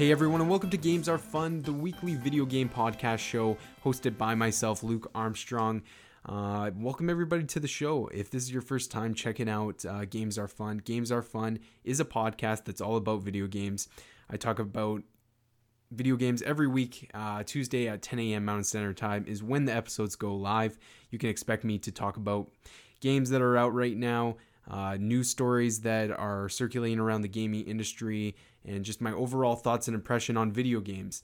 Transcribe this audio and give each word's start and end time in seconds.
Hey 0.00 0.10
everyone, 0.10 0.40
and 0.40 0.48
welcome 0.48 0.70
to 0.70 0.78
Games 0.78 1.10
Are 1.10 1.18
Fun, 1.18 1.60
the 1.60 1.74
weekly 1.74 2.14
video 2.14 2.46
game 2.46 2.70
podcast 2.70 3.18
show 3.18 3.58
hosted 3.84 4.16
by 4.16 4.34
myself, 4.34 4.82
Luke 4.82 5.10
Armstrong. 5.14 5.82
Uh, 6.24 6.70
welcome 6.74 7.10
everybody 7.10 7.44
to 7.44 7.60
the 7.60 7.68
show. 7.68 8.06
If 8.06 8.30
this 8.30 8.44
is 8.44 8.50
your 8.50 8.62
first 8.62 8.90
time 8.90 9.12
checking 9.12 9.46
out 9.46 9.84
uh, 9.84 10.06
Games 10.06 10.38
Are 10.38 10.48
Fun, 10.48 10.78
Games 10.78 11.12
Are 11.12 11.20
Fun 11.20 11.58
is 11.84 12.00
a 12.00 12.06
podcast 12.06 12.64
that's 12.64 12.80
all 12.80 12.96
about 12.96 13.20
video 13.20 13.46
games. 13.46 13.88
I 14.30 14.38
talk 14.38 14.58
about 14.58 15.02
video 15.90 16.16
games 16.16 16.40
every 16.40 16.66
week. 16.66 17.10
Uh, 17.12 17.42
Tuesday 17.42 17.86
at 17.86 18.00
10 18.00 18.20
a.m. 18.20 18.46
Mountain 18.46 18.64
Standard 18.64 18.96
Time 18.96 19.26
is 19.28 19.42
when 19.42 19.66
the 19.66 19.74
episodes 19.74 20.16
go 20.16 20.34
live. 20.34 20.78
You 21.10 21.18
can 21.18 21.28
expect 21.28 21.62
me 21.62 21.78
to 21.78 21.92
talk 21.92 22.16
about 22.16 22.50
games 23.00 23.28
that 23.28 23.42
are 23.42 23.58
out 23.58 23.74
right 23.74 23.98
now, 23.98 24.36
uh, 24.68 24.96
news 24.98 25.28
stories 25.28 25.80
that 25.80 26.10
are 26.10 26.48
circulating 26.48 26.98
around 26.98 27.22
the 27.22 27.28
gaming 27.28 27.66
industry, 27.66 28.34
and 28.64 28.84
just 28.84 29.00
my 29.00 29.12
overall 29.12 29.56
thoughts 29.56 29.88
and 29.88 29.94
impression 29.94 30.36
on 30.36 30.52
video 30.52 30.80
games. 30.80 31.22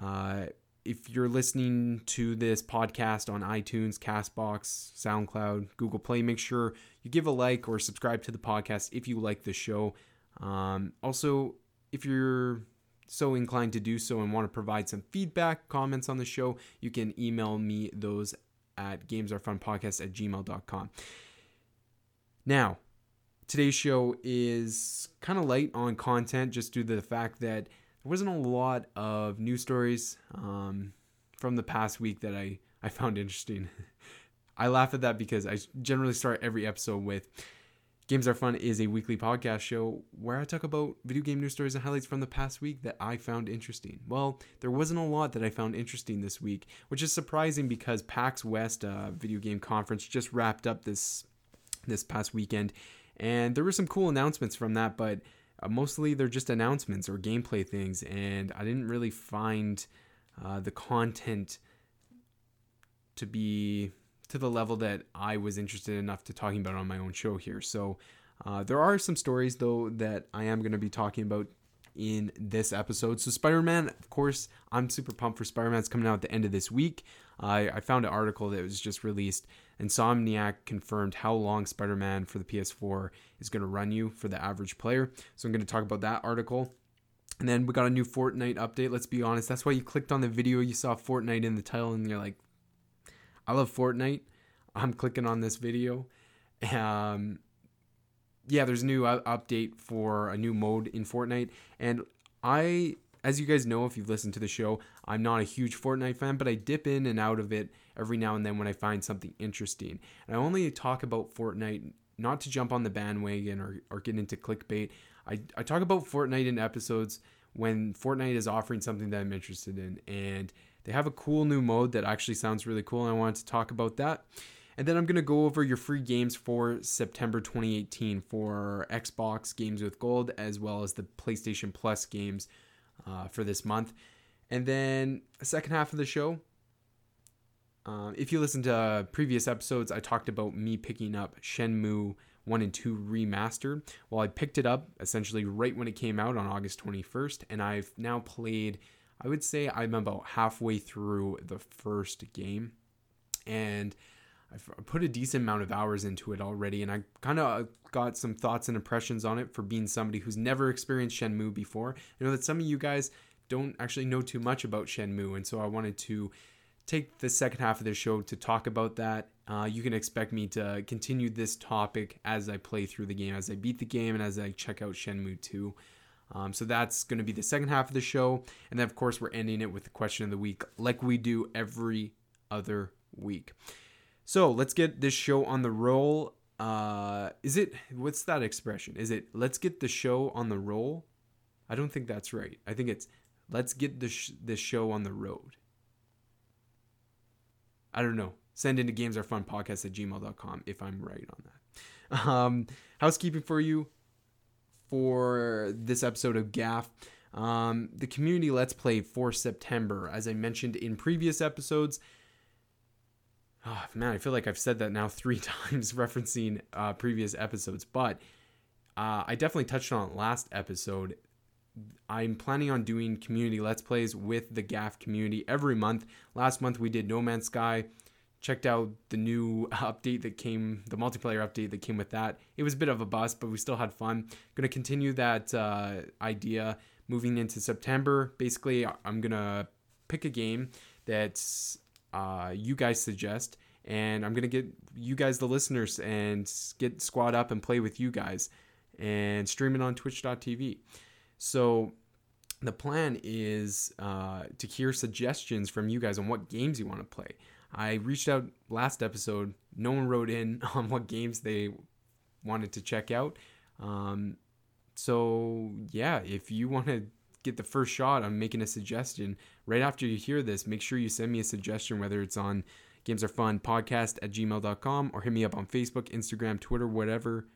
Uh, 0.00 0.46
if 0.84 1.10
you're 1.10 1.28
listening 1.28 2.00
to 2.06 2.34
this 2.34 2.62
podcast 2.62 3.32
on 3.32 3.42
iTunes, 3.42 3.98
Castbox, 3.98 4.92
SoundCloud, 4.96 5.68
Google 5.76 5.98
Play, 5.98 6.22
make 6.22 6.38
sure 6.38 6.72
you 7.02 7.10
give 7.10 7.26
a 7.26 7.30
like 7.30 7.68
or 7.68 7.78
subscribe 7.78 8.22
to 8.22 8.30
the 8.30 8.38
podcast 8.38 8.88
if 8.92 9.06
you 9.06 9.20
like 9.20 9.42
the 9.42 9.52
show. 9.52 9.94
Um, 10.40 10.92
also, 11.02 11.56
if 11.92 12.06
you're 12.06 12.62
so 13.06 13.34
inclined 13.34 13.72
to 13.74 13.80
do 13.80 13.98
so 13.98 14.20
and 14.20 14.32
want 14.32 14.44
to 14.44 14.48
provide 14.48 14.88
some 14.88 15.02
feedback, 15.10 15.68
comments 15.68 16.08
on 16.08 16.16
the 16.16 16.24
show, 16.24 16.56
you 16.80 16.90
can 16.90 17.18
email 17.20 17.58
me 17.58 17.90
those 17.92 18.34
at 18.76 19.06
gamesarefunpodcast 19.08 20.00
at 20.02 20.12
gmail.com. 20.12 20.90
Now, 22.48 22.78
today's 23.46 23.74
show 23.74 24.16
is 24.22 25.10
kind 25.20 25.38
of 25.38 25.44
light 25.44 25.70
on 25.74 25.96
content 25.96 26.50
just 26.50 26.72
due 26.72 26.82
to 26.82 26.96
the 26.96 27.02
fact 27.02 27.40
that 27.40 27.64
there 27.66 28.10
wasn't 28.10 28.30
a 28.30 28.48
lot 28.48 28.86
of 28.96 29.38
news 29.38 29.60
stories 29.60 30.16
um, 30.34 30.94
from 31.36 31.56
the 31.56 31.62
past 31.62 32.00
week 32.00 32.20
that 32.20 32.34
I, 32.34 32.58
I 32.82 32.88
found 32.88 33.18
interesting. 33.18 33.68
I 34.56 34.68
laugh 34.68 34.94
at 34.94 35.02
that 35.02 35.18
because 35.18 35.46
I 35.46 35.58
generally 35.82 36.14
start 36.14 36.40
every 36.42 36.66
episode 36.66 37.04
with 37.04 37.28
Games 38.06 38.26
Are 38.26 38.32
Fun 38.32 38.54
is 38.54 38.80
a 38.80 38.86
weekly 38.86 39.18
podcast 39.18 39.60
show 39.60 40.02
where 40.18 40.40
I 40.40 40.44
talk 40.44 40.62
about 40.64 40.96
video 41.04 41.22
game 41.22 41.42
news 41.42 41.52
stories 41.52 41.74
and 41.74 41.84
highlights 41.84 42.06
from 42.06 42.20
the 42.20 42.26
past 42.26 42.62
week 42.62 42.80
that 42.80 42.96
I 42.98 43.18
found 43.18 43.50
interesting. 43.50 44.00
Well, 44.08 44.40
there 44.60 44.70
wasn't 44.70 45.00
a 45.00 45.02
lot 45.02 45.32
that 45.32 45.44
I 45.44 45.50
found 45.50 45.76
interesting 45.76 46.22
this 46.22 46.40
week, 46.40 46.66
which 46.88 47.02
is 47.02 47.12
surprising 47.12 47.68
because 47.68 48.00
PAX 48.00 48.42
West 48.42 48.86
uh, 48.86 49.10
video 49.10 49.38
game 49.38 49.60
conference 49.60 50.08
just 50.08 50.32
wrapped 50.32 50.66
up 50.66 50.86
this 50.86 51.24
this 51.88 52.04
past 52.04 52.34
weekend, 52.34 52.72
and 53.16 53.54
there 53.54 53.64
were 53.64 53.72
some 53.72 53.88
cool 53.88 54.08
announcements 54.08 54.54
from 54.54 54.74
that, 54.74 54.96
but 54.96 55.20
uh, 55.62 55.68
mostly 55.68 56.14
they're 56.14 56.28
just 56.28 56.50
announcements 56.50 57.08
or 57.08 57.18
gameplay 57.18 57.68
things, 57.68 58.02
and 58.04 58.52
I 58.56 58.64
didn't 58.64 58.86
really 58.86 59.10
find 59.10 59.84
uh, 60.44 60.60
the 60.60 60.70
content 60.70 61.58
to 63.16 63.26
be 63.26 63.90
to 64.28 64.38
the 64.38 64.50
level 64.50 64.76
that 64.76 65.02
I 65.14 65.38
was 65.38 65.58
interested 65.58 65.98
enough 65.98 66.22
to 66.24 66.32
talking 66.32 66.60
about 66.60 66.74
on 66.74 66.86
my 66.86 66.98
own 66.98 67.12
show 67.12 67.36
here. 67.36 67.60
So 67.60 67.98
uh, 68.44 68.62
there 68.62 68.78
are 68.78 68.98
some 68.98 69.16
stories 69.16 69.56
though 69.56 69.88
that 69.90 70.28
I 70.34 70.44
am 70.44 70.60
going 70.60 70.72
to 70.72 70.78
be 70.78 70.90
talking 70.90 71.24
about 71.24 71.48
in 71.96 72.30
this 72.38 72.72
episode. 72.72 73.20
So 73.20 73.30
Spider-Man, 73.30 73.88
of 73.88 74.10
course, 74.10 74.48
I'm 74.70 74.88
super 74.90 75.12
pumped 75.12 75.38
for 75.38 75.44
Spider-Man. 75.44 75.80
It's 75.80 75.88
coming 75.88 76.06
out 76.06 76.14
at 76.14 76.20
the 76.20 76.30
end 76.30 76.44
of 76.44 76.52
this 76.52 76.70
week. 76.70 77.04
I, 77.40 77.70
I 77.70 77.80
found 77.80 78.04
an 78.04 78.12
article 78.12 78.50
that 78.50 78.62
was 78.62 78.80
just 78.80 79.02
released. 79.02 79.46
Insomniac 79.80 80.54
confirmed 80.66 81.14
how 81.14 81.32
long 81.34 81.66
Spider-Man 81.66 82.24
for 82.24 82.38
the 82.38 82.44
PS4 82.44 83.10
is 83.40 83.48
going 83.48 83.60
to 83.60 83.66
run 83.66 83.92
you 83.92 84.10
for 84.10 84.28
the 84.28 84.42
average 84.42 84.78
player. 84.78 85.12
So 85.36 85.46
I'm 85.46 85.52
going 85.52 85.64
to 85.64 85.66
talk 85.66 85.82
about 85.82 86.00
that 86.00 86.22
article. 86.24 86.74
And 87.40 87.48
then 87.48 87.66
we 87.66 87.72
got 87.72 87.86
a 87.86 87.90
new 87.90 88.04
Fortnite 88.04 88.56
update. 88.56 88.90
Let's 88.90 89.06
be 89.06 89.22
honest. 89.22 89.48
That's 89.48 89.64
why 89.64 89.72
you 89.72 89.82
clicked 89.82 90.10
on 90.10 90.20
the 90.20 90.28
video. 90.28 90.60
You 90.60 90.74
saw 90.74 90.96
Fortnite 90.96 91.44
in 91.44 91.54
the 91.54 91.62
title, 91.62 91.92
and 91.92 92.08
you're 92.08 92.18
like, 92.18 92.34
I 93.46 93.52
love 93.52 93.72
Fortnite. 93.72 94.22
I'm 94.74 94.92
clicking 94.92 95.26
on 95.26 95.40
this 95.40 95.56
video. 95.56 96.06
Um, 96.72 97.38
yeah, 98.48 98.64
there's 98.64 98.82
a 98.82 98.86
new 98.86 99.02
update 99.02 99.76
for 99.76 100.30
a 100.30 100.36
new 100.36 100.52
mode 100.52 100.88
in 100.88 101.04
Fortnite. 101.04 101.50
And 101.78 102.02
I, 102.42 102.96
as 103.22 103.38
you 103.38 103.46
guys 103.46 103.66
know, 103.66 103.86
if 103.86 103.96
you've 103.96 104.08
listened 104.08 104.34
to 104.34 104.40
the 104.40 104.48
show, 104.48 104.80
I'm 105.06 105.22
not 105.22 105.40
a 105.40 105.44
huge 105.44 105.80
Fortnite 105.80 106.16
fan, 106.16 106.36
but 106.36 106.48
I 106.48 106.54
dip 106.54 106.86
in 106.86 107.06
and 107.06 107.20
out 107.20 107.38
of 107.38 107.52
it 107.52 107.70
every 107.98 108.16
now 108.16 108.36
and 108.36 108.44
then 108.44 108.58
when 108.58 108.68
I 108.68 108.72
find 108.72 109.02
something 109.02 109.34
interesting. 109.38 109.98
And 110.26 110.36
I 110.36 110.38
only 110.38 110.70
talk 110.70 111.02
about 111.02 111.34
Fortnite 111.34 111.92
not 112.18 112.40
to 112.42 112.50
jump 112.50 112.72
on 112.72 112.82
the 112.82 112.90
bandwagon 112.90 113.60
or, 113.60 113.80
or 113.90 114.00
get 114.00 114.18
into 114.18 114.36
clickbait. 114.36 114.90
I, 115.26 115.40
I 115.56 115.62
talk 115.62 115.82
about 115.82 116.04
Fortnite 116.04 116.46
in 116.46 116.58
episodes 116.58 117.20
when 117.52 117.94
Fortnite 117.94 118.34
is 118.34 118.48
offering 118.48 118.80
something 118.80 119.10
that 119.10 119.20
I'm 119.20 119.32
interested 119.32 119.78
in. 119.78 120.00
And 120.06 120.52
they 120.84 120.92
have 120.92 121.06
a 121.06 121.10
cool 121.10 121.44
new 121.44 121.60
mode 121.60 121.92
that 121.92 122.04
actually 122.04 122.34
sounds 122.34 122.66
really 122.66 122.82
cool, 122.82 123.02
and 123.02 123.10
I 123.10 123.18
wanted 123.18 123.36
to 123.36 123.44
talk 123.44 123.70
about 123.70 123.96
that. 123.98 124.24
And 124.78 124.86
then 124.86 124.96
I'm 124.96 125.06
going 125.06 125.16
to 125.16 125.22
go 125.22 125.44
over 125.44 125.64
your 125.64 125.76
free 125.76 126.00
games 126.00 126.36
for 126.36 126.78
September 126.82 127.40
2018 127.40 128.20
for 128.20 128.86
Xbox 128.90 129.54
Games 129.54 129.82
with 129.82 129.98
Gold, 129.98 130.30
as 130.38 130.60
well 130.60 130.84
as 130.84 130.92
the 130.92 131.02
PlayStation 131.02 131.74
Plus 131.74 132.06
games 132.06 132.46
uh, 133.06 133.26
for 133.26 133.42
this 133.42 133.64
month. 133.64 133.92
And 134.50 134.64
then 134.64 135.22
the 135.40 135.44
second 135.44 135.72
half 135.72 135.92
of 135.92 135.98
the 135.98 136.06
show, 136.06 136.38
uh, 137.88 138.12
if 138.16 138.32
you 138.32 138.40
listen 138.40 138.62
to 138.64 139.08
previous 139.12 139.48
episodes, 139.48 139.90
I 139.90 140.00
talked 140.00 140.28
about 140.28 140.54
me 140.54 140.76
picking 140.76 141.14
up 141.14 141.40
Shenmue 141.40 142.14
1 142.44 142.62
and 142.62 142.72
2 142.72 142.96
remastered. 142.96 143.82
Well, 144.10 144.20
I 144.20 144.26
picked 144.26 144.58
it 144.58 144.66
up 144.66 144.88
essentially 145.00 145.44
right 145.44 145.76
when 145.76 145.88
it 145.88 145.96
came 145.96 146.20
out 146.20 146.36
on 146.36 146.46
August 146.46 146.84
21st, 146.84 147.44
and 147.50 147.62
I've 147.62 147.92
now 147.96 148.20
played 148.20 148.78
I 149.20 149.28
would 149.28 149.42
say 149.42 149.68
I'm 149.68 149.94
about 149.94 150.26
halfway 150.26 150.78
through 150.78 151.38
the 151.42 151.58
first 151.58 152.32
game, 152.32 152.72
and 153.46 153.94
I've 154.52 154.86
put 154.86 155.02
a 155.02 155.08
decent 155.08 155.42
amount 155.42 155.62
of 155.62 155.72
hours 155.72 156.04
into 156.04 156.32
it 156.32 156.40
already, 156.40 156.82
and 156.82 156.90
I 156.90 157.02
kind 157.20 157.38
of 157.38 157.68
got 157.90 158.16
some 158.16 158.34
thoughts 158.34 158.68
and 158.68 158.76
impressions 158.76 159.24
on 159.24 159.38
it 159.38 159.52
for 159.52 159.62
being 159.62 159.86
somebody 159.86 160.20
who's 160.20 160.36
never 160.36 160.70
experienced 160.70 161.20
Shenmue 161.20 161.52
before. 161.52 161.96
I 162.20 162.24
know 162.24 162.30
that 162.30 162.44
some 162.44 162.60
of 162.60 162.66
you 162.66 162.78
guys 162.78 163.10
don't 163.48 163.74
actually 163.80 164.04
know 164.04 164.22
too 164.22 164.40
much 164.40 164.64
about 164.64 164.86
Shenmue, 164.86 165.36
and 165.36 165.46
so 165.46 165.60
I 165.60 165.66
wanted 165.66 165.98
to 165.98 166.30
take 166.88 167.18
the 167.18 167.28
second 167.28 167.60
half 167.60 167.78
of 167.78 167.84
the 167.84 167.94
show 167.94 168.22
to 168.22 168.34
talk 168.34 168.66
about 168.66 168.96
that. 168.96 169.28
Uh, 169.46 169.68
you 169.70 169.82
can 169.82 169.92
expect 169.92 170.32
me 170.32 170.46
to 170.48 170.82
continue 170.86 171.30
this 171.30 171.54
topic 171.54 172.18
as 172.24 172.48
I 172.48 172.56
play 172.56 172.86
through 172.86 173.06
the 173.06 173.14
game, 173.14 173.34
as 173.34 173.48
I 173.48 173.54
beat 173.54 173.78
the 173.78 173.84
game, 173.84 174.14
and 174.14 174.24
as 174.24 174.38
I 174.38 174.50
check 174.50 174.82
out 174.82 174.94
Shenmue 174.94 175.40
2. 175.40 175.74
Um, 176.32 176.52
so 176.52 176.64
that's 176.64 177.04
going 177.04 177.18
to 177.18 177.24
be 177.24 177.32
the 177.32 177.42
second 177.42 177.68
half 177.68 177.88
of 177.88 177.94
the 177.94 178.00
show. 178.00 178.42
And 178.70 178.80
then, 178.80 178.86
of 178.86 178.94
course, 178.94 179.20
we're 179.20 179.30
ending 179.30 179.60
it 179.60 179.70
with 179.70 179.84
the 179.84 179.90
question 179.90 180.24
of 180.24 180.30
the 180.30 180.38
week, 180.38 180.64
like 180.76 181.02
we 181.02 181.18
do 181.18 181.50
every 181.54 182.14
other 182.50 182.92
week. 183.14 183.52
So 184.24 184.50
let's 184.50 184.74
get 184.74 185.00
this 185.00 185.14
show 185.14 185.44
on 185.44 185.62
the 185.62 185.70
roll. 185.70 186.34
Uh, 186.58 187.30
is 187.42 187.56
it, 187.56 187.74
what's 187.94 188.24
that 188.24 188.42
expression? 188.42 188.96
Is 188.96 189.10
it, 189.10 189.28
let's 189.32 189.58
get 189.58 189.80
the 189.80 189.88
show 189.88 190.30
on 190.30 190.48
the 190.48 190.58
roll? 190.58 191.06
I 191.68 191.74
don't 191.74 191.92
think 191.92 192.08
that's 192.08 192.32
right. 192.32 192.58
I 192.66 192.72
think 192.72 192.88
it's, 192.88 193.08
let's 193.50 193.74
get 193.74 194.00
the 194.00 194.08
sh- 194.08 194.32
this 194.42 194.58
show 194.58 194.90
on 194.90 195.02
the 195.02 195.12
road. 195.12 195.56
I 197.98 198.02
don't 198.02 198.14
know. 198.14 198.34
Send 198.54 198.78
into 198.78 198.92
games 198.92 199.16
are 199.16 199.24
fun 199.24 199.42
podcast 199.42 199.84
at 199.84 199.90
gmail.com 199.90 200.62
if 200.66 200.80
I'm 200.80 201.02
right 201.02 201.26
on 201.28 201.42
that. 201.44 202.28
Um, 202.28 202.66
housekeeping 202.98 203.42
for 203.42 203.60
you 203.60 203.88
for 204.88 205.72
this 205.74 206.04
episode 206.04 206.36
of 206.36 206.52
GAF. 206.52 206.86
Um, 207.34 207.88
the 207.92 208.06
community 208.06 208.52
Let's 208.52 208.72
Play 208.72 209.00
for 209.00 209.32
September. 209.32 210.08
As 210.12 210.28
I 210.28 210.32
mentioned 210.32 210.76
in 210.76 210.94
previous 210.94 211.40
episodes, 211.40 211.98
oh, 213.66 213.84
man, 213.94 214.12
I 214.12 214.18
feel 214.18 214.32
like 214.32 214.46
I've 214.46 214.56
said 214.56 214.78
that 214.78 214.92
now 214.92 215.08
three 215.08 215.40
times 215.40 215.92
referencing 215.92 216.60
uh, 216.72 216.92
previous 216.92 217.34
episodes, 217.36 217.84
but 217.84 218.22
uh, 218.96 219.24
I 219.26 219.34
definitely 219.34 219.64
touched 219.64 219.90
on 219.90 220.14
last 220.14 220.46
episode. 220.52 221.16
I'm 222.08 222.36
planning 222.36 222.70
on 222.70 222.84
doing 222.84 223.18
community 223.18 223.60
Let's 223.60 223.82
Plays 223.82 224.16
with 224.16 224.54
the 224.54 224.62
GAF 224.62 224.98
community 224.98 225.44
every 225.46 225.74
month. 225.74 226.06
Last 226.34 226.60
month 226.60 226.78
we 226.78 226.88
did 226.88 227.08
No 227.08 227.20
Man's 227.20 227.46
Sky 227.46 227.84
checked 228.40 228.66
out 228.66 228.90
the 229.08 229.16
new 229.16 229.68
update 229.72 230.22
that 230.22 230.36
came, 230.36 230.84
the 230.88 230.96
multiplayer 230.96 231.46
update 231.46 231.70
that 231.70 231.82
came 231.82 231.96
with 231.96 232.10
that. 232.10 232.38
It 232.56 232.62
was 232.62 232.74
a 232.74 232.76
bit 232.76 232.88
of 232.88 233.00
a 233.00 233.06
bust, 233.06 233.40
but 233.40 233.50
we 233.50 233.58
still 233.58 233.76
had 233.76 233.92
fun. 233.92 234.28
Going 234.54 234.68
to 234.68 234.72
continue 234.72 235.12
that 235.14 235.52
uh, 235.52 236.02
idea 236.22 236.78
moving 237.08 237.38
into 237.38 237.60
September. 237.60 238.34
Basically, 238.38 238.86
I'm 239.04 239.20
going 239.20 239.32
to 239.32 239.66
pick 240.08 240.24
a 240.24 240.30
game 240.30 240.70
that 241.06 241.42
uh, 242.12 242.52
you 242.54 242.74
guys 242.74 243.00
suggest, 243.00 243.56
and 243.84 244.24
I'm 244.24 244.34
going 244.34 244.42
to 244.42 244.48
get 244.48 244.66
you 244.94 245.14
guys, 245.14 245.38
the 245.38 245.48
listeners, 245.48 245.98
and 245.98 246.50
get 246.78 247.02
squad 247.02 247.34
up 247.34 247.50
and 247.50 247.62
play 247.62 247.80
with 247.80 247.98
you 248.00 248.10
guys 248.10 248.50
and 248.98 249.48
stream 249.48 249.74
it 249.74 249.82
on 249.82 249.94
twitch.tv. 249.94 250.78
So, 251.38 251.92
the 252.60 252.72
plan 252.72 253.20
is 253.22 253.92
uh, 253.98 254.42
to 254.58 254.66
hear 254.66 254.92
suggestions 254.92 255.70
from 255.70 255.88
you 255.88 256.00
guys 256.00 256.18
on 256.18 256.26
what 256.26 256.48
games 256.48 256.80
you 256.80 256.86
want 256.86 256.98
to 256.98 257.04
play. 257.04 257.36
I 257.72 257.94
reached 257.94 258.28
out 258.28 258.46
last 258.68 259.02
episode. 259.02 259.54
No 259.76 259.92
one 259.92 260.08
wrote 260.08 260.30
in 260.30 260.60
on 260.74 260.88
what 260.88 261.06
games 261.06 261.40
they 261.40 261.70
wanted 262.44 262.72
to 262.72 262.82
check 262.82 263.10
out. 263.10 263.38
Um, 263.80 264.38
so 264.96 265.70
yeah, 265.90 266.20
if 266.24 266.50
you 266.50 266.68
want 266.68 266.86
to 266.86 267.06
get 267.42 267.56
the 267.56 267.62
first 267.62 267.92
shot 267.92 268.22
on 268.22 268.38
making 268.38 268.62
a 268.62 268.66
suggestion. 268.66 269.36
Right 269.66 269.80
after 269.80 270.06
you 270.06 270.16
hear 270.16 270.42
this, 270.42 270.66
make 270.66 270.82
sure 270.82 270.98
you 270.98 271.08
send 271.08 271.32
me 271.32 271.40
a 271.40 271.44
suggestion, 271.44 271.98
whether 271.98 272.20
it's 272.20 272.36
on 272.36 272.64
Games 273.04 273.24
Are 273.24 273.28
Fun 273.28 273.58
podcast 273.58 274.18
at 274.22 274.32
gmail.com 274.32 275.10
or 275.14 275.22
hit 275.22 275.32
me 275.32 275.44
up 275.44 275.56
on 275.56 275.66
Facebook, 275.66 276.10
Instagram, 276.10 276.60
Twitter, 276.60 276.86
whatever 276.86 277.46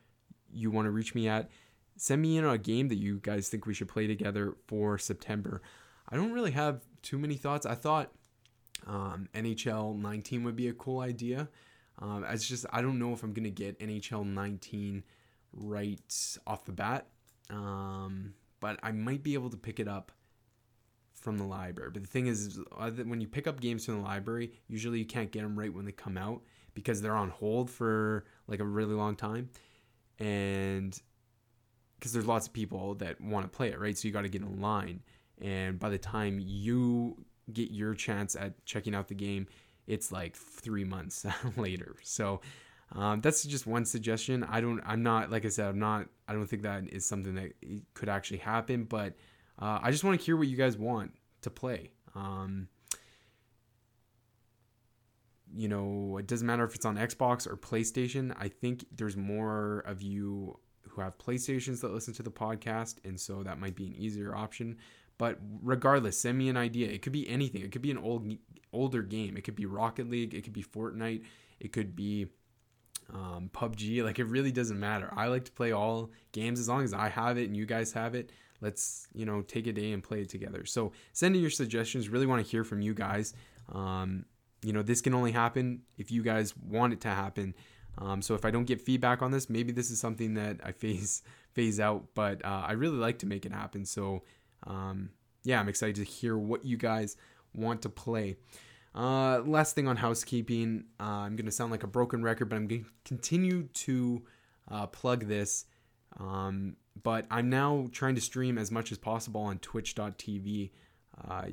you 0.51 0.71
want 0.71 0.85
to 0.85 0.91
reach 0.91 1.15
me 1.15 1.27
at. 1.27 1.49
Send 1.95 2.21
me 2.21 2.37
in 2.37 2.45
a 2.45 2.57
game 2.57 2.87
that 2.87 2.97
you 2.97 3.19
guys 3.19 3.49
think 3.49 3.65
we 3.65 3.73
should 3.73 3.87
play 3.87 4.07
together 4.07 4.55
for 4.67 4.97
September. 4.97 5.61
I 6.09 6.15
don't 6.15 6.31
really 6.31 6.51
have 6.51 6.81
too 7.01 7.17
many 7.17 7.35
thoughts. 7.35 7.65
I 7.65 7.75
thought 7.75 8.11
um, 8.87 9.29
NHL 9.33 9.97
19 9.99 10.43
would 10.43 10.55
be 10.55 10.67
a 10.67 10.73
cool 10.73 10.99
idea. 10.99 11.49
Um, 11.99 12.25
it's 12.27 12.47
just 12.47 12.65
I 12.71 12.81
don't 12.81 12.99
know 12.99 13.13
if 13.13 13.23
I'm 13.23 13.33
gonna 13.33 13.49
get 13.49 13.79
NHL 13.79 14.25
19 14.25 15.03
right 15.53 16.37
off 16.47 16.65
the 16.65 16.71
bat, 16.71 17.07
um, 17.49 18.33
but 18.59 18.79
I 18.81 18.91
might 18.91 19.23
be 19.23 19.35
able 19.35 19.49
to 19.51 19.57
pick 19.57 19.79
it 19.79 19.87
up 19.87 20.11
from 21.13 21.37
the 21.37 21.43
library. 21.43 21.91
But 21.93 22.01
the 22.01 22.07
thing 22.07 22.27
is, 22.27 22.59
when 23.05 23.21
you 23.21 23.27
pick 23.27 23.47
up 23.47 23.61
games 23.61 23.85
from 23.85 23.97
the 23.97 24.01
library, 24.01 24.51
usually 24.67 24.99
you 24.99 25.05
can't 25.05 25.31
get 25.31 25.43
them 25.43 25.57
right 25.57 25.73
when 25.73 25.85
they 25.85 25.91
come 25.91 26.17
out 26.17 26.41
because 26.73 27.01
they're 27.01 27.15
on 27.15 27.29
hold 27.29 27.69
for 27.69 28.25
like 28.47 28.59
a 28.59 28.65
really 28.65 28.95
long 28.95 29.15
time, 29.15 29.49
and 30.19 30.99
because 32.03 32.11
there's 32.11 32.25
lots 32.25 32.47
of 32.47 32.51
people 32.51 32.95
that 32.95 33.21
want 33.21 33.49
to 33.49 33.57
play 33.57 33.69
it, 33.69 33.79
right? 33.79 33.97
So 33.97 34.09
you 34.09 34.13
got 34.13 34.23
to 34.23 34.29
get 34.29 34.41
in 34.41 34.59
line, 34.59 34.99
and 35.41 35.79
by 35.79 35.87
the 35.87 35.97
time 35.97 36.37
you 36.37 37.15
get 37.53 37.71
your 37.71 37.93
chance 37.93 38.35
at 38.35 38.65
checking 38.65 38.93
out 38.93 39.07
the 39.07 39.15
game, 39.15 39.47
it's 39.87 40.11
like 40.11 40.35
three 40.35 40.83
months 40.83 41.25
later. 41.55 41.95
So 42.03 42.41
um, 42.91 43.21
that's 43.21 43.45
just 43.45 43.65
one 43.65 43.85
suggestion. 43.85 44.43
I 44.43 44.59
don't. 44.59 44.81
I'm 44.85 45.01
not 45.01 45.31
like 45.31 45.45
I 45.45 45.47
said. 45.47 45.69
I'm 45.69 45.79
not. 45.79 46.07
I 46.27 46.33
don't 46.33 46.45
think 46.45 46.63
that 46.63 46.89
is 46.89 47.05
something 47.05 47.35
that 47.35 47.53
could 47.93 48.09
actually 48.09 48.39
happen. 48.39 48.83
But 48.83 49.13
uh, 49.57 49.79
I 49.81 49.89
just 49.89 50.03
want 50.03 50.19
to 50.19 50.25
hear 50.25 50.35
what 50.35 50.49
you 50.49 50.57
guys 50.57 50.77
want 50.77 51.13
to 51.43 51.49
play. 51.49 51.91
Um, 52.15 52.67
you 55.55 55.69
know, 55.69 56.17
it 56.17 56.27
doesn't 56.27 56.45
matter 56.45 56.65
if 56.65 56.75
it's 56.75 56.85
on 56.85 56.97
Xbox 56.97 57.47
or 57.47 57.55
PlayStation. 57.55 58.35
I 58.37 58.49
think 58.49 58.87
there's 58.91 59.15
more 59.15 59.79
of 59.87 60.01
you 60.01 60.59
who 60.93 61.01
have 61.01 61.17
PlayStations 61.17 61.81
that 61.81 61.93
listen 61.93 62.13
to 62.15 62.23
the 62.23 62.31
podcast, 62.31 62.95
and 63.03 63.19
so 63.19 63.43
that 63.43 63.59
might 63.59 63.75
be 63.75 63.87
an 63.87 63.95
easier 63.95 64.35
option. 64.35 64.77
But 65.17 65.39
regardless, 65.61 66.19
send 66.19 66.37
me 66.37 66.49
an 66.49 66.57
idea. 66.57 66.89
It 66.89 67.01
could 67.01 67.13
be 67.13 67.29
anything. 67.29 67.61
It 67.61 67.71
could 67.71 67.81
be 67.81 67.91
an 67.91 67.97
old 67.97 68.31
older 68.71 69.01
game. 69.01 69.37
It 69.37 69.43
could 69.43 69.55
be 69.55 69.65
Rocket 69.65 70.09
League. 70.09 70.33
It 70.33 70.43
could 70.43 70.53
be 70.53 70.63
Fortnite. 70.63 71.23
It 71.59 71.71
could 71.71 71.95
be 71.95 72.27
um, 73.13 73.49
PUBG. 73.53 74.03
Like 74.03 74.19
it 74.19 74.25
really 74.25 74.51
doesn't 74.51 74.79
matter. 74.79 75.11
I 75.15 75.27
like 75.27 75.45
to 75.45 75.51
play 75.51 75.71
all 75.71 76.11
games 76.31 76.59
as 76.59 76.67
long 76.67 76.83
as 76.83 76.93
I 76.93 77.09
have 77.09 77.37
it 77.37 77.45
and 77.45 77.55
you 77.55 77.65
guys 77.65 77.93
have 77.93 78.15
it. 78.15 78.31
Let's 78.61 79.07
you 79.13 79.25
know 79.25 79.41
take 79.41 79.67
a 79.67 79.73
day 79.73 79.91
and 79.91 80.03
play 80.03 80.21
it 80.21 80.29
together. 80.29 80.65
So 80.65 80.93
send 81.11 81.35
in 81.35 81.41
your 81.41 81.51
suggestions. 81.51 82.09
Really 82.09 82.25
want 82.25 82.43
to 82.43 82.49
hear 82.49 82.63
from 82.63 82.81
you 82.81 82.93
guys. 82.93 83.33
Um, 83.71 84.25
you 84.61 84.73
know 84.73 84.81
this 84.81 85.01
can 85.01 85.13
only 85.13 85.31
happen 85.31 85.81
if 85.97 86.11
you 86.11 86.23
guys 86.23 86.55
want 86.57 86.93
it 86.93 87.01
to 87.01 87.09
happen. 87.09 87.53
Um, 87.97 88.21
so 88.21 88.33
if 88.35 88.45
I 88.45 88.51
don't 88.51 88.65
get 88.65 88.81
feedback 88.81 89.21
on 89.21 89.31
this, 89.31 89.49
maybe 89.49 89.71
this 89.71 89.91
is 89.91 89.99
something 89.99 90.33
that 90.35 90.59
I 90.63 90.71
phase 90.83 91.21
phase 91.51 91.79
out. 91.79 92.05
But 92.15 92.43
uh, 92.45 92.63
I 92.67 92.73
really 92.73 92.97
like 92.97 93.19
to 93.19 93.25
make 93.25 93.45
it 93.45 93.51
happen. 93.51 93.85
So 93.85 94.23
um, 94.65 95.09
yeah, 95.43 95.59
I'm 95.59 95.69
excited 95.69 95.95
to 95.95 96.03
hear 96.03 96.37
what 96.37 96.65
you 96.65 96.77
guys 96.77 97.17
want 97.53 97.81
to 97.83 97.89
play. 97.89 98.37
Uh, 98.95 99.39
last 99.39 99.75
thing 99.75 99.87
on 99.87 99.97
housekeeping, 99.97 100.85
uh, 100.99 101.03
I'm 101.03 101.35
to 101.45 101.51
sound 101.51 101.71
like 101.71 101.83
a 101.83 101.87
broken 101.87 102.23
record, 102.23 102.49
but 102.49 102.55
I'm 102.55 102.67
to 102.67 102.85
continue 103.05 103.63
to 103.73 104.23
uh, 104.69 104.87
plug 104.87 105.27
this. 105.27 105.65
Um, 106.19 106.75
but 107.01 107.25
I'm 107.31 107.49
now 107.49 107.89
trying 107.91 108.15
to 108.15 108.21
stream 108.21 108.57
as 108.57 108.69
much 108.69 108.91
as 108.91 108.99
possible 108.99 109.41
on 109.41 109.57
twitch.tv. 109.59 110.71
Uh, 111.27 111.45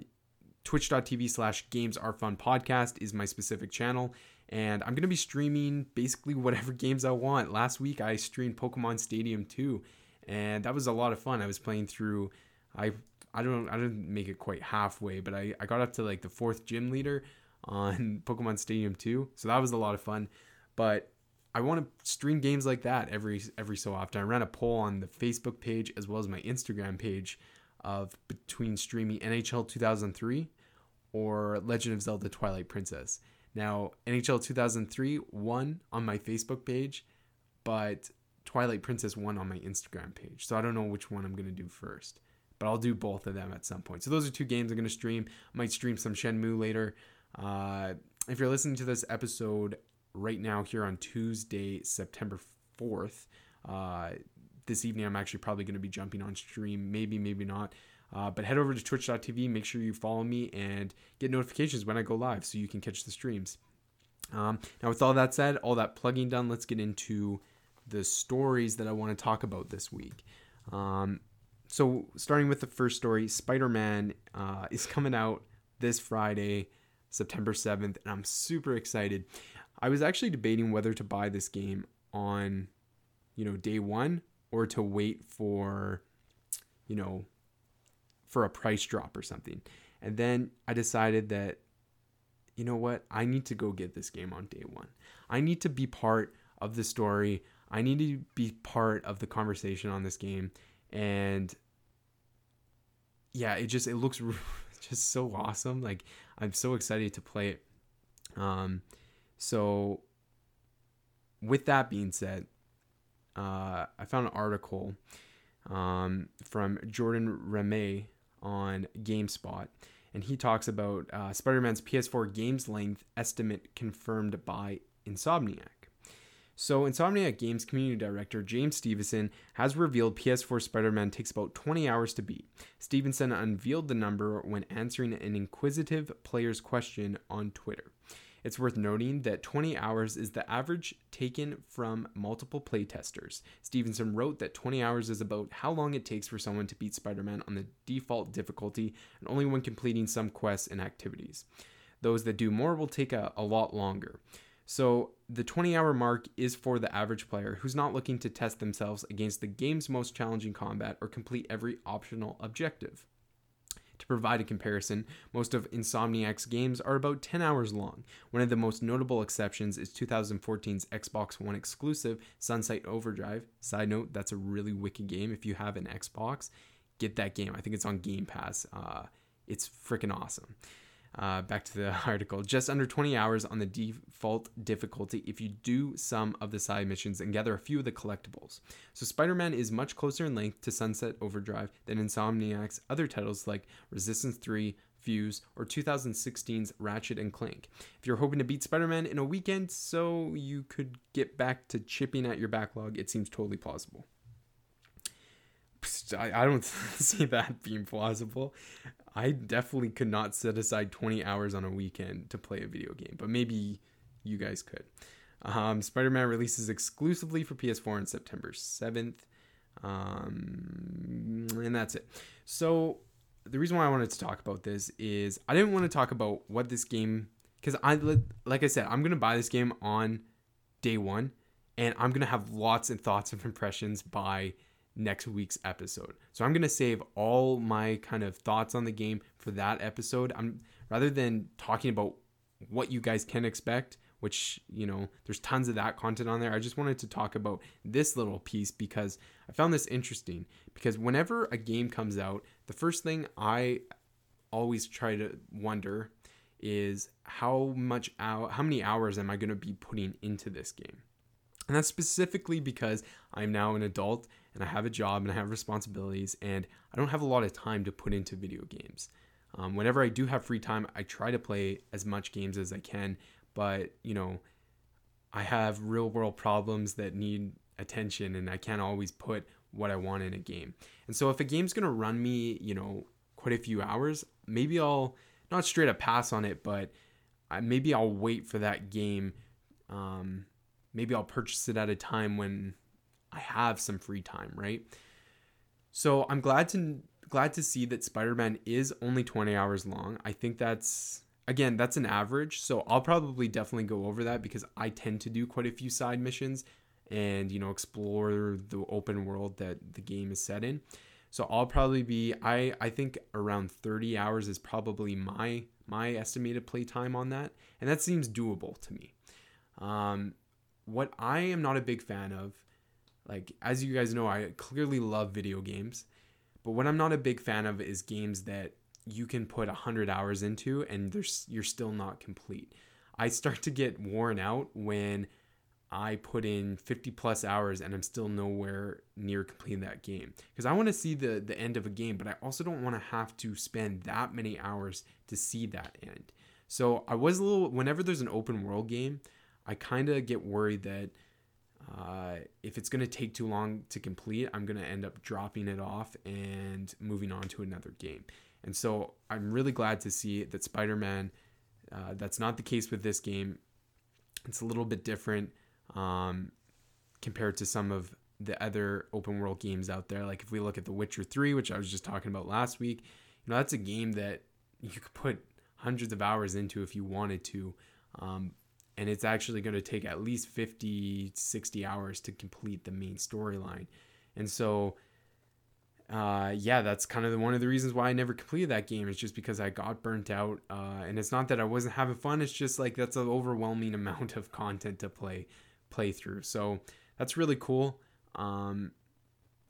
twitch.tv 0.65 1.31
slash 1.31 1.69
games 1.71 1.97
are 1.97 2.13
fun 2.13 2.37
podcast 2.37 3.01
is 3.01 3.15
my 3.15 3.25
specific 3.25 3.71
channel. 3.71 4.13
And 4.51 4.83
I'm 4.83 4.91
going 4.91 5.03
to 5.03 5.09
be 5.09 5.17
streaming 5.17 5.87
basically 5.95 6.35
whatever 6.47 6.73
games 6.73 7.05
I 7.05 7.13
want. 7.13 7.53
Last 7.53 7.81
week 7.81 8.01
I 8.01 8.17
streamed 8.17 8.57
Pokemon 8.57 9.01
Stadium 9.01 9.45
2, 9.45 9.83
and 10.29 10.65
that 10.65 10.75
was 10.75 10.87
a 10.87 10.93
lot 10.93 11.13
of 11.13 11.21
fun. 11.21 11.41
I 11.41 11.47
was 11.47 11.59
playing 11.59 11.87
through, 11.87 12.31
I 12.77 12.93
I 13.33 13.43
don't 13.43 13.69
I 13.69 13.77
didn't 13.77 14.13
make 14.13 14.29
it 14.29 14.39
quite 14.39 14.63
halfway, 14.63 15.21
but 15.21 15.35
I, 15.35 15.55
I 15.61 15.67
got 15.67 15.81
up 15.81 15.93
to 15.95 16.03
like 16.03 16.23
the 16.23 16.29
fourth 16.29 16.65
gym 16.67 16.91
leader 16.91 17.23
on 17.65 18.23
Pokemon 18.25 18.59
Stadium 18.59 18.95
2. 18.95 19.29
So 19.35 19.49
that 19.49 19.59
was 19.59 19.73
a 19.73 19.77
lot 19.77 19.95
of 19.95 20.03
fun. 20.03 20.29
But 20.77 21.11
I 21.55 21.61
want 21.61 21.81
to 21.81 22.11
stream 22.11 22.41
games 22.41 22.65
like 22.65 22.83
that 22.83 23.09
every 23.09 23.43
every 23.59 23.77
so 23.77 23.95
often. 23.95 24.21
I 24.21 24.25
ran 24.25 24.43
a 24.43 24.47
poll 24.47 24.79
on 24.79 25.01
the 25.01 25.07
Facebook 25.07 25.61
page 25.61 25.93
as 25.97 26.09
well 26.09 26.19
as 26.19 26.29
my 26.29 26.41
Instagram 26.41 26.99
page 26.99 27.39
of 27.83 28.17
between 28.29 28.77
streaming 28.77 29.19
NHL 29.21 29.67
2003 29.67 30.49
or 31.13 31.61
Legend 31.65 31.95
of 31.95 32.03
Zelda 32.03 32.29
Twilight 32.29 32.69
Princess. 32.69 33.21
Now, 33.55 33.93
NHL 34.07 34.43
2003 34.43 35.21
won 35.31 35.81
on 35.93 36.05
my 36.05 36.19
Facebook 36.19 36.65
page, 36.65 37.05
but 37.65 38.11
Twilight 38.45 38.83
Princess 38.83 39.17
won 39.17 39.39
on 39.39 39.49
my 39.49 39.59
Instagram 39.59 40.15
page. 40.15 40.47
So 40.47 40.57
I 40.57 40.63
don't 40.63 40.75
know 40.75 40.83
which 40.83 41.11
one 41.11 41.25
I'm 41.25 41.35
going 41.35 41.47
to 41.47 41.63
do 41.63 41.69
first 41.69 42.21
but 42.61 42.67
I'll 42.67 42.79
do 42.79 42.95
both 42.95 43.27
of 43.27 43.35
them 43.35 43.53
at 43.53 43.67
some 43.67 43.83
point. 43.83 44.05
So 44.05 44.11
those 44.11 44.29
are 44.29 44.31
two 44.31 44.45
games 44.45 44.71
I'm 44.71 44.77
going 44.77 44.87
to 44.87 44.93
stream. 44.93 45.25
I 45.53 45.59
might 45.59 45.73
stream 45.73 45.97
some 45.97 46.15
Shenmue 46.15 46.61
later. 46.61 46.95
Uh, 47.37 47.95
if 48.29 48.39
you're 48.39 48.51
listening 48.51 48.77
to 48.77 48.85
this 48.85 49.05
episode 49.09 49.79
right 50.13 50.39
now 50.39 50.63
here 50.63 50.85
on 50.85 50.99
Tuesday, 50.99 51.83
September 51.83 52.39
4th, 52.79 53.27
uh, 53.67 54.11
this 54.67 54.85
evening 54.85 55.07
I'm 55.07 55.17
actually 55.17 55.41
probably 55.41 55.65
going 55.65 55.75
to 55.75 55.81
be 55.81 55.89
jumping 55.89 56.23
on 56.23 56.37
stream. 56.37 56.93
Maybe, 56.93 57.19
maybe 57.19 57.47
not. 57.47 57.75
Uh, 58.13 58.31
but 58.31 58.45
head 58.45 58.59
over 58.59 58.75
to 58.75 58.83
twitch.tv, 58.83 59.49
make 59.49 59.65
sure 59.65 59.81
you 59.81 59.93
follow 59.93 60.25
me 60.25 60.51
and 60.53 60.95
get 61.19 61.31
notifications 61.31 61.85
when 61.85 61.97
I 61.97 62.03
go 62.03 62.15
live 62.15 62.45
so 62.45 62.59
you 62.59 62.67
can 62.69 62.81
catch 62.81 63.05
the 63.05 63.11
streams. 63.11 63.59
Um, 64.33 64.59
now, 64.83 64.89
with 64.89 65.03
all 65.03 65.15
that 65.15 65.35
said, 65.35 65.57
all 65.59 65.77
that 65.77 65.97
plugging 65.97 66.29
done, 66.29 66.49
let's 66.49 66.65
get 66.65 66.81
into 66.81 67.41
the 67.87 68.05
stories 68.05 68.77
that 68.77 68.87
I 68.87 68.93
want 68.93 69.17
to 69.17 69.23
talk 69.23 69.43
about 69.43 69.71
this 69.71 69.93
week. 69.93 70.25
Um, 70.73 71.21
so 71.69 72.07
starting 72.17 72.49
with 72.49 72.61
the 72.61 72.67
first 72.67 72.97
story, 72.97 73.29
Spider-Man 73.29 74.15
uh, 74.35 74.67
is 74.71 74.87
coming 74.87 75.15
out 75.15 75.43
this 75.79 75.99
Friday, 75.99 76.69
September 77.11 77.53
7th, 77.53 77.83
and 77.83 77.99
I'm 78.07 78.25
super 78.25 78.75
excited. 78.75 79.25
I 79.81 79.89
was 79.89 80.03
actually 80.03 80.31
debating 80.31 80.73
whether 80.73 80.93
to 80.93 81.05
buy 81.05 81.29
this 81.29 81.49
game 81.49 81.87
on, 82.13 82.69
you 83.37 83.45
know, 83.45 83.57
day 83.57 83.79
one 83.79 84.23
or 84.51 84.67
to 84.67 84.83
wait 84.83 85.25
for, 85.25 86.03
you 86.87 86.97
know, 86.97 87.25
for 88.31 88.45
a 88.45 88.51
price 88.51 88.85
drop 88.85 89.17
or 89.17 89.23
something. 89.23 89.61
And 90.01 90.17
then 90.17 90.51
I 90.67 90.73
decided 90.73 91.29
that, 91.29 91.59
you 92.57 92.65
know 92.65 92.77
what, 92.77 93.05
I 93.11 93.27
need 93.27 93.45
to 93.47 93.55
go 93.55 93.73
get 93.73 93.95
this 93.95 94.09
game 94.09 94.33
on 94.33 94.47
day 94.47 94.63
one. 94.67 94.89
I 95.29 95.41
need 95.41 95.61
to 95.63 95.69
be 95.69 95.87
part 95.87 96.35
of 96.63 96.77
the 96.77 96.85
story. 96.85 97.43
I 97.71 97.83
need 97.83 97.99
to 97.99 98.25
be 98.35 98.53
part 98.63 99.05
of 99.05 99.19
the 99.19 99.27
conversation 99.27 99.91
on 99.91 100.03
this 100.03 100.17
game 100.17 100.51
and 100.93 101.55
yeah, 103.33 103.55
it 103.55 103.67
just 103.67 103.87
it 103.87 103.97
looks 103.97 104.21
just 104.81 105.13
so 105.13 105.33
awesome. 105.35 105.83
Like 105.83 106.05
I'm 106.39 106.53
so 106.53 106.75
excited 106.75 107.13
to 107.15 107.21
play 107.21 107.51
it. 107.51 107.63
Um, 108.37 108.83
so 109.39 110.01
with 111.43 111.67
that 111.67 111.91
being 111.91 112.13
said, 112.13 112.47
uh, 113.37 113.87
I 113.99 114.05
found 114.07 114.27
an 114.27 114.33
article 114.35 114.95
um, 115.69 116.29
from 116.43 116.79
Jordan 116.89 117.41
Ramée 117.49 118.07
on 118.43 118.87
GameSpot, 119.03 119.69
and 120.15 120.25
he 120.25 120.37
talks 120.37 120.69
about 120.69 121.07
uh, 121.13 121.33
Spider-Man's 121.33 121.81
PS4 121.81 122.33
games 122.33 122.69
length 122.69 123.05
estimate 123.17 123.75
confirmed 123.75 124.45
by 124.45 124.81
Insomniac. 125.07 125.81
So, 126.63 126.83
Insomniac 126.83 127.39
Games 127.39 127.65
community 127.65 127.97
director 127.97 128.43
James 128.43 128.77
Stevenson 128.77 129.31
has 129.55 129.79
revealed 129.79 130.19
PS4 130.19 130.61
Spider 130.61 130.93
Man 130.93 131.11
takes 131.11 131.31
about 131.31 131.55
20 131.55 131.89
hours 131.89 132.13
to 132.13 132.23
beat. 132.23 132.51
Stevenson 132.79 133.33
unveiled 133.33 133.89
the 133.89 133.95
number 133.95 134.41
when 134.41 134.65
answering 134.65 135.15
an 135.15 135.35
inquisitive 135.35 136.13
player's 136.23 136.61
question 136.61 137.17
on 137.31 137.51
Twitter. 137.53 137.93
It's 138.43 138.59
worth 138.59 138.77
noting 138.77 139.23
that 139.23 139.43
20 139.43 139.77
hours 139.77 140.17
is 140.17 140.31
the 140.31 140.49
average 140.51 140.95
taken 141.11 141.63
from 141.69 142.09
multiple 142.15 142.61
playtesters. 142.61 143.43
Stevenson 143.63 144.15
wrote 144.15 144.39
that 144.39 144.55
20 144.55 144.83
hours 144.83 145.11
is 145.11 145.21
about 145.21 145.49
how 145.51 145.73
long 145.73 145.95
it 145.95 146.05
takes 146.05 146.29
for 146.29 146.39
someone 146.39 146.67
to 146.69 146.75
beat 146.75 146.95
Spider 146.95 147.23
Man 147.23 147.43
on 147.47 147.55
the 147.55 147.67
default 147.87 148.33
difficulty 148.33 148.95
and 149.21 149.29
only 149.29 149.45
when 149.45 149.61
completing 149.61 150.07
some 150.07 150.31
quests 150.31 150.69
and 150.69 150.81
activities. 150.81 151.45
Those 152.03 152.25
that 152.25 152.37
do 152.37 152.51
more 152.51 152.75
will 152.75 152.87
take 152.87 153.13
a, 153.13 153.33
a 153.37 153.43
lot 153.43 153.75
longer. 153.75 154.21
So 154.65 155.11
the 155.29 155.43
20 155.43 155.77
hour 155.77 155.93
mark 155.93 156.29
is 156.37 156.55
for 156.55 156.79
the 156.79 156.95
average 156.95 157.29
player 157.29 157.59
who's 157.61 157.75
not 157.75 157.93
looking 157.93 158.19
to 158.21 158.31
test 158.31 158.61
themselves 158.61 159.05
against 159.11 159.41
the 159.41 159.49
game's 159.49 159.89
most 159.89 160.15
challenging 160.15 160.53
combat 160.53 160.97
or 161.01 161.09
complete 161.09 161.47
every 161.51 161.79
optional 161.85 162.37
objective. 162.39 163.05
Provide 164.11 164.41
a 164.41 164.45
comparison, 164.45 165.07
most 165.33 165.55
of 165.55 165.71
Insomniac's 165.71 166.45
games 166.45 166.81
are 166.81 166.97
about 166.97 167.23
10 167.23 167.41
hours 167.41 167.73
long. 167.73 168.03
One 168.33 168.43
of 168.43 168.49
the 168.51 168.57
most 168.57 168.83
notable 168.83 169.23
exceptions 169.23 169.79
is 169.79 169.89
2014's 169.91 170.85
Xbox 170.87 171.39
One 171.39 171.55
exclusive 171.55 172.19
Sunset 172.41 172.85
Overdrive. 172.87 173.45
Side 173.61 173.89
note, 173.89 174.13
that's 174.13 174.33
a 174.33 174.37
really 174.37 174.73
wicked 174.73 175.07
game 175.07 175.33
if 175.33 175.47
you 175.47 175.55
have 175.55 175.77
an 175.77 175.85
Xbox. 175.85 176.51
get 176.99 177.15
that 177.15 177.37
game. 177.37 177.55
I 177.57 177.61
think 177.61 177.75
it's 177.75 177.85
on 177.85 177.99
Game 177.99 178.27
Pass. 178.27 178.67
Uh, 178.73 179.05
it's 179.47 179.69
freaking 179.69 180.13
awesome. 180.13 180.57
Uh, 181.19 181.43
back 181.43 181.65
to 181.65 181.75
the 181.75 181.93
article. 182.07 182.43
Just 182.43 182.71
under 182.71 182.87
20 182.87 183.17
hours 183.17 183.45
on 183.45 183.59
the 183.59 183.67
default 183.67 184.49
difficulty 184.65 185.25
if 185.27 185.41
you 185.41 185.49
do 185.49 185.97
some 185.97 186.37
of 186.41 186.53
the 186.53 186.61
side 186.61 186.87
missions 186.87 187.21
and 187.21 187.33
gather 187.33 187.53
a 187.53 187.59
few 187.59 187.81
of 187.81 187.85
the 187.85 187.93
collectibles. 187.93 188.61
So, 188.95 189.05
Spider 189.05 189.35
Man 189.35 189.53
is 189.53 189.73
much 189.73 189.97
closer 189.97 190.27
in 190.27 190.37
length 190.37 190.61
to 190.63 190.71
Sunset 190.71 191.17
Overdrive 191.21 191.73
than 191.87 191.99
Insomniac's 191.99 192.81
other 192.89 193.09
titles 193.09 193.49
like 193.49 193.67
Resistance 193.91 194.37
3, 194.37 194.77
Fuse, 195.01 195.43
or 195.57 195.65
2016's 195.65 196.73
Ratchet 196.79 197.19
and 197.19 197.33
Clank. 197.33 197.69
If 197.99 198.07
you're 198.07 198.17
hoping 198.17 198.39
to 198.39 198.45
beat 198.45 198.63
Spider 198.63 198.87
Man 198.87 199.07
in 199.07 199.19
a 199.19 199.25
weekend 199.25 199.71
so 199.71 200.33
you 200.35 200.63
could 200.65 200.99
get 201.13 201.37
back 201.37 201.67
to 201.69 201.81
chipping 201.81 202.25
at 202.25 202.39
your 202.39 202.49
backlog, 202.49 202.99
it 202.99 203.11
seems 203.11 203.29
totally 203.29 203.57
plausible. 203.57 204.07
I, 206.17 206.43
I 206.43 206.45
don't 206.45 206.65
see 206.65 207.25
that 207.27 207.63
being 207.63 207.85
plausible. 207.85 208.55
I 209.15 209.33
definitely 209.33 209.91
could 209.91 210.09
not 210.09 210.35
set 210.35 210.57
aside 210.57 210.93
20 210.93 211.25
hours 211.25 211.55
on 211.55 211.65
a 211.65 211.71
weekend 211.71 212.31
to 212.31 212.39
play 212.39 212.63
a 212.63 212.67
video 212.67 212.95
game, 212.95 213.17
but 213.19 213.29
maybe 213.29 213.81
you 214.23 214.39
guys 214.39 214.63
could. 214.63 214.85
Um, 215.43 215.83
Spider 215.83 216.11
Man 216.11 216.29
releases 216.29 216.69
exclusively 216.69 217.43
for 217.43 217.55
PS4 217.55 217.97
on 217.97 218.07
September 218.07 218.53
7th. 218.53 219.25
Um, 219.83 221.47
and 221.51 221.75
that's 221.75 221.95
it. 221.95 222.09
So, 222.45 222.99
the 223.47 223.59
reason 223.59 223.77
why 223.77 223.87
I 223.87 223.89
wanted 223.89 224.11
to 224.11 224.19
talk 224.19 224.41
about 224.41 224.63
this 224.63 224.91
is 224.99 225.41
I 225.49 225.55
didn't 225.55 225.73
want 225.73 225.85
to 225.85 225.89
talk 225.89 226.11
about 226.11 226.43
what 226.49 226.69
this 226.69 226.85
game, 226.85 227.29
because 227.61 227.75
I, 227.83 227.99
like 228.45 228.63
I 228.63 228.67
said, 228.67 228.87
I'm 228.89 229.01
going 229.01 229.11
to 229.11 229.17
buy 229.17 229.37
this 229.37 229.49
game 229.49 229.73
on 229.81 230.21
day 230.83 230.99
one, 230.99 231.33
and 231.79 231.95
I'm 231.99 232.11
going 232.11 232.21
to 232.21 232.27
have 232.27 232.51
lots 232.51 232.91
and 232.91 233.01
thoughts 233.01 233.33
and 233.33 233.43
impressions 233.45 234.03
by 234.03 234.53
next 234.97 235.27
week's 235.27 235.59
episode. 235.65 236.15
So 236.33 236.45
I'm 236.45 236.53
going 236.53 236.63
to 236.63 236.69
save 236.69 237.03
all 237.15 237.59
my 237.59 237.97
kind 238.03 238.23
of 238.23 238.37
thoughts 238.37 238.75
on 238.75 238.85
the 238.85 238.93
game 238.93 239.21
for 239.39 239.51
that 239.53 239.81
episode. 239.81 240.33
I'm 240.37 240.61
rather 240.91 241.11
than 241.11 241.49
talking 241.59 241.91
about 241.91 242.15
what 242.69 242.93
you 242.93 243.01
guys 243.01 243.25
can 243.25 243.45
expect, 243.45 243.97
which, 244.21 244.61
you 244.69 244.87
know, 244.87 245.09
there's 245.25 245.41
tons 245.41 245.69
of 245.69 245.77
that 245.77 245.97
content 245.97 246.29
on 246.29 246.41
there. 246.41 246.53
I 246.53 246.59
just 246.59 246.77
wanted 246.77 246.99
to 246.99 247.07
talk 247.07 247.35
about 247.35 247.63
this 247.85 248.17
little 248.17 248.41
piece 248.41 248.71
because 248.71 249.19
I 249.49 249.53
found 249.53 249.73
this 249.73 249.87
interesting 249.87 250.47
because 250.75 250.99
whenever 250.99 251.47
a 251.47 251.57
game 251.57 251.89
comes 251.89 252.19
out, 252.19 252.45
the 252.67 252.73
first 252.73 253.03
thing 253.03 253.27
I 253.39 253.81
always 254.53 254.87
try 254.87 255.17
to 255.17 255.39
wonder 255.53 256.11
is 256.63 257.09
how 257.23 257.73
much 257.77 258.11
how 258.19 258.63
many 258.63 258.83
hours 258.83 259.19
am 259.19 259.31
I 259.31 259.37
going 259.37 259.49
to 259.49 259.55
be 259.55 259.73
putting 259.73 260.15
into 260.21 260.51
this 260.51 260.73
game? 260.73 260.99
And 261.69 261.77
that's 261.77 261.89
specifically 261.89 262.61
because 262.61 263.03
I'm 263.33 263.53
now 263.53 263.75
an 263.77 263.83
adult 263.83 264.27
and 264.55 264.63
I 264.63 264.67
have 264.67 264.87
a 264.87 264.91
job 264.91 265.23
and 265.23 265.31
I 265.31 265.35
have 265.35 265.51
responsibilities 265.51 266.37
and 266.43 266.67
I 266.93 266.97
don't 266.97 267.09
have 267.09 267.23
a 267.23 267.27
lot 267.27 267.45
of 267.45 267.53
time 267.53 267.85
to 267.85 267.93
put 267.93 268.13
into 268.13 268.37
video 268.37 268.65
games. 268.65 269.09
Um, 269.57 269.75
whenever 269.75 270.03
I 270.03 270.09
do 270.09 270.27
have 270.27 270.45
free 270.45 270.61
time, 270.61 270.87
I 270.95 271.03
try 271.03 271.31
to 271.31 271.39
play 271.39 271.81
as 271.93 272.07
much 272.07 272.33
games 272.33 272.59
as 272.59 272.73
I 272.73 272.79
can, 272.79 273.17
but 273.55 273.91
you 274.03 274.15
know, 274.15 274.39
I 275.33 275.43
have 275.43 275.83
real 275.83 276.11
world 276.11 276.37
problems 276.37 276.95
that 276.95 277.15
need 277.15 277.53
attention 277.79 278.35
and 278.37 278.51
I 278.51 278.57
can't 278.57 278.81
always 278.81 279.11
put 279.11 279.47
what 279.73 279.91
I 279.91 279.97
want 279.97 280.23
in 280.23 280.35
a 280.35 280.39
game. 280.39 280.75
And 281.07 281.15
so 281.15 281.31
if 281.31 281.41
a 281.41 281.45
game's 281.45 281.73
going 281.73 281.85
to 281.85 281.91
run 281.91 282.21
me, 282.21 282.59
you 282.61 282.75
know, 282.75 283.07
quite 283.37 283.55
a 283.55 283.59
few 283.59 283.81
hours, 283.81 284.25
maybe 284.47 284.79
I'll 284.79 285.17
not 285.51 285.65
straight 285.65 285.89
up 285.89 285.99
pass 285.99 286.33
on 286.33 286.45
it, 286.45 286.63
but 286.63 286.93
I, 287.51 287.61
maybe 287.61 287.95
I'll 287.95 288.11
wait 288.11 288.47
for 288.47 288.59
that 288.59 288.91
game 288.91 289.33
um, 289.91 290.47
maybe 290.95 291.15
I'll 291.15 291.25
purchase 291.25 291.69
it 291.69 291.77
at 291.77 291.91
a 291.91 291.97
time 291.97 292.37
when 292.37 292.75
I 293.33 293.39
have 293.39 293.81
some 293.81 293.99
free 293.99 294.23
time, 294.23 294.53
right? 294.55 294.83
So 295.93 296.27
I'm 296.29 296.41
glad 296.41 296.69
to 296.71 297.01
glad 297.29 297.53
to 297.55 297.63
see 297.63 297.85
that 297.87 298.03
Spider-Man 298.03 298.59
is 298.67 298.93
only 299.01 299.23
20 299.23 299.55
hours 299.55 299.87
long. 299.87 300.19
I 300.25 300.33
think 300.33 300.59
that's 300.59 301.23
again, 301.49 301.77
that's 301.77 301.97
an 301.97 302.07
average. 302.07 302.61
So 302.61 302.85
I'll 302.87 303.01
probably 303.01 303.49
definitely 303.49 303.85
go 303.85 304.07
over 304.07 304.25
that 304.25 304.43
because 304.43 304.65
I 304.77 304.89
tend 304.89 305.21
to 305.23 305.31
do 305.31 305.47
quite 305.47 305.67
a 305.67 305.73
few 305.73 305.91
side 305.91 306.21
missions 306.21 306.65
and, 307.11 307.51
you 307.51 307.59
know, 307.59 307.71
explore 307.71 308.57
the 308.69 308.85
open 308.89 309.25
world 309.25 309.57
that 309.59 309.79
the 309.95 310.01
game 310.01 310.31
is 310.31 310.43
set 310.43 310.63
in. 310.63 310.81
So 311.31 311.47
I'll 311.49 311.67
probably 311.67 312.03
be 312.03 312.35
I 312.43 312.75
I 312.81 312.91
think 312.91 313.19
around 313.35 313.71
30 313.71 314.19
hours 314.19 314.49
is 314.49 314.59
probably 314.59 315.15
my 315.15 315.65
my 315.87 316.15
estimated 316.15 316.67
play 316.67 316.85
time 316.85 317.17
on 317.17 317.31
that, 317.31 317.53
and 317.81 317.89
that 317.91 318.01
seems 318.01 318.29
doable 318.29 318.81
to 318.83 318.95
me. 318.95 319.13
Um, 319.79 320.35
what 320.85 321.13
I 321.19 321.41
am 321.41 321.63
not 321.63 321.77
a 321.77 321.81
big 321.81 322.03
fan 322.03 322.33
of, 322.33 322.53
like 323.31 323.53
as 323.63 323.85
you 323.85 323.95
guys 323.95 324.13
know, 324.13 324.27
I 324.27 324.51
clearly 324.57 324.99
love 324.99 325.31
video 325.31 325.61
games, 325.61 326.05
but 326.65 326.73
what 326.73 326.87
I'm 326.87 326.97
not 326.97 327.13
a 327.13 327.19
big 327.19 327.41
fan 327.41 327.65
of 327.65 327.81
is 327.81 328.03
games 328.03 328.43
that 328.43 328.73
you 329.07 329.27
can 329.27 329.47
put 329.47 329.69
100 329.69 330.11
hours 330.11 330.43
into 330.43 330.85
and 330.91 331.13
there's 331.13 331.47
you're 331.49 331.63
still 331.63 331.93
not 331.93 332.19
complete. 332.19 332.75
I 333.19 333.29
start 333.29 333.63
to 333.63 333.71
get 333.71 334.01
worn 334.01 334.39
out 334.39 334.69
when 334.75 335.29
I 335.93 336.17
put 336.17 336.45
in 336.45 336.77
50 336.77 337.11
plus 337.13 337.45
hours 337.45 337.81
and 337.81 337.95
I'm 337.95 338.03
still 338.03 338.29
nowhere 338.29 339.03
near 339.17 339.45
completing 339.45 339.81
that 339.81 340.03
game 340.03 340.35
because 340.53 340.67
I 340.67 340.73
want 340.73 340.89
to 340.89 340.93
see 340.93 341.15
the 341.15 341.41
the 341.41 341.59
end 341.59 341.77
of 341.77 341.87
a 341.87 341.91
game, 341.91 342.17
but 342.17 342.27
I 342.27 342.35
also 342.43 342.65
don't 342.65 342.83
want 342.83 342.97
to 342.97 343.11
have 343.11 343.37
to 343.39 343.55
spend 343.55 344.03
that 344.03 344.35
many 344.35 344.59
hours 344.59 345.05
to 345.29 345.37
see 345.37 345.67
that 345.67 345.99
end. 346.03 346.33
So 346.67 347.05
I 347.07 347.15
was 347.15 347.39
a 347.39 347.45
little 347.45 347.71
whenever 347.71 348.03
there's 348.03 348.21
an 348.21 348.29
open 348.29 348.65
world 348.65 348.89
game, 348.89 349.21
I 349.67 349.75
kind 349.75 350.09
of 350.09 350.27
get 350.27 350.45
worried 350.45 350.83
that 350.83 351.11
uh, 351.89 352.37
if 352.63 352.79
it's 352.79 352.89
going 352.89 353.01
to 353.01 353.07
take 353.07 353.35
too 353.35 353.47
long 353.47 353.83
to 353.89 353.99
complete, 353.99 354.49
I'm 354.53 354.67
going 354.67 354.79
to 354.79 354.87
end 354.87 355.05
up 355.05 355.21
dropping 355.23 355.69
it 355.69 355.81
off 355.81 356.15
and 356.25 356.93
moving 357.01 357.33
on 357.33 357.43
to 357.43 357.63
another 357.63 357.91
game. 357.99 358.25
And 358.65 358.77
so 358.77 359.15
I'm 359.31 359.51
really 359.51 359.73
glad 359.73 360.01
to 360.03 360.11
see 360.11 360.45
that 360.45 360.63
Spider 360.63 360.97
Man, 360.97 361.31
uh, 361.91 362.15
that's 362.15 362.39
not 362.39 362.57
the 362.57 362.63
case 362.63 362.91
with 362.91 363.03
this 363.03 363.21
game. 363.21 363.59
It's 364.47 364.61
a 364.61 364.65
little 364.65 364.85
bit 364.85 365.05
different 365.05 365.51
um, 365.95 366.53
compared 367.23 367.57
to 367.59 367.67
some 367.67 367.91
of 367.91 368.15
the 368.39 368.63
other 368.63 369.07
open 369.13 369.39
world 369.39 369.61
games 369.61 369.91
out 369.91 370.09
there. 370.09 370.25
Like 370.25 370.43
if 370.43 370.51
we 370.51 370.61
look 370.61 370.79
at 370.79 370.85
The 370.85 370.93
Witcher 370.93 371.25
3, 371.25 371.55
which 371.55 371.71
I 371.71 371.79
was 371.79 371.91
just 371.91 372.05
talking 372.05 372.31
about 372.31 372.47
last 372.47 372.81
week, 372.81 373.03
you 373.03 373.51
know, 373.51 373.57
that's 373.57 373.73
a 373.73 373.79
game 373.79 374.13
that 374.13 374.43
you 374.81 374.91
could 374.91 375.13
put 375.15 375.45
hundreds 375.77 376.13
of 376.13 376.23
hours 376.23 376.55
into 376.55 376.83
if 376.83 376.95
you 376.95 377.05
wanted 377.05 377.45
to. 377.45 377.75
Um, 378.19 378.53
and 378.97 379.09
it's 379.09 379.25
actually 379.25 379.61
going 379.61 379.75
to 379.75 379.83
take 379.83 380.05
at 380.05 380.23
least 380.23 380.49
50 380.49 381.33
60 381.35 381.87
hours 381.87 382.21
to 382.21 382.33
complete 382.33 382.85
the 382.85 382.91
main 382.91 383.17
storyline 383.17 383.87
and 384.37 384.49
so 384.49 384.97
uh, 386.11 386.53
yeah 386.57 386.83
that's 386.83 387.07
kind 387.07 387.25
of 387.25 387.31
the, 387.31 387.39
one 387.39 387.55
of 387.55 387.61
the 387.61 387.69
reasons 387.69 387.93
why 387.93 388.09
i 388.09 388.13
never 388.13 388.35
completed 388.35 388.69
that 388.71 388.87
game 388.87 389.09
is 389.09 389.17
just 389.17 389.35
because 389.35 389.61
i 389.61 389.71
got 389.71 390.03
burnt 390.03 390.31
out 390.31 390.61
uh, 390.71 391.03
and 391.07 391.19
it's 391.19 391.33
not 391.33 391.49
that 391.49 391.61
i 391.61 391.65
wasn't 391.65 391.95
having 391.95 392.17
fun 392.17 392.43
it's 392.43 392.53
just 392.53 392.79
like 392.79 392.97
that's 392.97 393.17
an 393.17 393.29
overwhelming 393.29 393.95
amount 394.01 394.37
of 394.37 394.51
content 394.51 394.99
to 394.99 395.09
play 395.09 395.47
play 395.89 396.13
through 396.13 396.43
so 396.43 396.81
that's 397.17 397.37
really 397.37 397.57
cool 397.57 398.01
um, 398.37 398.93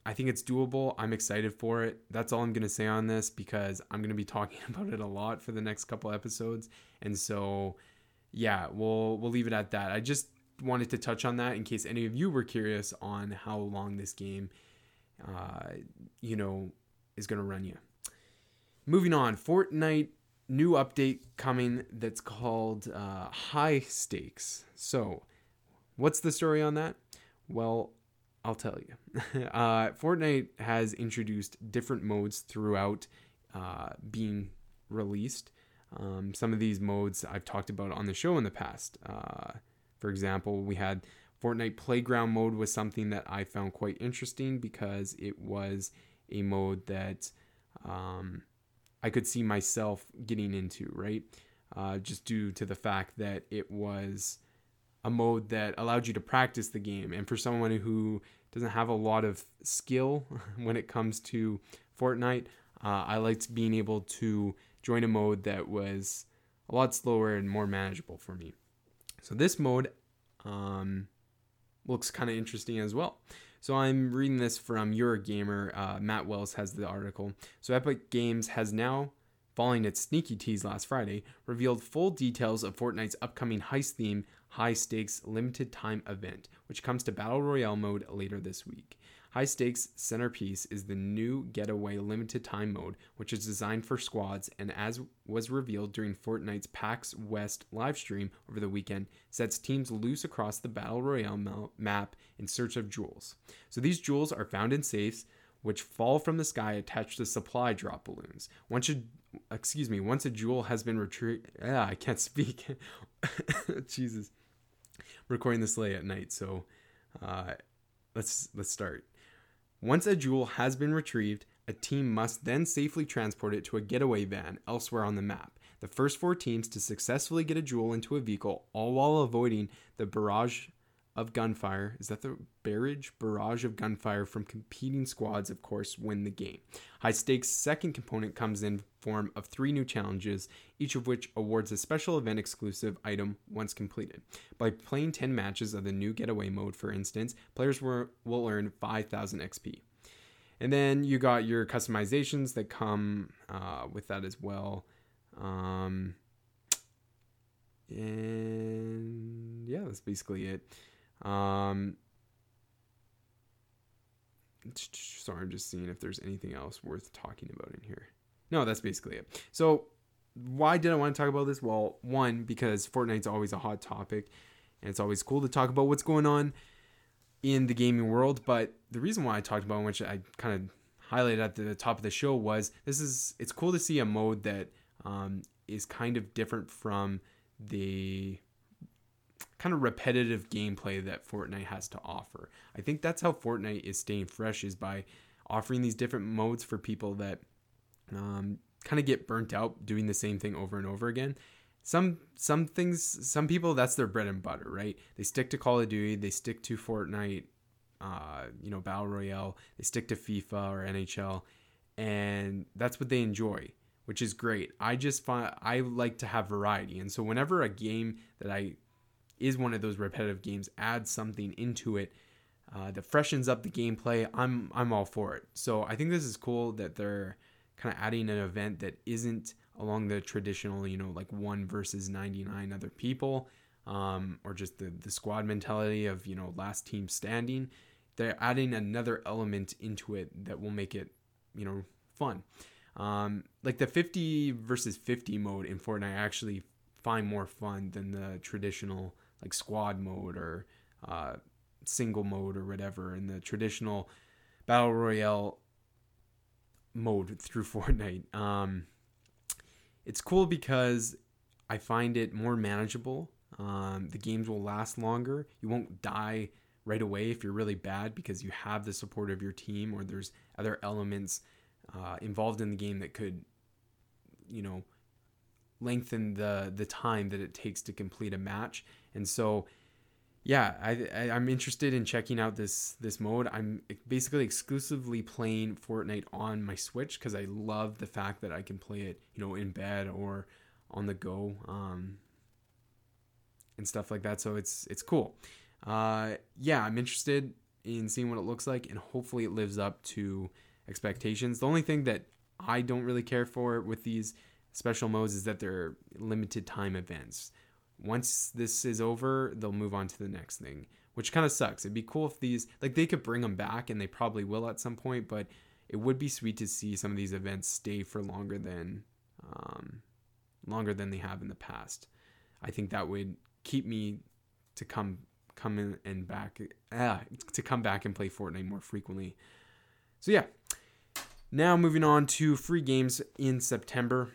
I 0.04 0.14
think 0.14 0.28
it's 0.28 0.42
doable. 0.42 0.94
I'm 0.98 1.12
excited 1.12 1.54
for 1.54 1.84
it. 1.84 1.98
That's 2.10 2.32
all 2.32 2.42
I'm 2.42 2.52
going 2.52 2.62
to 2.62 2.68
say 2.68 2.86
on 2.86 3.06
this 3.06 3.28
because 3.28 3.82
I'm 3.90 4.00
going 4.00 4.10
to 4.10 4.14
be 4.14 4.24
talking 4.24 4.58
about 4.68 4.92
it 4.92 5.00
a 5.00 5.06
lot 5.06 5.42
for 5.42 5.52
the 5.52 5.60
next 5.60 5.84
couple 5.84 6.12
episodes. 6.12 6.68
And 7.02 7.18
so 7.18 7.76
yeah, 8.32 8.66
we'll 8.70 9.18
we'll 9.18 9.30
leave 9.30 9.46
it 9.46 9.52
at 9.52 9.70
that. 9.72 9.92
I 9.92 10.00
just 10.00 10.28
wanted 10.62 10.90
to 10.90 10.98
touch 10.98 11.24
on 11.24 11.36
that 11.38 11.56
in 11.56 11.64
case 11.64 11.86
any 11.86 12.06
of 12.06 12.14
you 12.14 12.30
were 12.30 12.44
curious 12.44 12.92
on 13.00 13.30
how 13.30 13.58
long 13.58 13.96
this 13.96 14.12
game, 14.12 14.50
uh, 15.26 15.70
you 16.20 16.36
know, 16.36 16.72
is 17.16 17.26
going 17.26 17.38
to 17.38 17.46
run 17.46 17.64
you. 17.64 17.76
Moving 18.86 19.12
on, 19.12 19.36
Fortnite 19.36 20.08
new 20.48 20.72
update 20.72 21.20
coming 21.36 21.84
that's 21.92 22.20
called 22.20 22.88
uh, 22.92 23.28
High 23.30 23.80
Stakes. 23.80 24.64
So, 24.74 25.22
what's 25.96 26.20
the 26.20 26.32
story 26.32 26.60
on 26.60 26.74
that? 26.74 26.96
Well, 27.48 27.92
I'll 28.44 28.54
tell 28.54 28.78
you. 28.78 29.42
uh, 29.52 29.90
Fortnite 29.90 30.48
has 30.58 30.92
introduced 30.94 31.70
different 31.70 32.02
modes 32.02 32.40
throughout 32.40 33.06
uh, 33.54 33.90
being 34.10 34.50
released. 34.88 35.52
Um, 35.98 36.34
some 36.34 36.52
of 36.52 36.58
these 36.58 36.80
modes 36.80 37.24
I've 37.24 37.44
talked 37.44 37.70
about 37.70 37.92
on 37.92 38.06
the 38.06 38.14
show 38.14 38.38
in 38.38 38.44
the 38.44 38.50
past. 38.50 38.98
Uh, 39.04 39.52
for 39.98 40.08
example, 40.08 40.62
we 40.62 40.76
had 40.76 41.04
Fortnite 41.42 41.76
Playground 41.76 42.30
mode 42.30 42.54
was 42.54 42.72
something 42.72 43.10
that 43.10 43.24
I 43.26 43.44
found 43.44 43.72
quite 43.72 43.96
interesting 44.00 44.58
because 44.58 45.16
it 45.18 45.38
was 45.38 45.90
a 46.30 46.42
mode 46.42 46.86
that 46.86 47.30
um, 47.84 48.42
I 49.02 49.10
could 49.10 49.26
see 49.26 49.42
myself 49.42 50.04
getting 50.26 50.54
into, 50.54 50.90
right? 50.94 51.22
Uh, 51.74 51.98
just 51.98 52.24
due 52.24 52.52
to 52.52 52.66
the 52.66 52.74
fact 52.74 53.18
that 53.18 53.44
it 53.50 53.70
was 53.70 54.38
a 55.04 55.10
mode 55.10 55.48
that 55.48 55.74
allowed 55.78 56.06
you 56.06 56.12
to 56.12 56.20
practice 56.20 56.68
the 56.68 56.78
game. 56.78 57.12
And 57.12 57.26
for 57.26 57.36
someone 57.36 57.70
who 57.70 58.20
doesn't 58.52 58.70
have 58.70 58.88
a 58.88 58.94
lot 58.94 59.24
of 59.24 59.44
skill 59.62 60.26
when 60.56 60.76
it 60.76 60.88
comes 60.88 61.20
to 61.20 61.60
Fortnite, 61.98 62.46
uh, 62.82 63.04
I 63.06 63.16
liked 63.16 63.54
being 63.54 63.74
able 63.74 64.02
to 64.02 64.54
join 64.82 65.04
a 65.04 65.08
mode 65.08 65.44
that 65.44 65.68
was 65.68 66.26
a 66.68 66.74
lot 66.74 66.94
slower 66.94 67.34
and 67.36 67.48
more 67.50 67.66
manageable 67.66 68.16
for 68.16 68.34
me. 68.34 68.54
So 69.22 69.34
this 69.34 69.58
mode 69.58 69.90
um, 70.44 71.08
looks 71.86 72.10
kind 72.10 72.30
of 72.30 72.36
interesting 72.36 72.78
as 72.78 72.94
well. 72.94 73.18
So 73.60 73.76
I'm 73.76 74.12
reading 74.12 74.38
this 74.38 74.56
from 74.56 74.94
Eurogamer. 74.94 75.76
Uh, 75.76 75.98
Matt 76.00 76.26
Wales 76.26 76.54
has 76.54 76.72
the 76.72 76.86
article. 76.86 77.32
So 77.60 77.74
Epic 77.74 78.10
Games 78.10 78.48
has 78.48 78.72
now, 78.72 79.12
following 79.54 79.84
its 79.84 80.00
sneaky 80.00 80.36
tease 80.36 80.64
last 80.64 80.86
Friday, 80.86 81.24
revealed 81.44 81.82
full 81.82 82.10
details 82.10 82.64
of 82.64 82.76
Fortnite's 82.76 83.16
upcoming 83.20 83.60
heist 83.60 83.92
theme, 83.92 84.24
high 84.48 84.72
stakes 84.72 85.20
limited 85.24 85.72
time 85.72 86.02
event, 86.08 86.48
which 86.68 86.82
comes 86.82 87.02
to 87.02 87.12
Battle 87.12 87.42
Royale 87.42 87.76
mode 87.76 88.06
later 88.08 88.40
this 88.40 88.66
week. 88.66 88.98
High 89.30 89.44
Stakes 89.44 89.88
Centerpiece 89.96 90.66
is 90.66 90.84
the 90.84 90.96
new 90.96 91.44
Getaway 91.52 91.98
limited 91.98 92.42
time 92.42 92.72
mode, 92.72 92.96
which 93.16 93.32
is 93.32 93.46
designed 93.46 93.86
for 93.86 93.96
squads 93.96 94.50
and, 94.58 94.72
as 94.76 95.00
was 95.24 95.50
revealed 95.50 95.92
during 95.92 96.14
Fortnite's 96.16 96.66
PAX 96.66 97.14
West 97.14 97.64
livestream 97.72 98.30
over 98.48 98.58
the 98.58 98.68
weekend, 98.68 99.06
sets 99.30 99.56
teams 99.56 99.92
loose 99.92 100.24
across 100.24 100.58
the 100.58 100.68
Battle 100.68 101.00
Royale 101.00 101.70
map 101.78 102.16
in 102.40 102.48
search 102.48 102.76
of 102.76 102.90
jewels. 102.90 103.36
So 103.68 103.80
these 103.80 104.00
jewels 104.00 104.32
are 104.32 104.44
found 104.44 104.72
in 104.72 104.82
safes, 104.82 105.26
which 105.62 105.82
fall 105.82 106.18
from 106.18 106.36
the 106.36 106.44
sky 106.44 106.72
attached 106.72 107.18
to 107.18 107.26
supply 107.26 107.72
drop 107.72 108.06
balloons. 108.06 108.48
Once 108.68 108.88
a, 108.88 108.96
excuse 109.52 109.88
me, 109.88 110.00
once 110.00 110.26
a 110.26 110.30
jewel 110.30 110.64
has 110.64 110.82
been 110.82 110.98
retrieved, 110.98 111.52
yeah, 111.62 111.84
I 111.84 111.94
can't 111.94 112.18
speak. 112.20 112.66
Jesus, 113.86 114.32
recording 115.28 115.60
this 115.60 115.78
late 115.78 115.94
at 115.94 116.04
night, 116.04 116.32
so 116.32 116.64
uh, 117.22 117.52
let's 118.16 118.48
let's 118.56 118.72
start. 118.72 119.04
Once 119.82 120.06
a 120.06 120.14
jewel 120.14 120.44
has 120.44 120.76
been 120.76 120.92
retrieved, 120.92 121.46
a 121.66 121.72
team 121.72 122.12
must 122.12 122.44
then 122.44 122.66
safely 122.66 123.06
transport 123.06 123.54
it 123.54 123.64
to 123.64 123.78
a 123.78 123.80
getaway 123.80 124.26
van 124.26 124.58
elsewhere 124.68 125.04
on 125.04 125.14
the 125.14 125.22
map. 125.22 125.58
The 125.80 125.88
first 125.88 126.18
four 126.18 126.34
teams 126.34 126.68
to 126.68 126.80
successfully 126.80 127.44
get 127.44 127.56
a 127.56 127.62
jewel 127.62 127.94
into 127.94 128.16
a 128.16 128.20
vehicle, 128.20 128.66
all 128.74 128.92
while 128.92 129.22
avoiding 129.22 129.70
the 129.96 130.04
barrage 130.04 130.68
of 131.20 131.34
gunfire. 131.34 131.96
Is 132.00 132.08
that 132.08 132.22
the 132.22 132.38
barrage? 132.62 133.10
Barrage 133.18 133.64
of 133.64 133.76
gunfire 133.76 134.24
from 134.24 134.44
competing 134.44 135.04
squads, 135.04 135.50
of 135.50 135.60
course, 135.60 135.98
win 135.98 136.24
the 136.24 136.30
game. 136.30 136.58
High 137.00 137.10
stakes 137.10 137.50
second 137.50 137.92
component 137.92 138.34
comes 138.34 138.62
in 138.62 138.82
form 139.00 139.30
of 139.36 139.44
three 139.44 139.70
new 139.70 139.84
challenges, 139.84 140.48
each 140.78 140.94
of 140.94 141.06
which 141.06 141.30
awards 141.36 141.70
a 141.72 141.76
special 141.76 142.16
event 142.16 142.38
exclusive 142.38 142.96
item 143.04 143.36
once 143.50 143.74
completed. 143.74 144.22
By 144.56 144.70
playing 144.70 145.12
10 145.12 145.34
matches 145.34 145.74
of 145.74 145.84
the 145.84 145.92
new 145.92 146.14
getaway 146.14 146.48
mode, 146.48 146.74
for 146.74 146.90
instance, 146.90 147.34
players 147.54 147.82
will, 147.82 148.06
will 148.24 148.48
earn 148.48 148.72
5,000 148.80 149.40
XP. 149.40 149.80
And 150.58 150.72
then 150.72 151.04
you 151.04 151.18
got 151.18 151.44
your 151.44 151.66
customizations 151.66 152.54
that 152.54 152.70
come 152.70 153.30
uh, 153.50 153.86
with 153.92 154.08
that 154.08 154.24
as 154.24 154.40
well. 154.40 154.86
Um, 155.38 156.14
and 157.90 159.68
yeah, 159.68 159.80
that's 159.84 160.00
basically 160.00 160.46
it. 160.46 160.62
Um, 161.22 161.96
sorry, 164.74 165.42
I'm 165.42 165.50
just 165.50 165.70
seeing 165.70 165.88
if 165.88 166.00
there's 166.00 166.20
anything 166.24 166.54
else 166.54 166.82
worth 166.82 167.12
talking 167.12 167.50
about 167.54 167.74
in 167.74 167.82
here. 167.82 168.08
No, 168.50 168.64
that's 168.64 168.80
basically 168.80 169.16
it. 169.16 169.42
So, 169.52 169.84
why 170.34 170.78
did 170.78 170.92
I 170.92 170.94
want 170.94 171.14
to 171.14 171.20
talk 171.22 171.28
about 171.28 171.46
this? 171.46 171.62
Well, 171.62 171.98
one, 172.02 172.44
because 172.44 172.86
Fortnite's 172.86 173.26
always 173.26 173.52
a 173.52 173.58
hot 173.58 173.80
topic, 173.80 174.28
and 174.82 174.90
it's 174.90 175.00
always 175.00 175.22
cool 175.22 175.40
to 175.40 175.48
talk 175.48 175.70
about 175.70 175.88
what's 175.88 176.02
going 176.02 176.26
on 176.26 176.52
in 177.42 177.66
the 177.66 177.74
gaming 177.74 178.08
world. 178.08 178.40
But 178.44 178.72
the 178.90 179.00
reason 179.00 179.24
why 179.24 179.36
I 179.36 179.40
talked 179.40 179.64
about 179.64 179.80
it, 179.80 179.84
which 179.84 180.02
I 180.02 180.20
kind 180.36 180.54
of 180.54 180.70
highlighted 181.10 181.42
at 181.42 181.54
the 181.54 181.74
top 181.74 181.98
of 181.98 182.02
the 182.02 182.10
show, 182.10 182.34
was 182.34 182.72
this 182.84 183.00
is 183.00 183.34
it's 183.38 183.52
cool 183.52 183.72
to 183.72 183.78
see 183.78 183.98
a 183.98 184.04
mode 184.04 184.42
that 184.44 184.68
um, 185.04 185.42
is 185.68 185.84
kind 185.84 186.16
of 186.16 186.34
different 186.34 186.70
from 186.70 187.20
the 187.58 188.38
kind 189.60 189.74
of 189.74 189.82
repetitive 189.82 190.48
gameplay 190.48 191.04
that 191.04 191.28
Fortnite 191.28 191.66
has 191.66 191.86
to 191.88 192.00
offer. 192.02 192.48
I 192.76 192.80
think 192.80 193.02
that's 193.02 193.20
how 193.20 193.32
Fortnite 193.32 193.84
is 193.84 194.00
staying 194.00 194.24
fresh 194.26 194.64
is 194.64 194.74
by 194.74 195.04
offering 195.50 195.82
these 195.82 195.94
different 195.94 196.24
modes 196.24 196.64
for 196.64 196.78
people 196.78 197.12
that 197.16 197.40
um, 198.10 198.58
kind 198.84 198.98
of 198.98 199.04
get 199.04 199.28
burnt 199.28 199.52
out 199.52 199.84
doing 199.84 200.06
the 200.06 200.14
same 200.14 200.38
thing 200.38 200.54
over 200.56 200.78
and 200.78 200.86
over 200.86 201.08
again. 201.08 201.36
Some 201.82 202.18
some 202.36 202.66
things 202.66 203.28
some 203.30 203.46
people 203.46 203.74
that's 203.74 203.96
their 203.96 204.06
bread 204.06 204.28
and 204.28 204.42
butter, 204.42 204.64
right? 204.66 204.98
They 205.16 205.24
stick 205.24 205.50
to 205.50 205.58
Call 205.58 205.80
of 205.80 205.90
Duty, 205.90 206.16
they 206.16 206.30
stick 206.30 206.62
to 206.62 206.78
Fortnite, 206.78 207.44
uh, 208.00 208.44
you 208.62 208.70
know, 208.70 208.80
Battle 208.80 209.08
Royale, 209.08 209.58
they 209.76 209.84
stick 209.84 210.08
to 210.08 210.16
FIFA 210.16 210.70
or 210.70 210.86
NHL, 210.86 211.42
and 211.98 212.64
that's 212.76 212.98
what 212.98 213.10
they 213.10 213.20
enjoy, 213.20 213.72
which 214.06 214.22
is 214.22 214.32
great. 214.32 214.70
I 214.80 214.96
just 214.96 215.22
find 215.22 215.54
I 215.60 215.80
like 215.80 216.16
to 216.18 216.26
have 216.26 216.48
variety, 216.48 216.98
and 216.98 217.12
so 217.12 217.22
whenever 217.22 217.60
a 217.60 217.68
game 217.68 218.20
that 218.40 218.50
I 218.50 218.76
is 219.40 219.58
one 219.58 219.74
of 219.74 219.80
those 219.80 219.98
repetitive 219.98 220.42
games, 220.42 220.68
add 220.78 221.08
something 221.08 221.52
into 221.54 221.96
it 221.96 222.12
uh, 222.74 222.90
that 222.92 223.06
freshens 223.06 223.48
up 223.48 223.62
the 223.62 223.70
gameplay, 223.70 224.28
I'm 224.32 224.70
I'm 224.74 224.92
all 224.92 225.04
for 225.04 225.36
it. 225.36 225.44
So 225.54 225.84
I 225.84 225.96
think 225.96 226.10
this 226.10 226.24
is 226.24 226.36
cool 226.36 226.72
that 226.72 226.94
they're 226.94 227.36
kind 227.76 227.94
of 227.94 228.00
adding 228.00 228.28
an 228.30 228.38
event 228.38 228.80
that 228.80 228.98
isn't 229.06 229.54
along 229.78 230.08
the 230.08 230.20
traditional, 230.20 230.86
you 230.86 230.96
know, 230.96 231.10
like 231.14 231.32
one 231.32 231.66
versus 231.66 232.08
99 232.08 232.72
other 232.72 232.90
people, 232.90 233.48
um, 233.86 234.38
or 234.44 234.54
just 234.54 234.78
the 234.78 234.92
the 235.02 235.10
squad 235.10 235.44
mentality 235.44 236.06
of 236.06 236.26
you 236.26 236.36
know 236.36 236.54
last 236.56 236.86
team 236.86 237.08
standing. 237.08 237.70
They're 238.16 238.36
adding 238.40 238.74
another 238.74 239.22
element 239.24 239.74
into 239.80 240.14
it 240.14 240.44
that 240.44 240.60
will 240.60 240.70
make 240.70 240.94
it, 240.94 241.08
you 241.54 241.64
know, 241.64 241.84
fun. 242.12 242.42
Um, 242.96 243.44
like 243.62 243.78
the 243.78 243.86
50 243.86 244.50
versus 244.50 244.96
50 244.96 245.38
mode 245.38 245.64
in 245.64 245.78
Fortnite, 245.78 246.04
I 246.04 246.18
actually 246.18 246.62
find 247.02 247.26
more 247.26 247.46
fun 247.46 247.92
than 247.92 248.10
the 248.10 248.38
traditional 248.42 249.14
like 249.42 249.54
squad 249.54 249.98
mode 249.98 250.36
or 250.36 250.66
uh, 251.06 251.34
single 251.84 252.24
mode 252.24 252.56
or 252.56 252.64
whatever 252.64 253.16
in 253.16 253.26
the 253.26 253.40
traditional 253.40 254.08
battle 254.66 254.92
royale 254.92 255.58
mode 256.94 257.40
through 257.40 257.64
Fortnite. 257.64 258.34
Um, 258.34 258.86
it's 260.04 260.20
cool 260.20 260.46
because 260.46 261.16
I 261.68 261.78
find 261.78 262.16
it 262.16 262.32
more 262.32 262.56
manageable. 262.56 263.30
Um, 263.58 264.08
the 264.10 264.18
games 264.18 264.48
will 264.48 264.62
last 264.62 264.98
longer. 264.98 265.46
You 265.60 265.68
won't 265.68 266.02
die 266.02 266.50
right 266.84 267.02
away 267.02 267.30
if 267.30 267.44
you're 267.44 267.52
really 267.52 267.74
bad 267.74 268.14
because 268.14 268.42
you 268.42 268.50
have 268.50 268.84
the 268.84 268.92
support 268.92 269.30
of 269.30 269.42
your 269.42 269.52
team 269.52 269.94
or 269.94 270.02
there's 270.02 270.32
other 270.58 270.78
elements 270.82 271.42
uh, 271.94 272.16
involved 272.22 272.60
in 272.60 272.70
the 272.70 272.76
game 272.76 272.98
that 273.00 273.12
could, 273.12 273.44
you 274.48 274.62
know, 274.62 274.82
lengthen 275.80 276.34
the 276.34 276.72
the 276.74 276.86
time 276.86 277.30
that 277.30 277.40
it 277.40 277.54
takes 277.54 277.82
to 277.82 277.92
complete 277.92 278.34
a 278.34 278.38
match. 278.38 278.84
And 279.14 279.28
so, 279.28 279.66
yeah, 280.44 280.74
I, 280.82 281.08
I 281.14 281.36
am 281.36 281.48
interested 281.48 281.94
in 281.94 282.04
checking 282.04 282.38
out 282.38 282.56
this 282.56 282.96
this 283.00 283.18
mode. 283.20 283.48
I'm 283.52 283.82
basically 284.06 284.44
exclusively 284.44 285.22
playing 285.22 285.76
Fortnite 285.76 286.24
on 286.32 286.62
my 286.62 286.74
Switch 286.74 287.18
because 287.18 287.34
I 287.34 287.46
love 287.48 287.98
the 287.98 288.06
fact 288.06 288.40
that 288.42 288.52
I 288.52 288.62
can 288.62 288.78
play 288.78 289.00
it, 289.02 289.20
you 289.34 289.44
know, 289.44 289.54
in 289.54 289.70
bed 289.70 290.08
or 290.08 290.46
on 290.90 291.06
the 291.06 291.14
go, 291.14 291.56
um, 291.68 292.18
and 293.76 293.86
stuff 293.86 294.10
like 294.10 294.22
that. 294.22 294.40
So 294.40 294.56
it's 294.56 294.86
it's 294.90 295.02
cool. 295.02 295.36
Uh, 295.86 296.32
yeah, 296.58 296.84
I'm 296.84 296.98
interested 296.98 297.54
in 297.84 298.08
seeing 298.08 298.28
what 298.28 298.38
it 298.38 298.42
looks 298.42 298.66
like, 298.66 298.86
and 298.88 298.98
hopefully 298.98 299.44
it 299.44 299.52
lives 299.52 299.78
up 299.78 300.02
to 300.02 300.50
expectations. 300.88 301.60
The 301.60 301.66
only 301.66 301.82
thing 301.82 302.04
that 302.04 302.26
I 302.58 302.82
don't 302.82 303.04
really 303.04 303.22
care 303.22 303.46
for 303.46 303.80
with 303.80 304.04
these 304.04 304.34
special 304.72 305.08
modes 305.08 305.34
is 305.34 305.44
that 305.44 305.60
they're 305.60 305.96
limited 306.16 306.66
time 306.66 306.96
events. 306.96 307.52
Once 308.02 308.50
this 308.54 308.84
is 308.84 309.00
over, 309.00 309.52
they'll 309.56 309.72
move 309.72 309.94
on 309.94 310.08
to 310.08 310.18
the 310.18 310.28
next 310.28 310.58
thing, 310.58 310.86
which 311.14 311.32
kind 311.32 311.44
of 311.44 311.52
sucks. 311.52 311.84
It'd 311.84 311.94
be 311.94 312.02
cool 312.02 312.26
if 312.26 312.40
these, 312.40 312.66
like, 312.80 312.94
they 312.94 313.06
could 313.06 313.22
bring 313.22 313.42
them 313.42 313.56
back, 313.56 313.90
and 313.90 314.00
they 314.00 314.06
probably 314.06 314.44
will 314.44 314.68
at 314.68 314.80
some 314.80 314.96
point, 314.96 315.28
but 315.28 315.48
it 315.88 315.96
would 315.96 316.18
be 316.18 316.28
sweet 316.28 316.56
to 316.58 316.66
see 316.66 316.96
some 316.96 317.10
of 317.10 317.16
these 317.16 317.32
events 317.32 317.68
stay 317.68 318.02
for 318.02 318.22
longer 318.22 318.58
than, 318.58 319.04
um, 319.44 320.02
longer 320.66 320.94
than 320.94 321.10
they 321.10 321.18
have 321.18 321.42
in 321.42 321.48
the 321.48 321.54
past. 321.54 322.06
I 322.62 322.70
think 322.70 322.90
that 322.90 323.08
would 323.08 323.36
keep 323.64 323.86
me 323.86 324.20
to 324.76 324.84
come 324.84 325.18
come 325.56 325.78
in 325.78 325.98
and 326.06 326.26
back 326.26 326.58
ah, 326.90 327.20
to 327.52 327.62
come 327.62 327.82
back 327.82 328.04
and 328.04 328.14
play 328.14 328.28
Fortnite 328.28 328.66
more 328.66 328.80
frequently. 328.80 329.36
So 330.20 330.30
yeah. 330.30 330.44
Now 331.52 331.76
moving 331.76 332.04
on 332.04 332.26
to 332.26 332.56
free 332.56 332.80
games 332.80 333.20
in 333.36 333.60
September. 333.60 334.30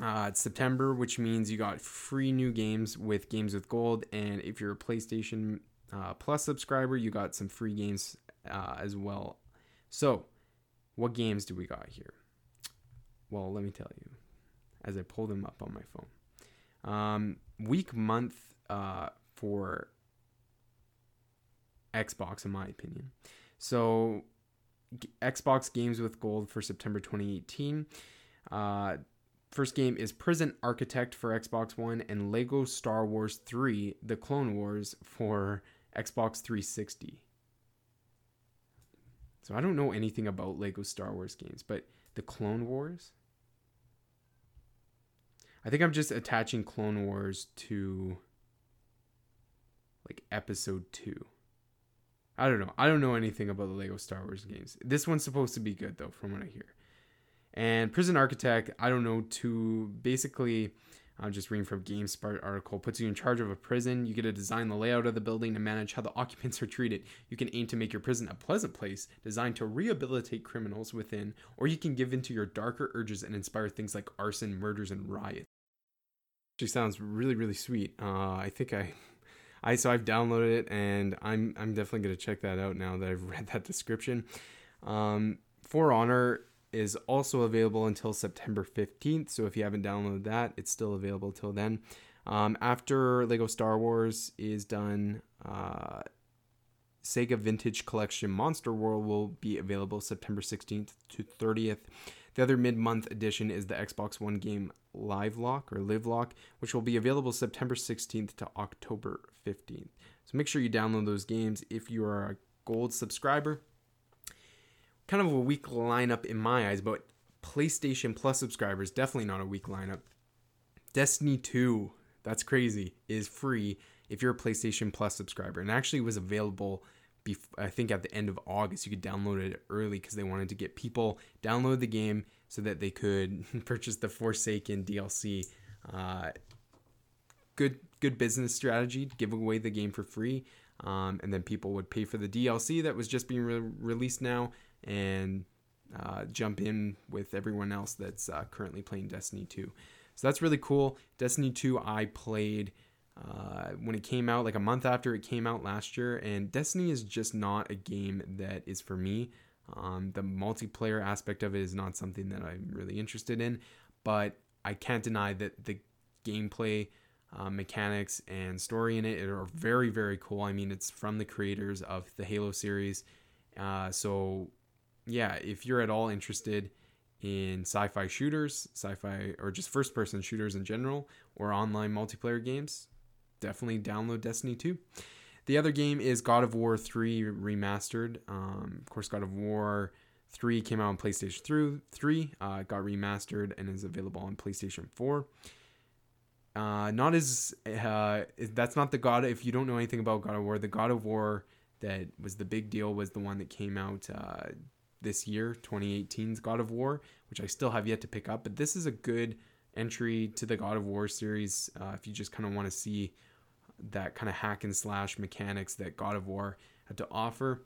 Uh, 0.00 0.26
it's 0.28 0.40
September, 0.40 0.94
which 0.94 1.18
means 1.18 1.50
you 1.50 1.58
got 1.58 1.80
free 1.80 2.30
new 2.30 2.52
games 2.52 2.96
with 2.96 3.28
Games 3.28 3.54
with 3.54 3.68
Gold, 3.68 4.04
and 4.12 4.40
if 4.42 4.60
you're 4.60 4.72
a 4.72 4.76
PlayStation 4.76 5.60
uh, 5.92 6.14
Plus 6.14 6.44
subscriber, 6.44 6.96
you 6.96 7.10
got 7.10 7.34
some 7.34 7.48
free 7.48 7.74
games 7.74 8.16
uh, 8.48 8.76
as 8.80 8.94
well. 8.94 9.38
So, 9.90 10.26
what 10.94 11.14
games 11.14 11.44
do 11.44 11.54
we 11.54 11.66
got 11.66 11.88
here? 11.88 12.14
Well, 13.30 13.52
let 13.52 13.64
me 13.64 13.70
tell 13.70 13.90
you, 13.96 14.10
as 14.84 14.96
I 14.96 15.02
pull 15.02 15.26
them 15.26 15.44
up 15.44 15.62
on 15.62 15.74
my 15.74 15.82
phone. 15.92 16.94
Um, 16.94 17.36
week 17.58 17.92
month 17.92 18.36
uh, 18.70 19.08
for 19.34 19.88
Xbox, 21.92 22.44
in 22.44 22.52
my 22.52 22.66
opinion. 22.66 23.10
So, 23.58 24.22
Xbox 25.20 25.72
Games 25.72 26.00
with 26.00 26.20
Gold 26.20 26.48
for 26.48 26.62
September 26.62 27.00
2018. 27.00 27.86
First 29.50 29.74
game 29.74 29.96
is 29.96 30.12
Prison 30.12 30.54
Architect 30.62 31.14
for 31.14 31.38
Xbox 31.38 31.76
One 31.76 32.02
and 32.08 32.30
Lego 32.30 32.64
Star 32.64 33.06
Wars 33.06 33.36
3 33.36 33.96
The 34.02 34.16
Clone 34.16 34.54
Wars 34.54 34.94
for 35.02 35.62
Xbox 35.96 36.42
360. 36.42 37.18
So 39.42 39.54
I 39.54 39.60
don't 39.62 39.76
know 39.76 39.92
anything 39.92 40.26
about 40.26 40.58
Lego 40.58 40.82
Star 40.82 41.12
Wars 41.12 41.34
games, 41.34 41.62
but 41.62 41.86
the 42.14 42.22
Clone 42.22 42.66
Wars. 42.66 43.12
I 45.64 45.70
think 45.70 45.82
I'm 45.82 45.92
just 45.92 46.10
attaching 46.10 46.64
Clone 46.64 47.06
Wars 47.06 47.46
to 47.56 48.18
like 50.08 50.22
episode 50.30 50.92
2. 50.92 51.24
I 52.36 52.48
don't 52.48 52.60
know. 52.60 52.72
I 52.78 52.86
don't 52.86 53.00
know 53.00 53.14
anything 53.14 53.48
about 53.48 53.68
the 53.68 53.74
Lego 53.74 53.96
Star 53.96 54.22
Wars 54.24 54.44
games. 54.44 54.76
This 54.84 55.08
one's 55.08 55.24
supposed 55.24 55.54
to 55.54 55.60
be 55.60 55.74
good 55.74 55.96
though, 55.96 56.10
from 56.10 56.32
what 56.32 56.42
I 56.42 56.46
hear. 56.46 56.66
And 57.58 57.92
Prison 57.92 58.16
Architect, 58.16 58.70
I 58.78 58.88
don't 58.88 59.02
know. 59.02 59.22
To 59.22 59.88
basically, 60.00 60.70
I'm 61.18 61.32
just 61.32 61.50
reading 61.50 61.64
from 61.64 61.82
GameSpot 61.82 62.38
article, 62.40 62.78
puts 62.78 63.00
you 63.00 63.08
in 63.08 63.16
charge 63.16 63.40
of 63.40 63.50
a 63.50 63.56
prison. 63.56 64.06
You 64.06 64.14
get 64.14 64.22
to 64.22 64.32
design 64.32 64.68
the 64.68 64.76
layout 64.76 65.08
of 65.08 65.16
the 65.16 65.20
building 65.20 65.56
and 65.56 65.64
manage 65.64 65.94
how 65.94 66.02
the 66.02 66.12
occupants 66.16 66.62
are 66.62 66.68
treated. 66.68 67.02
You 67.28 67.36
can 67.36 67.50
aim 67.52 67.66
to 67.66 67.76
make 67.76 67.92
your 67.92 67.98
prison 67.98 68.28
a 68.28 68.34
pleasant 68.36 68.74
place, 68.74 69.08
designed 69.24 69.56
to 69.56 69.66
rehabilitate 69.66 70.44
criminals 70.44 70.94
within, 70.94 71.34
or 71.56 71.66
you 71.66 71.76
can 71.76 71.96
give 71.96 72.14
in 72.14 72.22
to 72.22 72.32
your 72.32 72.46
darker 72.46 72.92
urges 72.94 73.24
and 73.24 73.34
inspire 73.34 73.68
things 73.68 73.92
like 73.92 74.08
arson, 74.20 74.56
murders, 74.56 74.92
and 74.92 75.10
riots. 75.10 75.46
Actually, 76.54 76.68
sounds 76.68 77.00
really, 77.00 77.34
really 77.34 77.54
sweet. 77.54 77.96
Uh, 78.00 78.36
I 78.36 78.52
think 78.54 78.72
I 78.72 78.92
I 79.64 79.74
so 79.74 79.90
I've 79.90 80.04
downloaded 80.04 80.60
it 80.60 80.68
and 80.70 81.16
I'm 81.22 81.56
I'm 81.58 81.74
definitely 81.74 82.06
gonna 82.06 82.16
check 82.16 82.42
that 82.42 82.60
out 82.60 82.76
now 82.76 82.96
that 82.98 83.08
I've 83.08 83.24
read 83.28 83.48
that 83.48 83.64
description. 83.64 84.26
Um, 84.84 85.38
For 85.62 85.92
Honor 85.92 86.42
is 86.72 86.96
also 87.06 87.42
available 87.42 87.86
until 87.86 88.12
September 88.12 88.64
15th, 88.64 89.30
so 89.30 89.46
if 89.46 89.56
you 89.56 89.64
haven't 89.64 89.84
downloaded 89.84 90.24
that, 90.24 90.52
it's 90.56 90.70
still 90.70 90.94
available 90.94 91.32
till 91.32 91.52
then. 91.52 91.80
Um, 92.26 92.58
after 92.60 93.26
Lego 93.26 93.46
Star 93.46 93.78
Wars 93.78 94.32
is 94.36 94.64
done, 94.64 95.22
uh, 95.44 96.02
Sega 97.02 97.38
Vintage 97.38 97.86
Collection 97.86 98.30
Monster 98.30 98.72
World 98.72 99.06
will 99.06 99.28
be 99.28 99.56
available 99.56 100.00
September 100.00 100.42
16th 100.42 100.90
to 101.08 101.22
30th. 101.22 101.78
The 102.34 102.42
other 102.42 102.58
mid 102.58 102.76
month 102.76 103.10
edition 103.10 103.50
is 103.50 103.66
the 103.66 103.74
Xbox 103.74 104.20
One 104.20 104.36
game 104.36 104.72
Live 104.92 105.38
Lock 105.38 105.72
or 105.72 105.80
Live 105.80 106.06
Lock, 106.06 106.34
which 106.58 106.74
will 106.74 106.82
be 106.82 106.96
available 106.96 107.32
September 107.32 107.74
16th 107.74 108.36
to 108.36 108.48
October 108.56 109.20
15th. 109.46 109.88
So 110.26 110.36
make 110.36 110.46
sure 110.46 110.60
you 110.60 110.70
download 110.70 111.06
those 111.06 111.24
games 111.24 111.64
if 111.70 111.90
you 111.90 112.04
are 112.04 112.26
a 112.26 112.36
gold 112.66 112.92
subscriber. 112.92 113.62
Kind 115.08 115.20
of 115.20 115.32
a 115.32 115.40
weak 115.40 115.66
lineup 115.66 116.24
in 116.24 116.36
my 116.36 116.68
eyes, 116.68 116.80
but 116.80 117.06
PlayStation 117.42 118.14
Plus 118.14 118.38
subscribers, 118.38 118.90
definitely 118.90 119.26
not 119.26 119.40
a 119.40 119.44
weak 119.44 119.64
lineup. 119.64 120.00
Destiny 120.92 121.36
2, 121.36 121.90
that's 122.22 122.42
crazy, 122.42 122.94
is 123.08 123.26
free 123.26 123.78
if 124.08 124.22
you're 124.22 124.32
a 124.32 124.36
PlayStation 124.36 124.92
Plus 124.92 125.16
subscriber 125.16 125.60
and 125.60 125.70
actually 125.70 126.00
was 126.00 126.16
available 126.16 126.84
I 127.58 127.68
think 127.68 127.90
at 127.90 128.02
the 128.02 128.14
end 128.14 128.28
of 128.28 128.38
August 128.46 128.86
you 128.86 128.90
could 128.90 129.02
download 129.02 129.40
it 129.40 129.62
early 129.70 129.98
because 129.98 130.14
they 130.14 130.22
wanted 130.22 130.48
to 130.50 130.54
get 130.54 130.76
people 130.76 131.18
download 131.42 131.80
the 131.80 131.86
game 131.86 132.24
so 132.48 132.62
that 132.62 132.80
they 132.80 132.90
could 132.90 133.44
purchase 133.64 133.96
the 133.96 134.08
Forsaken 134.08 134.84
DLC. 134.84 135.44
Uh, 135.92 136.30
good 137.56 137.78
good 138.00 138.18
business 138.18 138.54
strategy, 138.54 139.10
give 139.18 139.32
away 139.32 139.58
the 139.58 139.70
game 139.70 139.90
for 139.90 140.04
free, 140.04 140.44
um, 140.80 141.20
and 141.22 141.32
then 141.32 141.42
people 141.42 141.72
would 141.72 141.90
pay 141.90 142.04
for 142.04 142.18
the 142.18 142.28
DLC 142.28 142.82
that 142.82 142.96
was 142.96 143.08
just 143.08 143.28
being 143.28 143.42
re- 143.42 143.70
released 143.80 144.22
now 144.22 144.52
and 144.88 145.44
uh, 145.96 146.24
jump 146.26 146.60
in 146.60 146.96
with 147.08 147.34
everyone 147.34 147.70
else 147.72 147.94
that's 147.94 148.28
uh, 148.28 148.44
currently 148.50 148.82
playing 148.82 149.08
Destiny 149.08 149.44
2. 149.44 149.70
So 150.14 150.26
that's 150.26 150.42
really 150.42 150.58
cool. 150.58 150.98
Destiny 151.18 151.50
2 151.50 151.78
I 151.78 152.06
played 152.06 152.72
uh, 153.16 153.70
when 153.82 153.94
it 153.94 154.02
came 154.02 154.28
out, 154.28 154.44
like 154.44 154.54
a 154.54 154.60
month 154.60 154.84
after 154.84 155.14
it 155.14 155.22
came 155.22 155.46
out 155.46 155.62
last 155.62 155.96
year. 155.96 156.18
And 156.18 156.50
Destiny 156.50 156.90
is 156.90 157.02
just 157.02 157.34
not 157.34 157.70
a 157.70 157.74
game 157.74 158.22
that 158.36 158.62
is 158.66 158.80
for 158.80 158.96
me. 158.96 159.30
Um, 159.76 160.12
the 160.14 160.22
multiplayer 160.22 161.04
aspect 161.04 161.42
of 161.42 161.54
it 161.54 161.60
is 161.60 161.74
not 161.74 161.96
something 161.96 162.28
that 162.30 162.42
I'm 162.42 162.70
really 162.72 162.98
interested 162.98 163.40
in, 163.40 163.60
but 164.02 164.36
I 164.64 164.74
can't 164.74 165.02
deny 165.02 165.34
that 165.34 165.64
the 165.64 165.78
gameplay 166.24 166.88
uh, 167.36 167.50
mechanics 167.50 168.22
and 168.28 168.60
story 168.60 168.98
in 168.98 169.04
it 169.04 169.20
are 169.20 169.46
very, 169.54 169.90
very 169.90 170.16
cool. 170.18 170.42
I 170.42 170.52
mean, 170.52 170.72
it's 170.72 170.90
from 170.90 171.18
the 171.18 171.24
creators 171.24 171.82
of 171.82 172.10
the 172.16 172.24
Halo 172.24 172.52
series. 172.52 173.04
Uh, 173.58 173.90
so, 173.90 174.50
yeah, 175.08 175.34
if 175.36 175.66
you're 175.66 175.80
at 175.80 175.90
all 175.90 176.08
interested 176.08 176.70
in 177.20 177.62
sci 177.62 177.88
fi 177.88 178.06
shooters, 178.06 178.68
sci 178.74 178.94
fi, 178.94 179.34
or 179.38 179.50
just 179.50 179.68
first 179.70 179.94
person 179.94 180.20
shooters 180.20 180.54
in 180.54 180.64
general, 180.64 181.08
or 181.36 181.52
online 181.52 181.92
multiplayer 181.92 182.44
games, 182.44 182.86
definitely 183.40 183.78
download 183.78 184.20
Destiny 184.20 184.54
2. 184.54 184.78
The 185.46 185.56
other 185.56 185.72
game 185.72 186.00
is 186.00 186.20
God 186.20 186.44
of 186.44 186.54
War 186.54 186.76
3 186.76 187.22
remastered. 187.22 188.18
Um, 188.28 188.78
of 188.80 188.90
course, 188.90 189.08
God 189.08 189.22
of 189.22 189.32
War 189.32 189.92
3 190.30 190.60
came 190.60 190.80
out 190.80 190.88
on 190.88 190.96
PlayStation 190.98 191.80
3, 191.90 192.32
uh, 192.40 192.62
got 192.64 192.82
remastered, 192.82 193.52
and 193.58 193.68
is 193.68 193.84
available 193.84 194.20
on 194.20 194.36
PlayStation 194.36 194.88
4. 194.94 195.26
Uh, 196.54 196.90
not 196.90 197.14
as 197.14 197.54
uh, 197.66 198.24
that's 198.52 198.76
not 198.76 198.90
the 198.90 198.98
God. 198.98 199.24
If 199.24 199.46
you 199.46 199.52
don't 199.52 199.66
know 199.66 199.76
anything 199.76 200.00
about 200.00 200.22
God 200.22 200.34
of 200.34 200.42
War, 200.42 200.58
the 200.58 200.68
God 200.68 200.90
of 200.90 201.04
War 201.04 201.46
that 201.80 202.08
was 202.20 202.34
the 202.34 202.44
big 202.44 202.68
deal 202.68 202.92
was 202.92 203.10
the 203.10 203.20
one 203.20 203.38
that 203.38 203.48
came 203.48 203.78
out 203.78 204.08
uh, 204.12 204.48
this 205.00 205.26
year, 205.26 205.56
2018's 205.62 206.40
God 206.40 206.60
of 206.60 206.70
War, 206.70 207.00
which 207.30 207.40
I 207.40 207.46
still 207.46 207.70
have 207.70 207.86
yet 207.86 208.00
to 208.02 208.08
pick 208.08 208.28
up. 208.28 208.42
But 208.42 208.56
this 208.56 208.76
is 208.76 208.86
a 208.86 208.90
good 208.90 209.36
entry 209.76 210.28
to 210.36 210.46
the 210.46 210.56
God 210.56 210.76
of 210.76 210.84
War 210.84 211.08
series 211.08 211.70
uh, 211.80 211.92
if 211.94 212.06
you 212.06 212.12
just 212.12 212.32
kind 212.32 212.46
of 212.46 212.54
want 212.54 212.66
to 212.66 212.70
see 212.70 213.12
that 213.90 214.14
kind 214.14 214.28
of 214.28 214.34
hack 214.34 214.64
and 214.64 214.74
slash 214.74 215.18
mechanics 215.18 215.74
that 215.76 215.96
God 215.96 216.16
of 216.16 216.26
War 216.26 216.56
had 216.86 216.96
to 216.98 217.06
offer. 217.10 217.62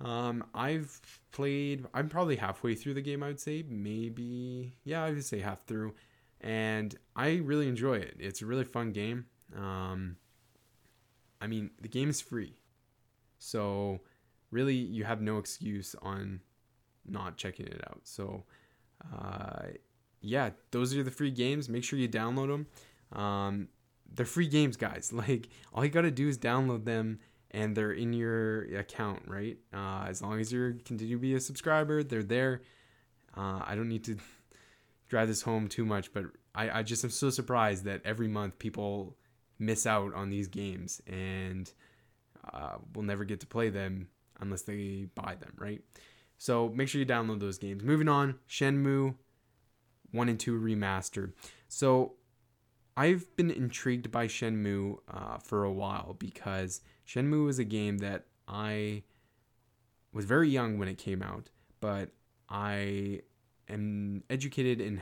Um, 0.00 0.44
I've 0.54 1.00
played, 1.32 1.86
I'm 1.94 2.08
probably 2.08 2.36
halfway 2.36 2.74
through 2.74 2.94
the 2.94 3.02
game, 3.02 3.22
I 3.22 3.28
would 3.28 3.40
say. 3.40 3.64
Maybe, 3.68 4.76
yeah, 4.84 5.04
I 5.04 5.10
would 5.10 5.24
say 5.24 5.40
half 5.40 5.64
through. 5.66 5.94
And 6.40 6.94
I 7.14 7.36
really 7.36 7.68
enjoy 7.68 7.98
it. 7.98 8.16
It's 8.18 8.42
a 8.42 8.46
really 8.46 8.64
fun 8.64 8.92
game. 8.92 9.26
Um, 9.56 10.16
I 11.40 11.46
mean, 11.46 11.70
the 11.80 11.88
game 11.88 12.10
is 12.10 12.20
free. 12.20 12.54
So, 13.38 14.00
really, 14.50 14.74
you 14.74 15.04
have 15.04 15.20
no 15.20 15.38
excuse 15.38 15.94
on 16.02 16.40
not 17.08 17.36
checking 17.36 17.66
it 17.66 17.80
out. 17.88 18.00
So, 18.04 18.44
uh, 19.12 19.66
yeah, 20.20 20.50
those 20.70 20.94
are 20.96 21.02
the 21.02 21.10
free 21.10 21.30
games. 21.30 21.68
Make 21.68 21.84
sure 21.84 21.98
you 21.98 22.08
download 22.08 22.48
them. 22.48 23.18
Um, 23.18 23.68
they're 24.12 24.26
free 24.26 24.48
games, 24.48 24.76
guys. 24.76 25.12
Like 25.28 25.48
all 25.72 25.84
you 25.84 25.90
gotta 25.90 26.10
do 26.10 26.28
is 26.28 26.38
download 26.38 26.84
them, 26.84 27.20
and 27.50 27.76
they're 27.76 27.92
in 27.92 28.12
your 28.12 28.62
account, 28.76 29.22
right? 29.26 29.58
Uh, 29.72 30.06
as 30.08 30.22
long 30.22 30.40
as 30.40 30.52
you 30.52 30.78
continue 30.84 31.16
to 31.16 31.20
be 31.20 31.34
a 31.34 31.40
subscriber, 31.40 32.02
they're 32.02 32.22
there. 32.22 32.62
Uh, 33.36 33.60
I 33.64 33.74
don't 33.74 33.88
need 33.88 34.04
to 34.04 34.16
drive 35.08 35.28
this 35.28 35.42
home 35.42 35.68
too 35.68 35.84
much, 35.84 36.12
but 36.12 36.24
I, 36.54 36.78
I 36.78 36.82
just 36.82 37.04
am 37.04 37.10
so 37.10 37.30
surprised 37.30 37.84
that 37.84 38.02
every 38.04 38.28
month 38.28 38.58
people 38.58 39.16
miss 39.58 39.86
out 39.86 40.14
on 40.14 40.30
these 40.30 40.48
games 40.48 41.00
and 41.06 41.72
uh, 42.52 42.76
will 42.94 43.02
never 43.02 43.24
get 43.24 43.40
to 43.40 43.46
play 43.46 43.70
them 43.70 44.08
unless 44.40 44.62
they 44.62 45.06
buy 45.14 45.36
them, 45.40 45.52
right? 45.58 45.80
So 46.44 46.70
make 46.74 46.88
sure 46.88 46.98
you 46.98 47.06
download 47.06 47.40
those 47.40 47.56
games. 47.56 47.82
Moving 47.82 48.06
on, 48.06 48.34
Shenmue 48.46 49.14
1 50.12 50.28
and 50.28 50.38
2 50.38 50.60
remastered. 50.60 51.32
So 51.68 52.16
I've 52.98 53.34
been 53.34 53.50
intrigued 53.50 54.10
by 54.10 54.26
Shenmue 54.26 54.98
uh, 55.08 55.38
for 55.38 55.64
a 55.64 55.72
while 55.72 56.16
because 56.18 56.82
Shenmue 57.08 57.46
was 57.46 57.58
a 57.58 57.64
game 57.64 57.96
that 57.98 58.26
I 58.46 59.04
was 60.12 60.26
very 60.26 60.50
young 60.50 60.76
when 60.76 60.86
it 60.86 60.98
came 60.98 61.22
out, 61.22 61.48
but 61.80 62.10
I 62.50 63.22
am 63.70 64.22
educated 64.28 64.82
in 64.82 65.00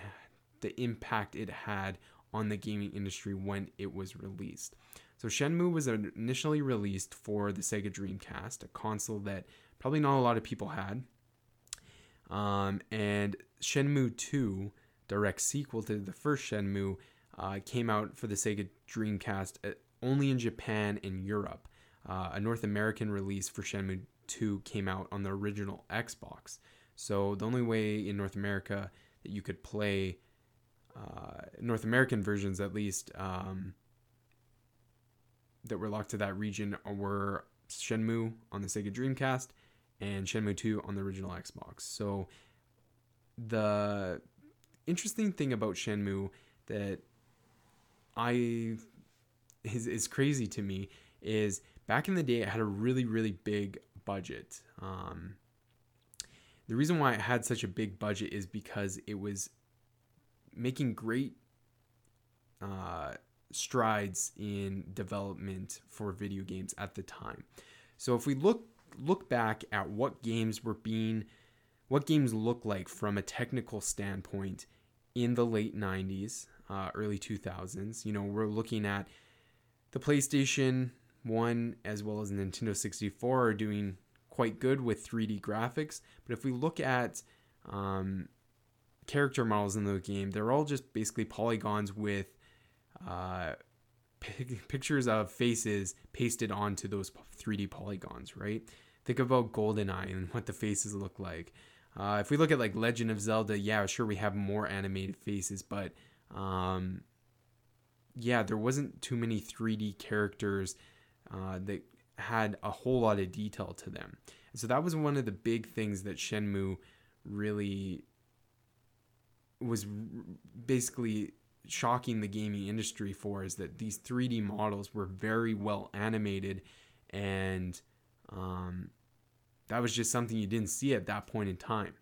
the 0.60 0.80
impact 0.80 1.34
it 1.34 1.50
had 1.50 1.98
on 2.32 2.50
the 2.50 2.56
gaming 2.56 2.92
industry 2.92 3.34
when 3.34 3.68
it 3.78 3.92
was 3.92 4.14
released. 4.14 4.76
So 5.16 5.26
Shenmue 5.26 5.72
was 5.72 5.88
initially 5.88 6.62
released 6.62 7.12
for 7.12 7.50
the 7.50 7.62
Sega 7.62 7.92
Dreamcast, 7.92 8.62
a 8.62 8.68
console 8.68 9.18
that 9.20 9.46
probably 9.80 9.98
not 9.98 10.20
a 10.20 10.22
lot 10.22 10.36
of 10.36 10.44
people 10.44 10.68
had. 10.68 11.02
Um, 12.32 12.80
and 12.90 13.36
Shenmue 13.60 14.16
2, 14.16 14.72
direct 15.06 15.40
sequel 15.42 15.82
to 15.82 15.98
the 15.98 16.12
first 16.12 16.50
Shenmue, 16.50 16.96
uh, 17.38 17.58
came 17.64 17.90
out 17.90 18.16
for 18.16 18.26
the 18.26 18.34
Sega 18.34 18.68
Dreamcast 18.90 19.58
uh, 19.64 19.74
only 20.02 20.30
in 20.30 20.38
Japan 20.38 20.98
and 21.04 21.22
Europe. 21.22 21.68
Uh, 22.08 22.30
a 22.32 22.40
North 22.40 22.64
American 22.64 23.10
release 23.10 23.48
for 23.48 23.62
Shenmue 23.62 24.00
2 24.28 24.62
came 24.64 24.88
out 24.88 25.08
on 25.12 25.22
the 25.22 25.30
original 25.30 25.84
Xbox. 25.90 26.58
So 26.96 27.34
the 27.34 27.44
only 27.44 27.62
way 27.62 28.08
in 28.08 28.16
North 28.16 28.34
America 28.34 28.90
that 29.22 29.30
you 29.30 29.42
could 29.42 29.62
play 29.62 30.18
uh, 30.96 31.42
North 31.60 31.84
American 31.84 32.22
versions, 32.22 32.60
at 32.60 32.74
least, 32.74 33.10
um, 33.14 33.74
that 35.64 35.78
were 35.78 35.88
locked 35.88 36.10
to 36.10 36.16
that 36.18 36.36
region 36.36 36.76
were 36.86 37.44
Shenmue 37.68 38.32
on 38.50 38.62
the 38.62 38.68
Sega 38.68 38.92
Dreamcast 38.92 39.48
and 40.00 40.26
Shenmue 40.26 40.56
2 40.56 40.82
on 40.86 40.94
the 40.94 41.00
original 41.00 41.30
Xbox. 41.30 41.80
So 41.80 42.28
the 43.38 44.20
interesting 44.86 45.32
thing 45.32 45.52
about 45.52 45.74
Shenmue 45.74 46.30
that 46.66 47.00
I 48.16 48.76
is 49.64 49.86
is 49.86 50.08
crazy 50.08 50.46
to 50.48 50.62
me 50.62 50.88
is 51.20 51.60
back 51.86 52.08
in 52.08 52.14
the 52.14 52.22
day 52.22 52.42
it 52.42 52.48
had 52.48 52.60
a 52.60 52.64
really 52.64 53.04
really 53.04 53.32
big 53.32 53.78
budget. 54.04 54.60
Um, 54.80 55.34
the 56.68 56.76
reason 56.76 56.98
why 56.98 57.12
it 57.14 57.20
had 57.20 57.44
such 57.44 57.64
a 57.64 57.68
big 57.68 57.98
budget 57.98 58.32
is 58.32 58.46
because 58.46 58.98
it 59.06 59.18
was 59.18 59.50
making 60.54 60.94
great 60.94 61.36
uh, 62.60 63.12
strides 63.52 64.32
in 64.36 64.84
development 64.94 65.80
for 65.88 66.12
video 66.12 66.42
games 66.44 66.74
at 66.78 66.94
the 66.94 67.02
time. 67.02 67.44
So 67.96 68.14
if 68.14 68.26
we 68.26 68.34
look 68.34 68.66
look 68.98 69.28
back 69.28 69.64
at 69.72 69.88
what 69.90 70.22
games 70.22 70.62
were 70.62 70.74
being 70.74 71.24
what 71.88 72.06
games 72.06 72.32
look 72.32 72.64
like 72.64 72.88
from 72.88 73.18
a 73.18 73.22
technical 73.22 73.82
standpoint 73.82 74.64
in 75.14 75.34
the 75.34 75.44
late 75.44 75.76
90s, 75.76 76.46
uh, 76.70 76.88
early 76.94 77.18
2000s, 77.18 78.06
you 78.06 78.12
know, 78.14 78.22
we're 78.22 78.46
looking 78.46 78.86
at 78.86 79.06
the 79.90 80.00
PlayStation 80.00 80.92
1 81.24 81.76
as 81.84 82.02
well 82.02 82.22
as 82.22 82.32
Nintendo 82.32 82.74
64 82.74 83.46
are 83.46 83.52
doing 83.52 83.98
quite 84.30 84.58
good 84.58 84.80
with 84.80 85.06
3D 85.06 85.40
graphics. 85.40 86.00
But 86.24 86.32
if 86.32 86.44
we 86.44 86.50
look 86.50 86.80
at 86.80 87.22
um, 87.70 88.28
character 89.06 89.44
models 89.44 89.76
in 89.76 89.84
the 89.84 90.00
game, 90.00 90.30
they're 90.30 90.50
all 90.50 90.64
just 90.64 90.92
basically 90.94 91.26
polygons 91.26 91.94
with 91.94 92.38
uh, 93.06 93.52
pictures 94.68 95.08
of 95.08 95.30
faces 95.30 95.94
pasted 96.12 96.50
onto 96.50 96.88
those 96.88 97.10
3D 97.38 97.70
polygons, 97.70 98.36
right? 98.36 98.62
Think 99.04 99.18
about 99.18 99.52
GoldenEye 99.52 100.12
and 100.12 100.28
what 100.32 100.46
the 100.46 100.52
faces 100.52 100.94
look 100.94 101.18
like. 101.18 101.52
Uh, 101.96 102.18
if 102.20 102.30
we 102.30 102.36
look 102.36 102.50
at 102.50 102.58
like 102.58 102.74
Legend 102.74 103.10
of 103.10 103.20
Zelda, 103.20 103.58
yeah, 103.58 103.84
sure, 103.86 104.06
we 104.06 104.16
have 104.16 104.34
more 104.34 104.66
animated 104.68 105.16
faces, 105.16 105.62
but 105.62 105.92
um, 106.34 107.02
yeah, 108.18 108.42
there 108.42 108.56
wasn't 108.56 109.02
too 109.02 109.16
many 109.16 109.40
3D 109.40 109.98
characters 109.98 110.76
uh, 111.30 111.58
that 111.64 111.82
had 112.18 112.56
a 112.62 112.70
whole 112.70 113.00
lot 113.00 113.18
of 113.18 113.32
detail 113.32 113.74
to 113.74 113.90
them. 113.90 114.16
So 114.54 114.66
that 114.66 114.82
was 114.82 114.94
one 114.94 115.16
of 115.16 115.24
the 115.24 115.32
big 115.32 115.68
things 115.68 116.02
that 116.02 116.16
Shenmue 116.16 116.76
really 117.24 118.04
was 119.60 119.84
basically 120.66 121.32
shocking 121.68 122.20
the 122.20 122.28
gaming 122.28 122.66
industry 122.66 123.12
for 123.12 123.44
is 123.44 123.54
that 123.56 123.78
these 123.78 123.98
3D 123.98 124.42
models 124.42 124.94
were 124.94 125.06
very 125.06 125.54
well 125.54 125.90
animated 125.94 126.62
and 127.10 127.80
um, 128.30 128.90
that 129.68 129.80
was 129.80 129.94
just 129.94 130.10
something 130.10 130.36
you 130.36 130.46
didn't 130.46 130.70
see 130.70 130.94
at 130.94 131.06
that 131.06 131.26
point 131.26 131.48
in 131.48 131.56
time. 131.56 131.94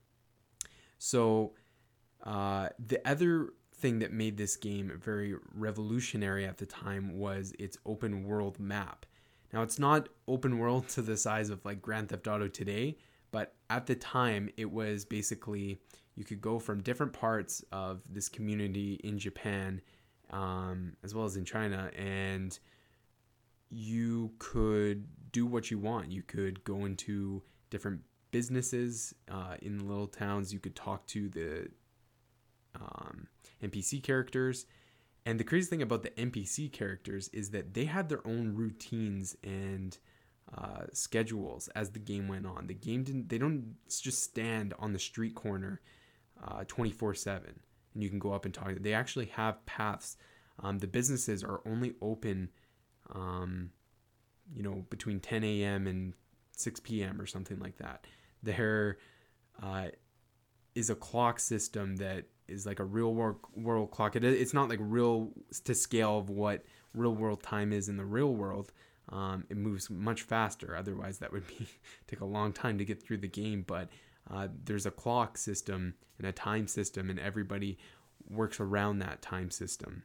So 0.99 1.53
uh, 2.25 2.69
the 2.85 3.07
other 3.09 3.51
thing 3.75 4.01
that 4.01 4.13
made 4.13 4.37
this 4.37 4.57
game 4.57 4.93
very 5.03 5.35
revolutionary 5.55 6.45
at 6.45 6.59
the 6.59 6.67
time 6.67 7.19
was 7.19 7.53
its 7.59 7.79
open 7.87 8.25
world 8.25 8.59
map. 8.59 9.07
Now 9.53 9.63
it's 9.63 9.79
not 9.79 10.09
open 10.29 10.59
world 10.59 10.89
to 10.91 11.03
the 11.03 11.17
size 11.17 11.51
of 11.51 11.65
like 11.65 11.83
Grand 11.83 12.11
Theft 12.11 12.27
Auto 12.27 12.49
today, 12.49 12.99
but 13.31 13.55
at 13.69 13.87
the 13.87 13.95
time 13.95 14.49
it 14.57 14.71
was 14.71 15.05
basically 15.05 15.81
you 16.15 16.25
could 16.25 16.41
go 16.41 16.59
from 16.59 16.83
different 16.83 17.13
parts 17.13 17.65
of 17.73 18.03
this 18.09 18.29
community 18.29 19.01
in 19.05 19.19
Japan 19.19 19.81
um, 20.31 20.95
as 21.03 21.15
well 21.15 21.25
as 21.25 21.37
in 21.37 21.45
China 21.45 21.91
and 21.97 22.59
you 23.71 24.33
could 24.39 25.07
do 25.33 25.47
what 25.47 25.71
you 25.71 25.79
want. 25.79 26.11
You 26.11 26.23
could 26.23 26.63
go 26.65 26.85
into 26.85 27.43
different 27.71 28.01
businesses 28.31 29.15
uh, 29.31 29.55
in 29.63 29.89
little 29.89 30.09
towns. 30.09 30.53
You 30.53 30.59
could 30.59 30.75
talk 30.77 31.07
to 31.09 31.29
the 31.29 31.69
um, 32.75 33.29
NPC 33.63 34.03
characters. 34.03 34.67
And 35.25 35.39
the 35.39 35.45
crazy 35.45 35.69
thing 35.69 35.83
about 35.83 36.03
the 36.03 36.11
NPC 36.11 36.73
characters 36.73 37.29
is 37.29 37.51
that 37.51 37.75
they 37.75 37.85
had 37.85 38.09
their 38.09 38.27
own 38.27 38.55
routines 38.55 39.37
and 39.45 39.97
uh, 40.57 40.85
schedules 40.93 41.69
as 41.69 41.91
the 41.91 41.99
game 41.99 42.29
went 42.29 42.47
on. 42.47 42.67
The 42.67 42.75
game 42.75 43.05
didn't, 43.05 43.29
they 43.29 43.39
don't 43.39 43.77
just 43.89 44.23
stand 44.23 44.75
on 44.79 44.93
the 44.93 44.99
street 44.99 45.35
corner 45.35 45.81
uh, 46.45 46.65
24 46.67 47.15
7 47.15 47.61
and 47.95 48.03
you 48.03 48.09
can 48.09 48.19
go 48.19 48.33
up 48.33 48.45
and 48.45 48.55
talk. 48.55 48.73
They 48.81 48.95
actually 48.95 49.27
have 49.27 49.65
paths. 49.67 50.17
Um, 50.63 50.79
the 50.79 50.87
businesses 50.87 51.43
are 51.43 51.61
only 51.67 51.95
open, 52.01 52.51
um, 53.15 53.71
you 54.55 54.63
know, 54.63 54.85
between 54.91 55.21
10 55.21 55.43
a.m. 55.45 55.87
and 55.87 56.15
6 56.57 56.81
p.m. 56.81 57.21
or 57.21 57.27
something 57.27 57.59
like 57.59 57.79
that. 57.79 58.07
There 58.43 58.99
uh, 59.63 59.89
is 60.75 60.91
a 60.91 60.95
clock 60.95 61.41
system 61.41 61.97
that 61.97 62.25
is 62.49 62.67
like 62.67 62.79
a 62.79 62.85
real 62.85 63.15
world, 63.15 63.39
world 63.55 63.91
clock. 63.91 64.17
It, 64.17 64.25
it's 64.25 64.55
not 64.55 64.69
like 64.69 64.79
real 64.81 65.31
to 65.65 65.75
scale 65.75 66.19
of 66.19 66.31
what 66.31 66.65
real 66.95 67.15
world 67.15 67.43
time 67.43 67.73
is 67.73 67.89
in 67.89 67.97
the 67.97 68.05
real 68.05 68.35
world. 68.35 68.73
Um, 69.11 69.45
it 69.49 69.57
moves 69.57 69.91
much 69.91 70.23
faster. 70.23 70.77
Otherwise, 70.77 71.19
that 71.19 71.33
would 71.33 71.47
be 71.47 71.67
take 72.07 72.21
a 72.21 72.27
long 72.27 72.53
time 72.53 72.79
to 72.79 72.85
get 72.85 73.03
through 73.03 73.19
the 73.19 73.29
game. 73.29 73.65
But 73.67 73.89
uh, 74.31 74.49
there's 74.65 74.87
a 74.87 74.91
clock 74.91 75.37
system 75.37 75.95
and 76.19 76.27
a 76.27 76.33
time 76.33 76.67
system, 76.67 77.11
and 77.11 77.19
everybody 77.19 77.79
works 78.29 78.61
around 78.61 78.99
that 78.99 79.23
time 79.23 79.51
system. 79.51 80.05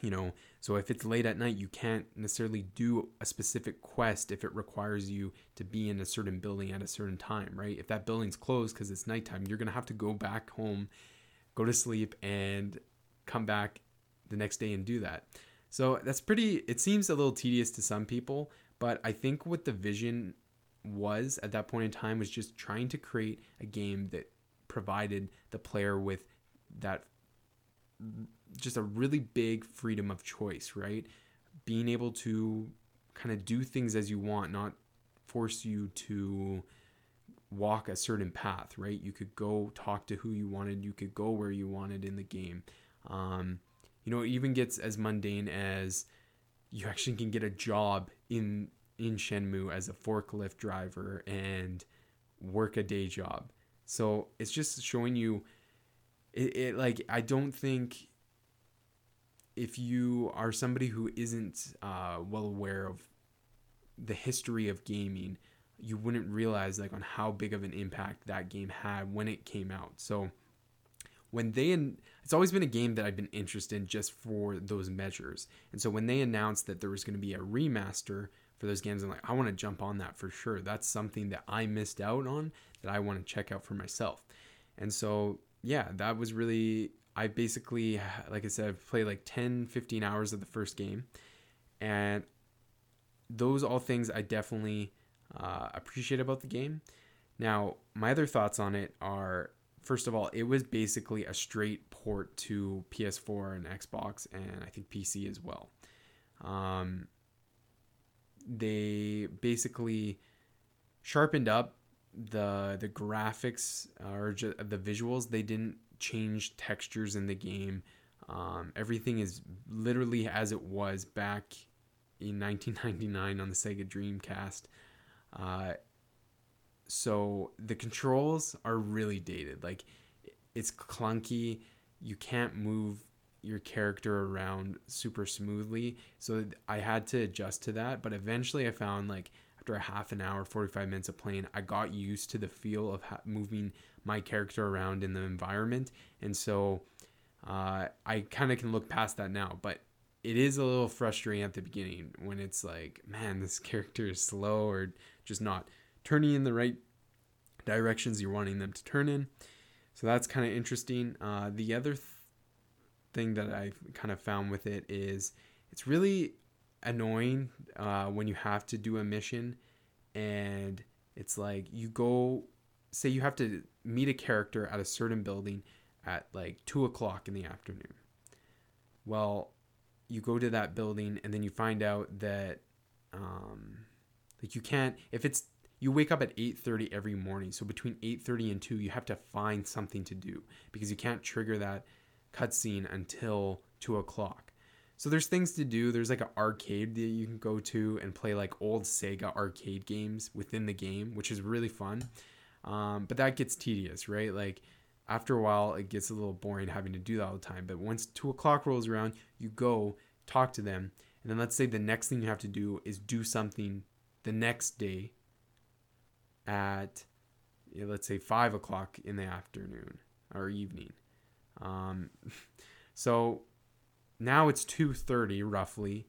You 0.00 0.10
know, 0.10 0.32
so 0.60 0.76
if 0.76 0.90
it's 0.90 1.04
late 1.04 1.26
at 1.26 1.38
night, 1.38 1.56
you 1.56 1.68
can't 1.68 2.06
necessarily 2.16 2.62
do 2.62 3.10
a 3.20 3.26
specific 3.26 3.82
quest 3.82 4.32
if 4.32 4.42
it 4.42 4.54
requires 4.54 5.10
you 5.10 5.32
to 5.56 5.64
be 5.64 5.90
in 5.90 6.00
a 6.00 6.06
certain 6.06 6.38
building 6.38 6.72
at 6.72 6.82
a 6.82 6.86
certain 6.86 7.18
time, 7.18 7.52
right? 7.54 7.78
If 7.78 7.88
that 7.88 8.06
building's 8.06 8.34
closed 8.34 8.74
because 8.74 8.90
it's 8.90 9.06
nighttime, 9.06 9.44
you're 9.46 9.58
gonna 9.58 9.70
have 9.70 9.86
to 9.86 9.92
go 9.92 10.14
back 10.14 10.50
home 10.50 10.88
go 11.54 11.64
to 11.64 11.72
sleep, 11.72 12.14
and 12.22 12.78
come 13.26 13.46
back 13.46 13.80
the 14.28 14.36
next 14.36 14.58
day 14.58 14.72
and 14.72 14.84
do 14.84 15.00
that. 15.00 15.24
So 15.72 15.98
that's 16.04 16.20
pretty, 16.20 16.56
it 16.68 16.82
seems 16.82 17.08
a 17.08 17.14
little 17.14 17.32
tedious 17.32 17.70
to 17.70 17.82
some 17.82 18.04
people, 18.04 18.50
but 18.78 19.00
I 19.04 19.12
think 19.12 19.46
what 19.46 19.64
the 19.64 19.72
vision 19.72 20.34
was 20.84 21.38
at 21.42 21.52
that 21.52 21.66
point 21.66 21.86
in 21.86 21.90
time 21.90 22.18
was 22.18 22.28
just 22.28 22.58
trying 22.58 22.88
to 22.88 22.98
create 22.98 23.42
a 23.58 23.64
game 23.64 24.10
that 24.10 24.30
provided 24.68 25.30
the 25.50 25.58
player 25.58 25.98
with 25.98 26.26
that 26.80 27.04
just 28.58 28.76
a 28.76 28.82
really 28.82 29.20
big 29.20 29.64
freedom 29.64 30.10
of 30.10 30.22
choice, 30.22 30.74
right? 30.76 31.06
Being 31.64 31.88
able 31.88 32.12
to 32.12 32.68
kind 33.14 33.32
of 33.32 33.46
do 33.46 33.62
things 33.62 33.96
as 33.96 34.10
you 34.10 34.18
want, 34.18 34.52
not 34.52 34.74
force 35.26 35.64
you 35.64 35.88
to 35.94 36.62
walk 37.50 37.88
a 37.88 37.96
certain 37.96 38.30
path, 38.30 38.76
right? 38.76 39.00
You 39.02 39.12
could 39.12 39.34
go 39.36 39.72
talk 39.74 40.06
to 40.08 40.16
who 40.16 40.32
you 40.32 40.48
wanted, 40.48 40.84
you 40.84 40.92
could 40.92 41.14
go 41.14 41.30
where 41.30 41.50
you 41.50 41.66
wanted 41.66 42.04
in 42.04 42.16
the 42.16 42.22
game. 42.22 42.62
Um, 43.08 43.60
you 44.04 44.12
know, 44.14 44.22
it 44.22 44.28
even 44.28 44.52
gets 44.52 44.78
as 44.78 44.98
mundane 44.98 45.48
as 45.48 46.06
you 46.70 46.86
actually 46.86 47.16
can 47.16 47.30
get 47.30 47.42
a 47.42 47.50
job 47.50 48.10
in 48.28 48.68
in 48.98 49.16
Shenmue 49.16 49.72
as 49.72 49.88
a 49.88 49.92
forklift 49.92 50.56
driver 50.58 51.22
and 51.26 51.84
work 52.40 52.76
a 52.76 52.82
day 52.82 53.08
job. 53.08 53.50
So 53.84 54.28
it's 54.38 54.50
just 54.50 54.82
showing 54.82 55.16
you 55.16 55.44
it, 56.32 56.56
it 56.56 56.76
like 56.76 57.02
I 57.08 57.20
don't 57.20 57.52
think 57.52 58.08
if 59.54 59.78
you 59.78 60.32
are 60.34 60.50
somebody 60.50 60.86
who 60.86 61.10
isn't 61.14 61.74
uh, 61.82 62.18
well 62.26 62.46
aware 62.46 62.86
of 62.86 63.02
the 64.02 64.14
history 64.14 64.68
of 64.68 64.84
gaming, 64.84 65.36
you 65.78 65.96
wouldn't 65.96 66.26
realize 66.28 66.78
like 66.78 66.92
on 66.92 67.02
how 67.02 67.30
big 67.30 67.52
of 67.52 67.62
an 67.64 67.72
impact 67.72 68.26
that 68.26 68.48
game 68.48 68.70
had 68.70 69.12
when 69.12 69.28
it 69.28 69.44
came 69.44 69.70
out. 69.70 69.92
So 69.96 70.30
when 71.32 71.52
they 71.52 71.72
it's 72.22 72.32
always 72.32 72.52
been 72.52 72.62
a 72.62 72.66
game 72.66 72.94
that 72.94 73.04
I've 73.04 73.16
been 73.16 73.28
interested 73.32 73.74
in 73.74 73.86
just 73.88 74.12
for 74.12 74.58
those 74.58 74.88
measures. 74.88 75.48
And 75.72 75.82
so 75.82 75.90
when 75.90 76.06
they 76.06 76.20
announced 76.20 76.66
that 76.68 76.80
there 76.80 76.90
was 76.90 77.02
going 77.02 77.14
to 77.14 77.20
be 77.20 77.34
a 77.34 77.38
remaster 77.38 78.28
for 78.58 78.66
those 78.66 78.80
games, 78.80 79.02
I'm 79.02 79.10
like, 79.10 79.28
I 79.28 79.32
want 79.32 79.48
to 79.48 79.52
jump 79.52 79.82
on 79.82 79.98
that 79.98 80.16
for 80.16 80.30
sure. 80.30 80.60
That's 80.60 80.86
something 80.86 81.30
that 81.30 81.42
I 81.48 81.66
missed 81.66 82.00
out 82.00 82.28
on 82.28 82.52
that 82.82 82.92
I 82.92 83.00
want 83.00 83.18
to 83.18 83.24
check 83.24 83.50
out 83.50 83.64
for 83.64 83.74
myself. 83.74 84.24
And 84.78 84.92
so 84.92 85.40
yeah, 85.62 85.88
that 85.96 86.16
was 86.16 86.32
really 86.32 86.92
I 87.16 87.26
basically 87.26 88.00
like 88.30 88.44
I 88.44 88.48
said, 88.48 88.68
I've 88.68 88.86
played 88.86 89.06
like 89.06 89.22
10, 89.24 89.66
15 89.66 90.04
hours 90.04 90.32
of 90.32 90.40
the 90.40 90.46
first 90.46 90.76
game. 90.76 91.04
And 91.80 92.22
those 93.28 93.64
all 93.64 93.78
things 93.78 94.10
I 94.10 94.22
definitely 94.22 94.92
uh, 95.36 95.70
appreciate 95.74 96.20
about 96.20 96.40
the 96.40 96.46
game. 96.46 96.82
Now, 97.38 97.76
my 97.94 98.10
other 98.10 98.26
thoughts 98.26 98.58
on 98.58 98.74
it 98.74 98.94
are 99.00 99.50
first 99.82 100.06
of 100.06 100.14
all, 100.14 100.28
it 100.32 100.44
was 100.44 100.62
basically 100.62 101.24
a 101.24 101.34
straight 101.34 101.90
port 101.90 102.36
to 102.36 102.84
PS4 102.90 103.56
and 103.56 103.66
Xbox, 103.66 104.26
and 104.32 104.62
I 104.64 104.70
think 104.70 104.90
PC 104.90 105.28
as 105.28 105.40
well. 105.40 105.70
Um, 106.42 107.08
they 108.46 109.28
basically 109.40 110.18
sharpened 111.02 111.48
up 111.48 111.76
the 112.14 112.76
the 112.78 112.88
graphics 112.88 113.86
or 114.04 114.32
just 114.32 114.56
the 114.58 114.78
visuals. 114.78 115.30
They 115.30 115.42
didn't 115.42 115.76
change 115.98 116.56
textures 116.56 117.16
in 117.16 117.26
the 117.26 117.34
game. 117.34 117.82
Um, 118.28 118.72
everything 118.76 119.18
is 119.18 119.42
literally 119.68 120.28
as 120.28 120.52
it 120.52 120.62
was 120.62 121.04
back 121.04 121.54
in 122.20 122.38
1999 122.38 123.40
on 123.40 123.48
the 123.48 123.54
Sega 123.54 123.86
Dreamcast. 123.86 124.62
Uh, 125.38 125.74
so 126.94 127.52
the 127.58 127.74
controls 127.74 128.54
are 128.66 128.76
really 128.76 129.18
dated. 129.18 129.64
Like 129.64 129.82
it's 130.54 130.70
clunky. 130.70 131.62
You 132.02 132.16
can't 132.16 132.54
move 132.54 132.98
your 133.40 133.60
character 133.60 134.24
around 134.24 134.76
super 134.88 135.24
smoothly. 135.24 135.96
So 136.18 136.44
I 136.68 136.80
had 136.80 137.06
to 137.08 137.22
adjust 137.22 137.62
to 137.62 137.72
that. 137.72 138.02
But 138.02 138.12
eventually 138.12 138.68
I 138.68 138.72
found 138.72 139.08
like 139.08 139.30
after 139.58 139.74
a 139.74 139.80
half 139.80 140.12
an 140.12 140.20
hour, 140.20 140.44
45 140.44 140.86
minutes 140.86 141.08
of 141.08 141.16
playing, 141.16 141.46
I 141.54 141.62
got 141.62 141.94
used 141.94 142.30
to 142.32 142.38
the 142.38 142.48
feel 142.48 142.92
of 142.92 143.02
ha- 143.02 143.20
moving 143.24 143.72
my 144.04 144.20
character 144.20 144.68
around 144.68 145.02
in 145.02 145.14
the 145.14 145.22
environment. 145.22 145.92
And 146.20 146.36
so 146.36 146.82
uh, 147.48 147.86
I 148.04 148.20
kind 148.30 148.52
of 148.52 148.58
can 148.58 148.70
look 148.70 148.90
past 148.90 149.16
that 149.16 149.30
now. 149.30 149.58
But 149.62 149.78
it 150.22 150.36
is 150.36 150.58
a 150.58 150.64
little 150.64 150.88
frustrating 150.88 151.42
at 151.42 151.54
the 151.54 151.62
beginning 151.62 152.10
when 152.22 152.38
it's 152.38 152.62
like, 152.62 153.00
man, 153.06 153.40
this 153.40 153.58
character 153.70 154.08
is 154.08 154.20
slow 154.20 154.68
or 154.68 154.92
just 155.24 155.40
not 155.40 155.68
turning 156.04 156.34
in 156.34 156.44
the 156.44 156.52
right 156.52 156.76
directions 157.64 158.20
you're 158.20 158.32
wanting 158.32 158.58
them 158.58 158.72
to 158.72 158.84
turn 158.84 159.08
in. 159.08 159.28
So 159.94 160.06
that's 160.06 160.26
kind 160.26 160.46
of 160.46 160.56
interesting. 160.56 161.16
Uh, 161.20 161.50
the 161.52 161.74
other 161.74 161.94
th- 161.94 162.04
thing 163.12 163.34
that 163.34 163.52
I 163.52 163.72
kind 163.92 164.10
of 164.10 164.20
found 164.20 164.50
with 164.50 164.66
it 164.66 164.84
is 164.88 165.32
it's 165.70 165.86
really 165.86 166.34
annoying 166.82 167.50
uh, 167.76 168.06
when 168.06 168.26
you 168.26 168.34
have 168.34 168.66
to 168.66 168.78
do 168.78 168.98
a 168.98 169.04
mission 169.04 169.56
and 170.14 170.82
it's 171.14 171.38
like 171.38 171.66
you 171.70 171.88
go, 171.88 172.44
say 172.90 173.08
you 173.08 173.20
have 173.20 173.36
to 173.36 173.62
meet 173.84 174.08
a 174.08 174.14
character 174.14 174.66
at 174.66 174.80
a 174.80 174.84
certain 174.84 175.22
building 175.22 175.62
at 176.04 176.26
like 176.32 176.58
two 176.66 176.84
o'clock 176.84 177.28
in 177.28 177.34
the 177.34 177.44
afternoon. 177.44 177.94
Well, 179.04 179.52
you 180.08 180.20
go 180.20 180.38
to 180.38 180.50
that 180.50 180.74
building 180.74 181.20
and 181.24 181.32
then 181.32 181.42
you 181.42 181.50
find 181.50 181.82
out 181.82 182.18
that 182.20 182.60
um, 183.12 183.78
like 184.42 184.54
you 184.54 184.60
can't 184.60 184.96
if 185.10 185.24
it's 185.24 185.44
you 185.82 185.90
wake 185.90 186.12
up 186.12 186.22
at 186.22 186.36
8.30 186.36 186.92
every 186.92 187.16
morning 187.16 187.50
so 187.50 187.66
between 187.66 187.96
8.30 187.96 188.52
and 188.52 188.62
2 188.62 188.78
you 188.78 188.90
have 188.90 189.04
to 189.06 189.16
find 189.32 189.66
something 189.66 190.04
to 190.04 190.14
do 190.14 190.44
because 190.70 190.92
you 190.92 190.96
can't 190.96 191.24
trigger 191.24 191.58
that 191.58 191.84
cutscene 192.32 192.90
until 192.94 193.62
2 193.80 193.96
o'clock. 193.96 194.52
So 194.96 195.10
there's 195.10 195.26
things 195.26 195.52
to 195.52 195.64
do. 195.64 195.90
There's 195.90 196.08
like 196.08 196.20
an 196.20 196.28
arcade 196.38 196.94
that 196.94 197.00
you 197.00 197.26
can 197.26 197.38
go 197.38 197.58
to 197.58 197.98
and 198.00 198.14
play 198.14 198.32
like 198.32 198.62
old 198.62 198.84
sega 198.84 199.34
arcade 199.34 199.84
games 199.84 200.30
within 200.32 200.66
the 200.66 200.72
game 200.72 201.16
which 201.16 201.32
is 201.32 201.40
really 201.40 201.68
fun. 201.68 202.08
Um, 202.64 203.06
but 203.06 203.16
that 203.16 203.34
gets 203.34 203.56
tedious 203.56 204.08
right? 204.08 204.32
Like 204.32 204.62
after 205.08 205.36
a 205.36 205.42
while 205.42 205.74
it 205.74 205.88
gets 205.88 206.10
a 206.10 206.14
little 206.14 206.32
boring 206.32 206.68
having 206.68 206.92
to 206.92 207.00
do 207.00 207.16
that 207.16 207.24
all 207.24 207.32
the 207.32 207.40
time. 207.40 207.64
But 207.66 207.80
once 207.80 208.06
2 208.06 208.30
o'clock 208.30 208.66
rolls 208.66 208.86
around 208.86 209.14
you 209.38 209.48
go 209.48 209.96
talk 210.28 210.52
to 210.52 210.62
them. 210.62 210.92
And 211.24 211.30
then 211.30 211.38
let's 211.38 211.56
say 211.56 211.66
the 211.66 211.80
next 211.80 212.06
thing 212.06 212.22
you 212.22 212.28
have 212.28 212.38
to 212.38 212.46
do 212.46 212.80
is 212.84 212.98
do 212.98 213.24
something 213.24 213.82
the 214.22 214.32
next 214.32 214.78
day 214.78 215.10
at 216.46 217.04
let's 217.80 218.06
say 218.06 218.18
five 218.18 218.54
o'clock 218.54 218.98
in 219.04 219.16
the 219.16 219.24
afternoon 219.24 219.98
or 220.34 220.48
evening. 220.48 220.92
Um, 221.60 222.10
so 222.94 223.42
now 224.18 224.48
it's 224.48 224.64
two 224.64 224.92
thirty 224.94 225.42
roughly. 225.42 226.06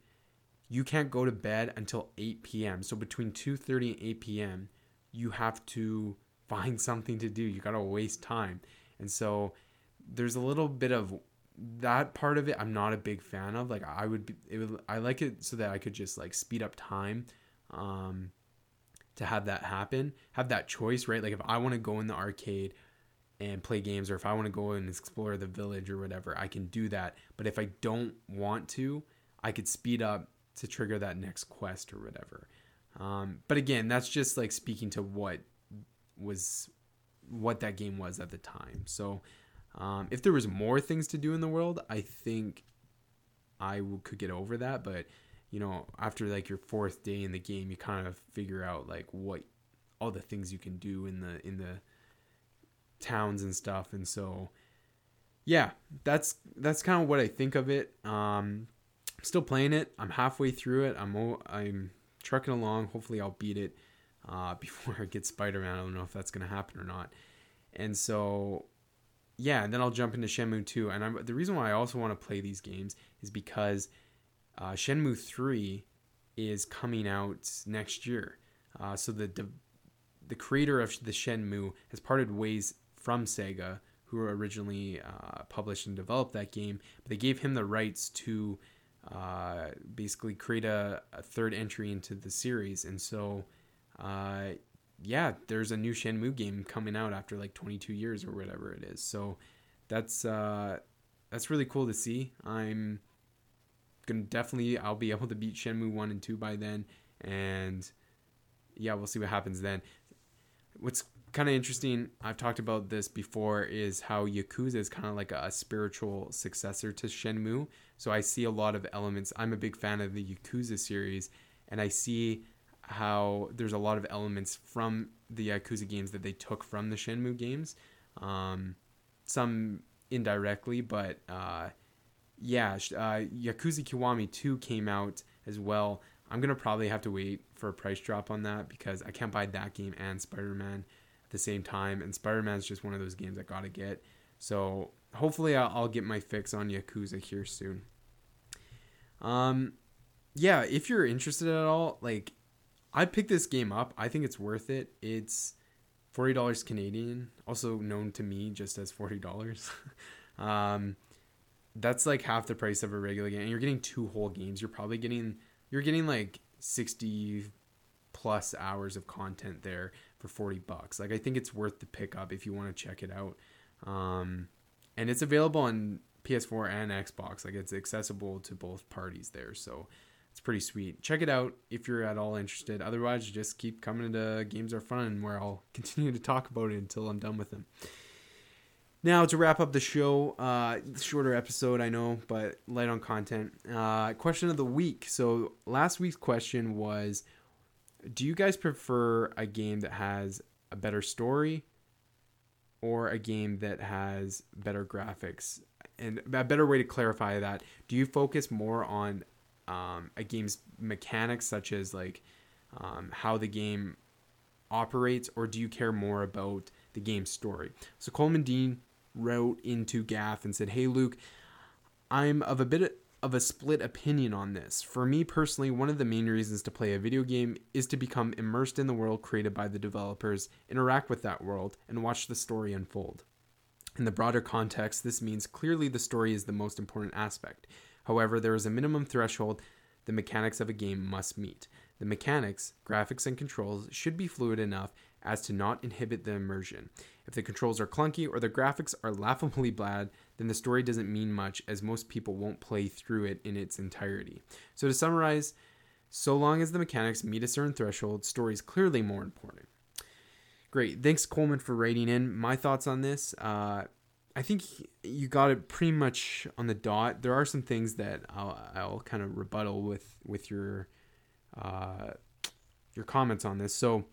You 0.70 0.84
can't 0.84 1.12
go 1.12 1.26
to 1.26 1.32
bed 1.32 1.74
until 1.76 2.10
eight 2.18 2.44
p.m. 2.44 2.84
So 2.84 2.96
between 2.96 3.32
two 3.32 3.58
thirty 3.58 3.92
and 3.92 4.02
eight 4.02 4.22
p.m., 4.22 4.70
you 5.12 5.32
have 5.32 5.66
to 5.68 6.16
find 6.48 6.80
something 6.80 7.18
to 7.20 7.30
do. 7.30 7.42
You 7.42 7.62
gotta 7.62 7.82
waste 7.82 8.22
time, 8.22 8.62
and 9.00 9.10
so 9.10 9.54
there's 10.06 10.36
a 10.36 10.42
little 10.42 10.68
bit 10.68 10.92
of 10.92 11.14
that 11.80 12.14
part 12.14 12.38
of 12.38 12.50
it. 12.50 12.56
I'm 12.60 12.74
not 12.74 12.94
a 12.94 12.98
big 12.98 13.22
fan 13.22 13.56
of. 13.56 13.70
Like 13.70 13.84
I 13.84 14.06
would, 14.06 14.26
be, 14.26 14.36
would, 14.58 14.82
I 14.90 14.98
like 14.98 15.22
it 15.22 15.44
so 15.44 15.56
that 15.58 15.70
I 15.70 15.78
could 15.78 15.94
just 15.94 16.18
like 16.18 16.34
speed 16.34 16.64
up 16.64 16.74
time. 16.76 17.26
Um, 17.72 18.32
to 19.16 19.26
have 19.26 19.46
that 19.46 19.64
happen, 19.64 20.14
have 20.32 20.50
that 20.50 20.68
choice, 20.68 21.08
right? 21.08 21.22
Like 21.22 21.34
if 21.34 21.42
I 21.46 21.58
want 21.58 21.74
to 21.74 21.80
go 21.80 22.00
in 22.00 22.08
the 22.08 22.16
arcade 22.16 22.74
and 23.40 23.62
play 23.62 23.82
games 23.82 24.10
or 24.10 24.16
if 24.16 24.26
I 24.26 24.34
want 24.34 24.46
to 24.46 24.52
go 24.52 24.72
and 24.72 24.90
explore 24.90 25.38
the 25.38 25.48
village 25.48 25.90
or 25.90 25.98
whatever, 25.98 26.38
I 26.38 26.48
can 26.48 26.68
do 26.68 26.90
that. 26.90 27.18
But 27.38 27.48
if 27.48 27.60
I 27.60 27.70
don't 27.82 28.14
want 28.28 28.68
to, 28.70 29.04
I 29.44 29.52
could 29.52 29.68
speed 29.68 30.02
up 30.02 30.30
to 30.58 30.68
trigger 30.68 31.00
that 31.00 31.18
next 31.18 31.46
quest 31.46 31.94
or 31.94 32.00
whatever. 32.00 32.48
Um, 33.00 33.40
but 33.48 33.58
again, 33.58 33.88
that's 33.88 34.08
just 34.08 34.38
like 34.38 34.52
speaking 34.52 34.90
to 34.92 35.02
what 35.02 35.40
was 36.18 36.70
what 37.30 37.60
that 37.62 37.78
game 37.78 37.98
was 37.98 38.20
at 38.20 38.30
the 38.30 38.38
time. 38.38 38.84
So 38.86 39.22
um, 39.76 40.08
if 40.12 40.22
there 40.22 40.34
was 40.34 40.48
more 40.48 40.80
things 40.80 41.08
to 41.10 41.18
do 41.18 41.34
in 41.34 41.42
the 41.42 41.48
world, 41.48 41.82
I 41.90 42.02
think 42.02 42.64
I 43.60 43.82
could 44.04 44.20
get 44.20 44.30
over 44.30 44.58
that. 44.58 44.84
But 44.84 45.06
you 45.54 45.60
know, 45.60 45.86
after 46.00 46.26
like 46.26 46.50
your 46.50 46.58
fourth 46.58 47.04
day 47.04 47.22
in 47.22 47.32
the 47.32 47.38
game, 47.38 47.70
you 47.70 47.78
kind 47.78 48.08
of 48.08 48.18
figure 48.34 48.64
out 48.64 48.90
like 48.90 49.06
what 49.12 49.44
all 50.02 50.10
the 50.10 50.20
things 50.20 50.52
you 50.52 50.58
can 50.58 50.78
do 50.78 51.06
in 51.06 51.22
the 51.22 51.46
in 51.48 51.58
the 51.58 51.80
towns 53.00 53.44
and 53.44 53.56
stuff. 53.56 53.94
And 53.94 54.08
so 54.08 54.50
yeah, 55.46 55.70
that's 56.06 56.38
that's 56.58 56.82
kind 56.82 57.04
of 57.04 57.08
what 57.08 57.20
I 57.20 57.28
think 57.28 57.54
of 57.54 57.70
it. 57.70 57.94
Um 58.04 58.68
I'm 59.16 59.24
still 59.24 59.44
playing 59.44 59.74
it. 59.74 59.94
I'm 60.00 60.10
halfway 60.10 60.50
through 60.50 60.86
it. 60.86 60.96
I'm 60.98 61.16
I'm 61.46 61.92
trucking 62.24 62.52
along. 62.52 62.88
Hopefully 62.88 63.22
I'll 63.22 63.36
beat 63.38 63.60
it 63.60 63.78
uh, 64.28 64.56
before 64.60 64.98
I 65.00 65.06
get 65.06 65.28
Spider-Man. 65.28 65.78
I 65.78 65.82
don't 65.82 65.94
know 65.94 66.02
if 66.02 66.14
that's 66.14 66.32
to 66.32 66.48
happen 66.48 66.82
or 66.82 66.84
not. 66.84 67.14
And 67.74 67.96
so 67.96 68.66
yeah, 69.38 69.64
and 69.64 69.72
then 69.72 69.82
I'll 69.82 69.92
jump 69.92 70.16
into 70.16 70.28
Shenmue 70.28 70.66
2. 70.66 70.90
And 70.90 71.04
I'm, 71.04 71.20
the 71.24 71.34
reason 71.36 71.56
why 71.56 71.70
I 71.70 71.74
also 71.74 72.00
want 72.00 72.20
to 72.20 72.26
play 72.26 72.42
these 72.42 72.60
games 72.60 72.96
is 73.22 73.30
because 73.30 73.90
uh, 74.58 74.72
Shenmue 74.72 75.18
3 75.18 75.84
is 76.38 76.66
coming 76.66 77.08
out 77.08 77.50
next 77.66 78.06
year. 78.06 78.38
Uh, 78.80 78.96
so 78.96 79.12
the, 79.12 79.28
the 79.28 79.48
the 80.28 80.36
creator 80.36 80.80
of 80.80 80.98
the 81.04 81.12
Shenmue 81.12 81.74
has 81.90 82.00
parted 82.00 82.32
ways 82.32 82.76
from 82.96 83.26
Sega, 83.26 83.80
who 84.06 84.22
originally 84.22 85.02
uh, 85.02 85.44
published 85.50 85.88
and 85.88 85.96
developed 85.96 86.34
that 86.34 86.52
game. 86.52 86.80
But 87.04 87.10
they 87.10 87.18
gave 87.18 87.40
him 87.40 87.54
the 87.54 87.66
rights 87.66 88.10
to 88.10 88.58
uh, 89.12 89.72
basically 89.96 90.34
create 90.34 90.66
a, 90.66 91.02
a, 91.12 91.22
third 91.22 91.54
entry 91.54 91.92
into 91.92 92.16
the 92.16 92.30
series. 92.30 92.86
And 92.86 93.02
so, 93.02 93.44
uh, 94.00 94.52
yeah, 95.02 95.34
there's 95.48 95.74
a 95.74 95.78
new 95.78 95.94
Shenmue 95.94 96.36
game 96.36 96.64
coming 96.64 96.96
out 96.96 97.12
after 97.12 97.38
like 97.38 97.54
22 97.54 97.92
years 97.94 98.24
or 98.24 98.32
whatever 98.32 98.72
it 98.72 98.86
is. 98.86 99.04
So 99.04 99.38
that's 99.90 100.24
uh, 100.24 100.78
that's 101.30 101.50
really 101.50 101.66
cool 101.66 101.86
to 101.88 101.94
see. 101.94 102.32
I'm 102.46 103.02
gonna 104.06 104.22
definitely 104.22 104.78
I'll 104.78 104.96
be 104.96 105.12
able 105.12 105.28
to 105.28 105.36
beat 105.36 105.56
Shenmue 105.56 105.92
one 105.92 106.12
and 106.12 106.22
two 106.22 106.38
by 106.38 106.56
then, 106.56 106.86
and 107.22 107.90
yeah, 108.76 108.94
we'll 108.94 109.08
see 109.08 109.20
what 109.20 109.30
happens 109.30 109.62
then. 109.62 109.82
What's 110.80 111.04
kind 111.34 111.50
of 111.50 111.56
interesting, 111.56 112.10
I've 112.22 112.38
talked 112.38 112.60
about 112.60 112.90
this 112.90 113.08
before, 113.08 113.64
is 113.64 114.02
how 114.02 114.26
Yakuza 114.26 114.76
is 114.76 114.90
kind 114.90 115.08
of 115.08 115.16
like 115.16 115.32
a, 115.32 115.52
spiritual 115.52 116.32
successor 116.32 116.92
to 116.94 117.08
Shenmue. 117.08 117.68
So 117.98 118.12
I 118.12 118.22
see 118.22 118.44
a 118.46 118.52
lot 118.52 118.76
of 118.76 118.86
elements. 118.94 119.34
I'm 119.36 119.54
a 119.54 119.58
big 119.58 119.76
fan 119.76 120.00
of 120.00 120.14
the 120.14 120.24
Yakuza 120.24 120.80
series, 120.80 121.30
and 121.70 121.82
I 121.82 121.88
see 121.88 122.44
how 122.82 123.50
there's 123.54 123.74
a 123.74 123.78
lot 123.78 123.98
of 123.98 124.06
elements 124.10 124.60
from 124.64 125.10
the 125.30 125.50
Yakuza 125.50 125.88
games 125.88 126.12
that 126.12 126.22
they 126.22 126.34
took 126.34 126.64
from 126.64 126.90
the 126.90 126.96
Shenmue 126.96 127.38
games. 127.38 127.76
Um, 128.22 128.76
some 129.26 129.82
indirectly, 130.12 130.82
but 130.82 131.20
uh, 131.28 131.70
yeah, 132.42 132.74
uh, 132.74 133.26
Yakuza 133.36 133.84
Kiwami 133.84 134.32
2 134.32 134.58
came 134.58 134.88
out 134.88 135.24
as 135.46 135.60
well. 135.60 136.02
I'm 136.30 136.42
going 136.42 136.50
to 136.50 136.56
probably 136.56 136.88
have 136.88 137.02
to 137.02 137.12
wait 137.12 137.42
for 137.56 137.70
a 137.70 137.74
price 137.74 138.00
drop 138.00 138.32
on 138.32 138.44
that 138.44 138.70
because 138.70 139.02
I 139.04 139.12
can't 139.12 139.32
buy 139.32 139.46
that 139.46 139.74
game 139.74 139.94
and 139.98 140.22
Spider 140.22 140.56
Man 140.56 140.86
at 141.26 141.30
the 141.30 141.38
same 141.38 141.64
time. 141.64 142.02
And 142.02 142.14
Spider 142.14 142.42
Man 142.42 142.58
is 142.58 142.66
just 142.66 142.84
one 142.84 142.94
of 142.94 143.00
those 143.00 143.16
games 143.16 143.38
I 143.38 143.44
got 143.44 143.64
to 143.64 143.70
get. 143.70 144.04
So 144.40 144.92
hopefully 145.14 145.56
I'll, 145.56 145.72
I'll, 145.74 145.88
get 145.88 146.04
my 146.04 146.20
fix 146.20 146.54
on 146.54 146.70
Yakuza 146.70 147.24
here 147.24 147.46
soon. 147.46 147.84
Um, 149.22 149.74
yeah, 150.36 150.64
if 150.64 150.90
you're 150.90 151.06
interested 151.06 151.48
at 151.48 151.66
all, 151.66 152.00
like, 152.02 152.34
I 152.94 153.06
picked 153.06 153.30
this 153.30 153.46
game 153.46 153.72
up. 153.72 153.94
I 153.98 154.08
think 154.08 154.26
it's 154.26 154.40
worth 154.40 154.70
it. 154.70 154.92
It's 155.02 155.54
$40 156.16 156.66
Canadian, 156.66 157.30
also 157.48 157.78
known 157.78 158.12
to 158.14 158.24
me 158.24 158.50
just 158.50 158.78
as 158.78 158.92
$40. 158.92 159.70
um, 160.38 160.96
that's 161.76 162.06
like 162.06 162.22
half 162.22 162.46
the 162.46 162.56
price 162.56 162.84
of 162.84 162.94
a 162.94 163.00
regular 163.00 163.30
game. 163.30 163.42
And 163.42 163.50
you're 163.50 163.60
getting 163.60 163.80
two 163.80 164.08
whole 164.08 164.30
games. 164.30 164.62
You're 164.62 164.70
probably 164.70 164.98
getting 164.98 165.38
you're 165.70 165.82
getting 165.82 166.06
like 166.06 166.40
60 166.60 167.46
plus 168.14 168.54
hours 168.60 168.96
of 168.96 169.08
content 169.08 169.64
there 169.64 169.92
for 170.20 170.28
40 170.28 170.60
bucks. 170.60 171.00
Like 171.00 171.12
I 171.12 171.18
think 171.18 171.36
it's 171.36 171.54
worth 171.54 171.80
the 171.80 171.86
pickup 171.86 172.32
if 172.32 172.46
you 172.46 172.54
want 172.54 172.76
to 172.76 172.84
check 172.84 173.04
it 173.04 173.12
out. 173.12 173.38
Um, 173.86 174.48
and 174.96 175.10
it's 175.10 175.22
available 175.22 175.62
on 175.62 176.00
PS4 176.24 176.70
and 176.70 176.92
Xbox. 176.92 177.44
Like 177.44 177.56
it's 177.56 177.74
accessible 177.74 178.40
to 178.42 178.56
both 178.56 178.88
parties 178.90 179.32
there. 179.32 179.54
So 179.54 179.88
it's 180.32 180.40
pretty 180.40 180.62
sweet. 180.62 181.02
Check 181.02 181.22
it 181.22 181.30
out 181.30 181.54
if 181.70 181.88
you're 181.88 182.04
at 182.04 182.18
all 182.18 182.36
interested. 182.36 182.82
Otherwise, 182.82 183.30
just 183.30 183.58
keep 183.58 183.82
coming 183.82 184.14
to 184.14 184.46
Games 184.48 184.74
Are 184.74 184.82
Fun 184.82 185.22
where 185.22 185.40
I'll 185.40 185.64
continue 185.74 186.12
to 186.12 186.20
talk 186.20 186.50
about 186.50 186.72
it 186.72 186.78
until 186.78 187.10
I'm 187.10 187.20
done 187.20 187.38
with 187.38 187.50
them. 187.50 187.66
Now 189.06 189.26
to 189.26 189.36
wrap 189.36 189.60
up 189.60 189.74
the 189.74 189.82
show, 189.82 190.32
uh, 190.40 190.78
shorter 190.98 191.36
episode 191.36 191.82
I 191.82 191.90
know, 191.90 192.20
but 192.30 192.62
light 192.68 192.88
on 192.88 193.02
content. 193.02 193.52
Uh, 193.70 194.14
question 194.14 194.48
of 194.50 194.56
the 194.56 194.64
week. 194.64 195.06
So 195.10 195.52
last 195.66 196.00
week's 196.00 196.16
question 196.16 196.78
was, 196.78 197.24
do 198.14 198.26
you 198.26 198.34
guys 198.34 198.56
prefer 198.56 199.34
a 199.36 199.46
game 199.46 199.82
that 199.82 199.92
has 199.92 200.42
a 200.72 200.78
better 200.78 201.02
story, 201.02 201.66
or 202.82 203.10
a 203.10 203.20
game 203.20 203.58
that 203.60 203.82
has 203.82 204.42
better 204.56 204.86
graphics? 204.86 205.60
And 206.00 206.22
a 206.34 206.46
better 206.46 206.66
way 206.66 206.78
to 206.78 206.86
clarify 206.86 207.42
that: 207.42 207.62
do 207.90 207.98
you 207.98 208.06
focus 208.06 208.50
more 208.50 208.86
on 208.86 209.26
um, 209.68 210.12
a 210.16 210.24
game's 210.24 210.60
mechanics, 210.80 211.46
such 211.46 211.74
as 211.74 211.94
like 211.94 212.24
um, 212.78 213.10
how 213.12 213.38
the 213.38 213.48
game 213.50 213.98
operates, 214.72 215.30
or 215.36 215.46
do 215.46 215.60
you 215.60 215.68
care 215.68 215.92
more 215.92 216.24
about 216.24 216.72
the 216.94 217.02
game's 217.02 217.30
story? 217.30 217.72
So 218.00 218.10
Coleman 218.10 218.44
Dean 218.44 218.80
wrote 219.14 219.60
into 219.64 220.04
Gaff 220.04 220.46
and 220.46 220.56
said, 220.56 220.70
Hey, 220.70 220.88
Luke, 220.88 221.18
I'm 222.10 222.42
of 222.44 222.60
a 222.60 222.66
bit 222.66 223.00
of 223.22 223.34
a 223.34 223.40
split 223.40 223.82
opinion 223.82 224.34
on 224.34 224.54
this. 224.54 224.82
For 224.82 225.06
me 225.06 225.24
personally, 225.24 225.72
one 225.72 225.90
of 225.90 225.98
the 225.98 226.06
main 226.06 226.28
reasons 226.28 226.62
to 226.64 226.72
play 226.72 226.94
a 226.94 227.00
video 227.00 227.24
game 227.24 227.56
is 227.74 227.88
to 227.88 227.98
become 227.98 228.34
immersed 228.38 228.78
in 228.78 228.88
the 228.88 228.94
world 228.94 229.22
created 229.22 229.54
by 229.54 229.70
the 229.70 229.80
developers, 229.80 230.50
interact 230.68 231.10
with 231.10 231.22
that 231.22 231.44
world, 231.44 231.78
and 231.88 232.04
watch 232.04 232.28
the 232.28 232.36
story 232.36 232.74
unfold. 232.74 233.24
In 233.98 234.06
the 234.06 234.12
broader 234.12 234.42
context, 234.42 235.04
this 235.04 235.22
means 235.22 235.48
clearly 235.48 235.88
the 235.88 236.00
story 236.00 236.34
is 236.34 236.44
the 236.44 236.52
most 236.52 236.80
important 236.80 237.14
aspect. 237.16 237.68
However, 238.06 238.40
there 238.40 238.56
is 238.56 238.66
a 238.66 238.72
minimum 238.72 239.06
threshold 239.06 239.62
the 240.06 240.12
mechanics 240.12 240.60
of 240.60 240.68
a 240.68 240.74
game 240.74 241.06
must 241.06 241.38
meet. 241.38 241.68
The 242.00 242.06
mechanics, 242.06 242.74
graphics, 242.86 243.26
and 243.26 243.38
controls 243.38 243.88
should 243.92 244.18
be 244.18 244.28
fluid 244.28 244.60
enough 244.60 244.94
as 245.22 245.42
to 245.44 245.54
not 245.54 245.82
inhibit 245.84 246.26
the 246.26 246.32
immersion. 246.32 246.90
If 247.28 247.36
the 247.36 247.42
controls 247.42 247.80
are 247.80 247.88
clunky 247.88 248.28
or 248.28 248.40
the 248.40 248.50
graphics 248.50 248.94
are 249.04 249.14
laughably 249.14 249.72
bad, 249.72 250.10
then 250.38 250.48
the 250.48 250.54
story 250.54 250.84
doesn't 250.84 251.12
mean 251.12 251.32
much 251.32 251.62
as 251.68 251.82
most 251.82 252.10
people 252.10 252.36
won't 252.36 252.60
play 252.60 252.88
through 252.88 253.26
it 253.26 253.42
in 253.44 253.56
its 253.56 253.80
entirety. 253.80 254.42
So, 254.76 254.88
to 254.88 254.94
summarize, 254.94 255.54
so 256.10 256.36
long 256.38 256.62
as 256.62 256.72
the 256.72 256.80
mechanics 256.80 257.24
meet 257.24 257.44
a 257.44 257.48
certain 257.48 257.74
threshold, 257.74 258.26
story 258.26 258.54
is 258.54 258.62
clearly 258.62 259.02
more 259.02 259.24
important. 259.24 259.68
Great. 260.70 261.04
Thanks, 261.04 261.26
Coleman, 261.26 261.60
for 261.60 261.76
writing 261.76 262.10
in. 262.10 262.36
My 262.36 262.56
thoughts 262.56 262.88
on 262.88 263.02
this. 263.02 263.36
Uh, 263.38 263.84
I 264.36 264.42
think 264.42 264.64
you 265.04 265.28
got 265.28 265.52
it 265.52 265.68
pretty 265.70 265.92
much 265.92 266.48
on 266.58 266.68
the 266.68 266.74
dot. 266.74 267.22
There 267.22 267.34
are 267.34 267.46
some 267.46 267.62
things 267.62 267.96
that 267.96 268.22
I'll, 268.30 268.60
I'll 268.74 269.00
kind 269.02 269.22
of 269.22 269.38
rebuttal 269.38 269.84
with 269.84 270.16
with 270.26 270.50
your 270.50 270.88
uh, 271.56 272.12
your 272.96 273.06
comments 273.06 273.46
on 273.46 273.60
this. 273.60 273.76
So, 273.76 274.06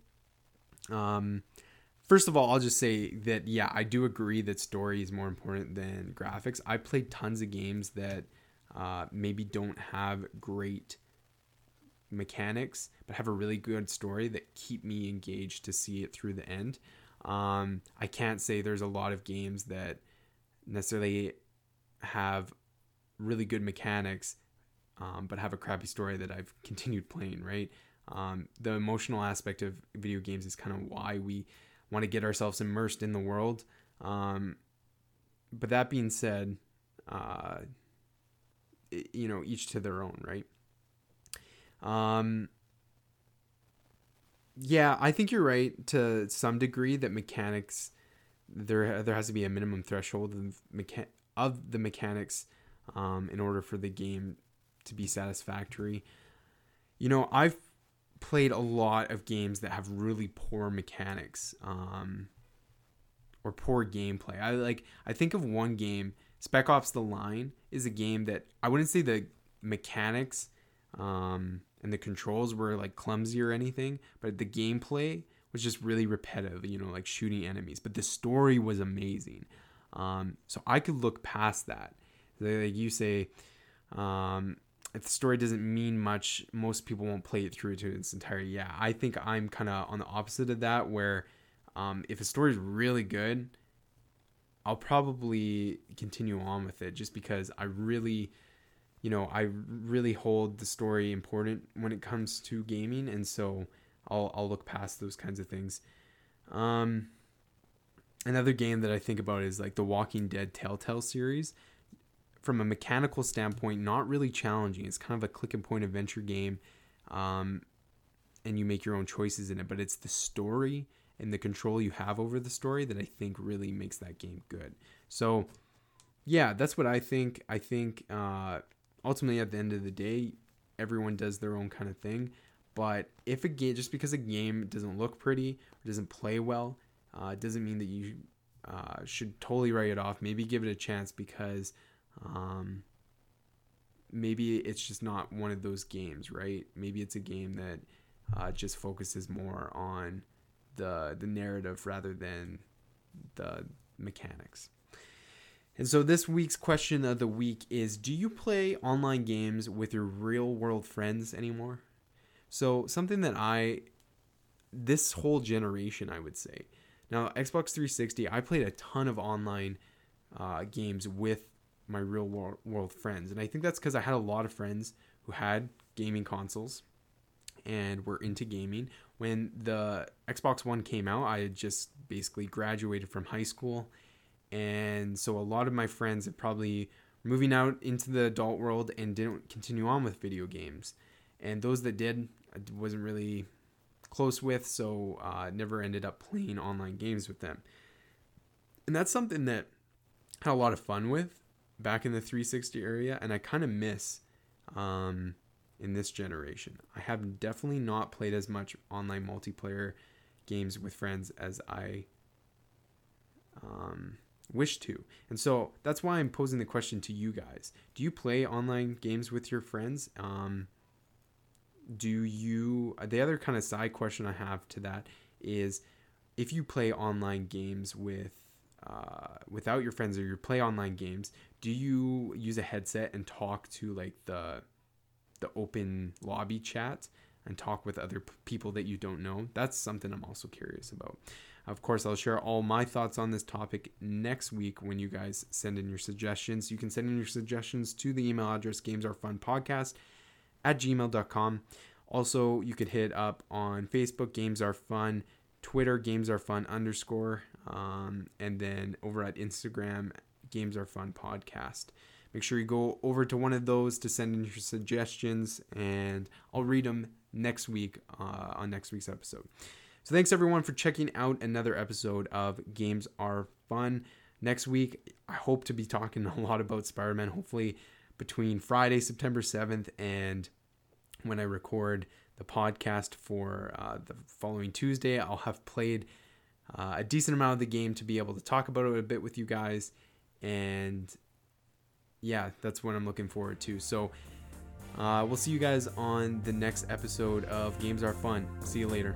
um, 0.91 1.43
first 2.11 2.27
of 2.27 2.37
all, 2.37 2.51
I'll 2.51 2.59
just 2.59 2.81
say 2.81 3.15
that 3.19 3.47
yeah, 3.47 3.71
I 3.73 3.85
do 3.85 4.05
agree 4.05 4.43
that 4.43 4.59
story 4.59 5.01
is 5.01 5.13
more 5.13 5.29
important 5.29 5.77
than 5.77 6.13
graphics. 6.13 6.61
I 6.67 6.77
played 6.77 7.09
tons 7.09 7.41
of 7.41 7.53
games 7.53 7.91
that 7.91 8.25
uh, 8.75 9.07
maybe 9.13 9.45
don't 9.45 9.79
have 9.79 10.25
great 10.41 10.97
mechanics, 12.11 12.89
but 13.07 13.15
have 13.15 13.29
a 13.29 13.31
really 13.31 13.59
good 13.59 13.89
story 13.89 14.27
that 14.27 14.57
keep 14.57 14.85
me 14.85 15.09
engaged 15.09 15.65
to 15.67 15.73
see 15.73 16.03
it 16.03 16.13
through 16.13 16.33
the 16.33 16.49
end. 16.49 16.81
Um, 17.25 17.81
I 18.01 18.09
can't 18.09 18.41
say 18.41 18.61
there's 18.61 18.83
a 18.83 18.89
lot 18.89 19.13
of 19.13 19.23
games 19.23 19.65
that 19.67 19.99
necessarily 20.67 21.35
have 22.01 22.53
really 23.21 23.45
good 23.45 23.63
mechanics, 23.63 24.35
um, 25.01 25.29
but 25.29 25.39
have 25.39 25.53
a 25.53 25.57
crappy 25.57 25.87
story 25.87 26.17
that 26.17 26.33
I've 26.33 26.53
continued 26.65 27.09
playing, 27.09 27.45
right? 27.45 27.71
Um, 28.09 28.49
the 28.61 28.73
emotional 28.73 29.23
aspect 29.23 29.63
of 29.63 29.75
video 29.95 30.19
games 30.19 30.45
is 30.45 30.57
kind 30.57 30.75
of 30.75 30.89
why 30.89 31.21
we 31.21 31.47
want 31.91 32.03
to 32.03 32.09
get 32.09 32.25
ourselves 32.25 32.61
immersed 32.61 33.03
in 33.03 33.13
the 33.13 33.19
world. 33.19 33.65
Um, 34.01 34.57
but 35.53 35.71
that 35.71 35.91
being 35.91 36.11
said, 36.11 36.57
uh, 37.09 37.59
you 38.91 39.29
know, 39.29 39.43
each 39.45 39.69
to 39.69 39.81
their 39.81 40.03
own, 40.03 40.23
right? 40.27 40.47
Um, 41.83 42.49
yeah, 44.57 44.97
I 45.01 45.13
think 45.13 45.31
you're 45.31 45.43
right 45.43 45.87
to 45.89 46.29
some 46.29 46.59
degree 46.59 46.97
that 46.97 47.13
mechanics 47.13 47.93
there 48.53 49.03
there 49.03 49.15
has 49.15 49.29
to 49.29 49.33
be 49.33 49.45
a 49.45 49.49
minimum 49.49 49.83
threshold 49.83 50.35
of, 50.35 50.61
mecha- 50.75 51.07
of 51.37 51.71
the 51.71 51.79
mechanics 51.79 52.47
um, 52.95 53.31
in 53.33 53.41
order 53.41 53.63
for 53.63 53.77
the 53.77 53.89
game 53.89 54.37
to 54.85 54.95
be 54.95 55.07
satisfactory. 55.07 56.05
You 56.99 57.09
know, 57.09 57.29
I've 57.33 57.57
played 58.21 58.53
a 58.53 58.59
lot 58.59 59.11
of 59.11 59.25
games 59.25 59.61
that 59.61 59.73
have 59.73 59.89
really 59.91 60.29
poor 60.29 60.71
mechanics 60.71 61.55
um, 61.63 62.29
or 63.45 63.53
poor 63.53 63.85
gameplay. 63.85 64.41
I 64.41 64.51
like 64.53 64.85
I 65.07 65.13
think 65.13 65.35
of 65.35 65.45
one 65.45 65.77
game, 65.77 66.15
Spec 66.39 66.69
Ops: 66.69 66.91
The 66.91 67.01
Line, 67.01 67.53
is 67.71 67.87
a 67.87 67.91
game 67.91 68.27
that 68.27 68.47
I 68.63 68.69
wouldn't 68.69 68.91
say 68.91 69.03
the 69.03 69.27
mechanics 69.63 70.49
um, 70.99 71.63
and 71.83 71.93
the 71.93 71.99
controls 71.99 72.55
were 72.55 72.77
like 72.77 72.97
clumsy 72.97 73.41
or 73.41 73.53
anything, 73.53 73.99
but 74.21 74.39
the 74.39 74.47
gameplay 74.47 75.23
was 75.53 75.63
just 75.63 75.81
really 75.83 76.07
repetitive, 76.07 76.65
you 76.65 76.79
know, 76.79 76.91
like 76.91 77.07
shooting 77.07 77.45
enemies. 77.45 77.81
But 77.81 77.95
the 77.95 78.03
story 78.03 78.59
was 78.59 78.81
amazing. 78.81 79.47
Um, 79.93 80.37
so 80.47 80.63
I 80.67 80.81
could 80.81 80.97
look 80.97 81.23
past 81.23 81.67
that. 81.67 81.95
Like 82.39 82.75
you 82.75 82.91
say, 82.91 83.29
um, 83.93 84.57
if 84.95 85.03
the 85.03 85.09
story 85.09 85.37
doesn't 85.37 85.63
mean 85.63 85.99
much, 85.99 86.45
most 86.53 86.85
people 86.85 87.07
won't 87.07 87.25
play 87.25 87.45
it 87.45 87.55
through 87.55 87.77
to 87.77 87.95
its 87.95 88.13
entirety. 88.13 88.51
Yeah, 88.51 88.73
I 88.79 88.93
think 88.93 89.17
I'm 89.25 89.49
kind 89.49 89.71
of 89.71 89.89
on 89.89 90.01
the 90.01 90.07
opposite 90.07 90.51
of 90.51 90.61
that, 90.61 90.91
where 90.91 91.27
um, 91.77 92.05
if 92.09 92.21
a 92.21 92.25
story 92.25 92.51
is 92.51 92.57
really 92.57 93.05
good, 93.05 93.51
I'll 94.67 94.77
probably 94.77 95.81
continue 95.97 96.41
on 96.41 96.65
with 96.65 96.83
it 96.83 96.95
just 96.95 97.15
because 97.15 97.51
I 97.57 97.65
really, 97.65 98.33
you 99.01 99.11
know, 99.11 99.31
I 99.33 99.49
really 99.69 100.13
hold 100.13 100.59
the 100.59 100.67
story 100.67 101.13
important 101.13 101.69
when 101.75 101.93
it 101.93 102.03
comes 102.03 102.41
to 102.41 102.65
gaming, 102.65 103.09
and 103.09 103.27
so 103.27 103.67
I'll 104.09 104.33
I'll 104.35 104.49
look 104.49 104.67
past 104.67 105.01
those 105.01 105.17
kinds 105.17 105.39
of 105.39 105.47
things. 105.47 105.81
Um, 106.51 107.09
another 108.27 108.53
game 108.53 108.81
that 108.81 108.91
I 108.91 108.99
think 108.99 109.21
about 109.21 109.43
is 109.43 109.61
like 109.61 109.77
the 109.77 109.85
Walking 109.85 110.27
Dead 110.27 110.53
Telltale 110.53 111.01
series. 111.01 111.55
From 112.43 112.61
a 112.61 112.65
mechanical 112.65 113.23
standpoint, 113.23 113.81
not 113.81 114.09
really 114.09 114.31
challenging. 114.31 114.87
It's 114.87 114.99
kind 114.99 115.19
of 115.19 115.25
a 115.25 115.29
click 115.29 115.55
and 115.55 115.63
point 115.63 115.85
adventure 115.85 116.23
game, 116.23 116.59
um, 117.09 117.63
and 118.45 118.59
you 118.59 118.65
make 118.65 118.85
your 118.85 118.95
own 118.95 119.07
choices 119.07 119.51
in 119.51 119.61
it. 119.61 119.69
But 119.69 119.79
it's 119.79 119.97
the 119.97 120.09
story 120.09 120.87
and 121.19 121.33
the 121.33 121.39
control 121.39 121.83
you 121.83 121.91
have 121.91 122.19
over 122.19 122.41
the 122.41 122.51
story 122.51 122.85
that 122.87 122.97
I 122.97 123.05
think 123.05 123.37
really 123.39 123.71
makes 123.71 123.99
that 123.99 124.19
game 124.19 124.43
good. 124.49 124.75
So, 125.09 125.47
yeah, 126.25 126.55
that's 126.55 126.79
what 126.79 126.87
I 126.87 126.99
think. 126.99 127.43
I 127.49 127.59
think 127.59 128.05
uh, 128.09 128.61
ultimately, 129.05 129.41
at 129.41 129.51
the 129.51 129.59
end 129.59 129.75
of 129.75 129.85
the 129.85 129.91
day, 129.91 130.33
everyone 130.79 131.17
does 131.17 131.39
their 131.39 131.57
own 131.57 131.69
kind 131.69 131.91
of 131.91 131.99
thing. 131.99 132.31
But 132.75 133.11
if 133.27 133.45
a 133.45 133.49
game, 133.49 133.75
just 133.75 133.93
because 133.93 134.13
a 134.13 134.19
game 134.19 134.67
doesn't 134.67 134.97
look 134.97 135.19
pretty 135.19 135.59
or 135.73 135.87
doesn't 135.87 136.09
play 136.09 136.41
well, 136.41 136.79
uh, 137.13 137.35
doesn't 137.35 137.65
mean 137.65 137.79
that 137.79 137.89
you 137.89 138.15
uh, 138.67 139.05
should 139.05 139.39
totally 139.41 139.73
write 139.73 139.91
it 139.91 139.99
off. 139.99 140.23
Maybe 140.23 140.45
give 140.45 140.65
it 140.65 140.71
a 140.71 140.75
chance 140.75 141.13
because 141.13 141.75
um, 142.25 142.83
maybe 144.13 144.59
it's 144.59 144.87
just 144.87 145.03
not 145.03 145.33
one 145.33 145.51
of 145.51 145.63
those 145.63 145.85
games, 145.85 146.31
right? 146.31 146.67
Maybe 146.75 147.01
it's 147.01 147.17
a 147.17 147.21
game 147.21 147.57
that 147.57 147.81
uh, 148.37 148.53
just 148.53 148.77
focuses 148.77 149.29
more 149.29 149.73
on 149.75 150.23
the 150.77 151.17
the 151.19 151.27
narrative 151.27 151.87
rather 151.87 152.15
than 152.15 152.59
the 153.35 153.67
mechanics. 153.99 154.69
And 155.79 155.89
so 155.89 156.03
this 156.03 156.29
week's 156.29 156.57
question 156.57 157.05
of 157.05 157.19
the 157.19 157.27
week 157.27 157.65
is 157.71 157.97
do 157.97 158.13
you 158.13 158.29
play 158.29 158.77
online 158.77 159.25
games 159.25 159.71
with 159.71 159.95
your 159.95 160.05
real 160.05 160.55
world 160.55 160.85
friends 160.87 161.33
anymore? 161.33 161.81
So 162.49 162.87
something 162.87 163.21
that 163.23 163.35
I 163.37 163.81
this 164.73 165.13
whole 165.13 165.41
generation, 165.41 166.11
I 166.11 166.21
would 166.21 166.37
say. 166.37 166.67
Now, 167.11 167.29
Xbox 167.31 167.73
360, 167.73 168.29
I 168.31 168.41
played 168.41 168.63
a 168.63 168.71
ton 168.71 169.09
of 169.09 169.19
online 169.19 169.79
uh, 170.37 170.65
games 170.71 171.09
with 171.09 171.43
my 171.91 171.99
real 171.99 172.29
world, 172.29 172.59
world 172.65 172.93
friends, 172.93 173.31
and 173.31 173.41
I 173.41 173.47
think 173.47 173.63
that's 173.65 173.79
because 173.79 173.95
I 173.95 174.01
had 174.01 174.15
a 174.15 174.19
lot 174.19 174.45
of 174.45 174.53
friends 174.53 174.95
who 175.23 175.33
had 175.33 175.69
gaming 175.97 176.25
consoles 176.25 176.83
and 177.67 178.07
were 178.07 178.17
into 178.19 178.45
gaming. 178.45 178.89
When 179.19 179.53
the 179.57 180.07
Xbox 180.29 180.65
One 180.65 180.83
came 180.83 181.07
out, 181.07 181.25
I 181.25 181.41
had 181.41 181.55
just 181.55 181.91
basically 182.09 182.47
graduated 182.47 183.09
from 183.09 183.25
high 183.25 183.43
school, 183.43 183.91
and 184.51 185.19
so 185.19 185.37
a 185.37 185.41
lot 185.41 185.67
of 185.67 185.73
my 185.73 185.87
friends 185.87 186.25
had 186.25 186.37
probably 186.37 186.91
moving 187.23 187.53
out 187.53 187.77
into 187.83 188.11
the 188.11 188.25
adult 188.25 188.59
world 188.59 188.91
and 188.97 189.15
didn't 189.15 189.49
continue 189.49 189.87
on 189.87 190.05
with 190.05 190.21
video 190.21 190.47
games. 190.47 190.95
And 191.39 191.63
those 191.63 191.83
that 191.83 191.97
did, 191.97 192.29
I 192.55 192.59
wasn't 192.75 193.03
really 193.03 193.47
close 194.11 194.43
with, 194.43 194.67
so 194.67 195.19
uh, 195.23 195.51
never 195.53 195.83
ended 195.83 196.05
up 196.05 196.21
playing 196.21 196.59
online 196.59 196.97
games 196.97 197.29
with 197.29 197.41
them. 197.41 197.63
And 198.87 198.97
that's 198.97 199.11
something 199.11 199.45
that 199.45 199.67
I 200.43 200.49
had 200.49 200.53
a 200.53 200.55
lot 200.55 200.73
of 200.73 200.81
fun 200.81 201.11
with 201.11 201.40
back 201.83 202.07
in 202.07 202.13
the 202.13 202.21
360 202.21 202.83
area, 202.83 203.19
and 203.21 203.33
I 203.33 203.39
kind 203.39 203.65
of 203.65 203.71
miss 203.71 204.21
um, 204.75 205.35
in 205.79 205.95
this 205.95 206.11
generation. 206.11 206.79
I 206.95 207.01
have 207.01 207.41
definitely 207.41 207.81
not 207.81 208.13
played 208.13 208.35
as 208.35 208.49
much 208.49 208.77
online 208.91 209.27
multiplayer 209.27 209.93
games 210.47 210.79
with 210.79 210.95
friends 210.95 211.31
as 211.39 211.61
I 211.69 212.05
um, 213.63 214.19
wish 214.53 214.79
to. 214.79 215.05
And 215.29 215.39
so 215.39 215.73
that's 215.83 216.03
why 216.03 216.19
I'm 216.19 216.29
posing 216.29 216.59
the 216.59 216.65
question 216.65 217.01
to 217.03 217.13
you 217.13 217.33
guys. 217.33 217.73
Do 217.95 218.03
you 218.03 218.11
play 218.11 218.47
online 218.47 218.97
games 219.01 219.31
with 219.31 219.51
your 219.51 219.61
friends? 219.61 220.11
Um, 220.19 220.69
do 221.97 222.09
you 222.25 222.95
the 223.05 223.21
other 223.21 223.37
kind 223.37 223.59
of 223.59 223.65
side 223.65 223.93
question 223.93 224.27
i 224.27 224.33
have 224.33 224.67
to 224.69 224.81
that 224.81 225.07
is 225.41 225.81
if 226.37 226.53
you 226.53 226.63
play 226.63 226.93
online 226.93 227.47
games 227.47 227.97
with 227.97 228.50
uh, 228.87 229.37
without 229.49 229.83
your 229.83 229.93
friends 229.93 230.17
or 230.19 230.23
you 230.23 230.37
play 230.37 230.63
online 230.63 230.97
games 230.97 231.33
do 231.61 231.71
you 231.71 232.35
use 232.37 232.57
a 232.57 232.63
headset 232.63 233.13
and 233.13 233.27
talk 233.27 233.69
to 233.69 233.93
like 233.93 234.15
the 234.25 234.63
the 235.41 235.51
open 235.57 236.13
lobby 236.23 236.59
chat 236.59 237.09
and 237.47 237.57
talk 237.57 237.85
with 237.85 237.99
other 237.99 238.21
p- 238.21 238.33
people 238.45 238.73
that 238.73 238.87
you 238.87 238.97
don't 238.97 239.23
know. 239.23 239.49
That's 239.55 239.77
something 239.77 240.13
I'm 240.13 240.25
also 240.25 240.49
curious 240.49 240.93
about. 240.93 241.19
Of 241.67 241.83
course, 241.83 242.07
I'll 242.07 242.17
share 242.17 242.39
all 242.39 242.63
my 242.63 242.85
thoughts 242.85 243.19
on 243.19 243.31
this 243.31 243.43
topic 243.43 243.93
next 244.01 244.53
week 244.53 244.83
when 244.83 244.99
you 244.99 245.09
guys 245.09 245.45
send 245.51 245.79
in 245.79 245.89
your 245.89 245.99
suggestions. 245.99 246.71
You 246.71 246.79
can 246.79 246.91
send 246.91 247.09
in 247.09 247.17
your 247.17 247.27
suggestions 247.27 247.95
to 247.95 248.13
the 248.13 248.27
email 248.29 248.53
address 248.53 248.81
gamesarefunpodcast 248.81 249.95
at 250.65 250.79
gmail.com. 250.79 251.63
Also, 252.09 252.61
you 252.61 252.75
could 252.75 252.89
hit 252.89 253.13
up 253.15 253.43
on 253.51 253.87
Facebook, 253.87 254.33
Games 254.33 254.61
Are 254.61 254.73
Fun, 254.73 255.23
Twitter, 255.63 255.97
Games 255.97 256.29
Are 256.29 256.39
Fun 256.39 256.67
underscore, 256.67 257.45
um, 257.67 258.27
and 258.39 258.59
then 258.59 258.97
over 259.03 259.23
at 259.23 259.37
Instagram, 259.37 260.13
Games 260.51 260.77
Are 260.77 260.87
Fun 260.87 261.13
Podcast. 261.13 261.87
Make 262.33 262.43
sure 262.43 262.59
you 262.59 262.65
go 262.65 262.99
over 263.03 263.25
to 263.25 263.37
one 263.37 263.53
of 263.53 263.67
those 263.67 263.99
to 264.01 264.09
send 264.09 264.35
in 264.35 264.45
your 264.45 264.55
suggestions, 264.55 265.61
and 265.75 266.29
I'll 266.55 266.63
read 266.63 266.85
them 266.85 267.09
next 267.33 267.69
week 267.69 267.99
uh, 268.19 268.55
on 268.55 268.71
next 268.71 268.93
week's 268.93 269.09
episode. 269.09 269.49
So 270.05 270.15
thanks 270.15 270.33
everyone 270.33 270.63
for 270.63 270.73
checking 270.73 271.15
out 271.15 271.43
another 271.43 271.77
episode 271.77 272.29
of 272.29 272.61
Games 272.73 273.09
Are 273.19 273.49
Fun. 273.69 274.05
Next 274.41 274.67
week, 274.67 275.13
I 275.29 275.35
hope 275.35 275.65
to 275.65 275.73
be 275.73 275.85
talking 275.85 276.27
a 276.37 276.41
lot 276.41 276.61
about 276.61 276.87
Spider 276.87 277.15
Man. 277.15 277.29
Hopefully, 277.29 277.77
between 278.17 278.61
Friday, 278.61 279.01
September 279.01 279.41
7th, 279.43 279.89
and 279.99 280.49
when 281.23 281.41
I 281.41 281.45
record 281.45 282.07
the 282.37 282.45
podcast 282.45 283.15
for 283.15 283.75
uh, 283.79 283.99
the 284.05 284.15
following 284.27 284.73
Tuesday, 284.73 285.19
I'll 285.19 285.37
have 285.39 285.65
played 285.65 286.07
uh, 286.75 286.95
a 286.99 287.05
decent 287.05 287.35
amount 287.35 287.55
of 287.55 287.59
the 287.59 287.67
game 287.67 287.95
to 287.95 288.05
be 288.05 288.19
able 288.19 288.35
to 288.35 288.41
talk 288.41 288.69
about 288.69 288.85
it 288.87 288.99
a 288.99 289.03
bit 289.03 289.23
with 289.23 289.39
you 289.39 289.45
guys. 289.45 289.93
And 290.43 291.13
yeah, 292.21 292.51
that's 292.61 292.83
what 292.83 292.95
I'm 292.95 293.07
looking 293.07 293.29
forward 293.29 293.61
to. 293.61 293.79
So 293.79 294.11
uh, 294.99 295.25
we'll 295.27 295.37
see 295.37 295.51
you 295.51 295.59
guys 295.59 295.87
on 295.97 296.41
the 296.45 296.53
next 296.53 296.87
episode 296.91 297.45
of 297.47 297.79
Games 297.79 298.03
Are 298.03 298.15
Fun. 298.15 298.47
See 298.65 298.81
you 298.81 298.89
later. 298.89 299.15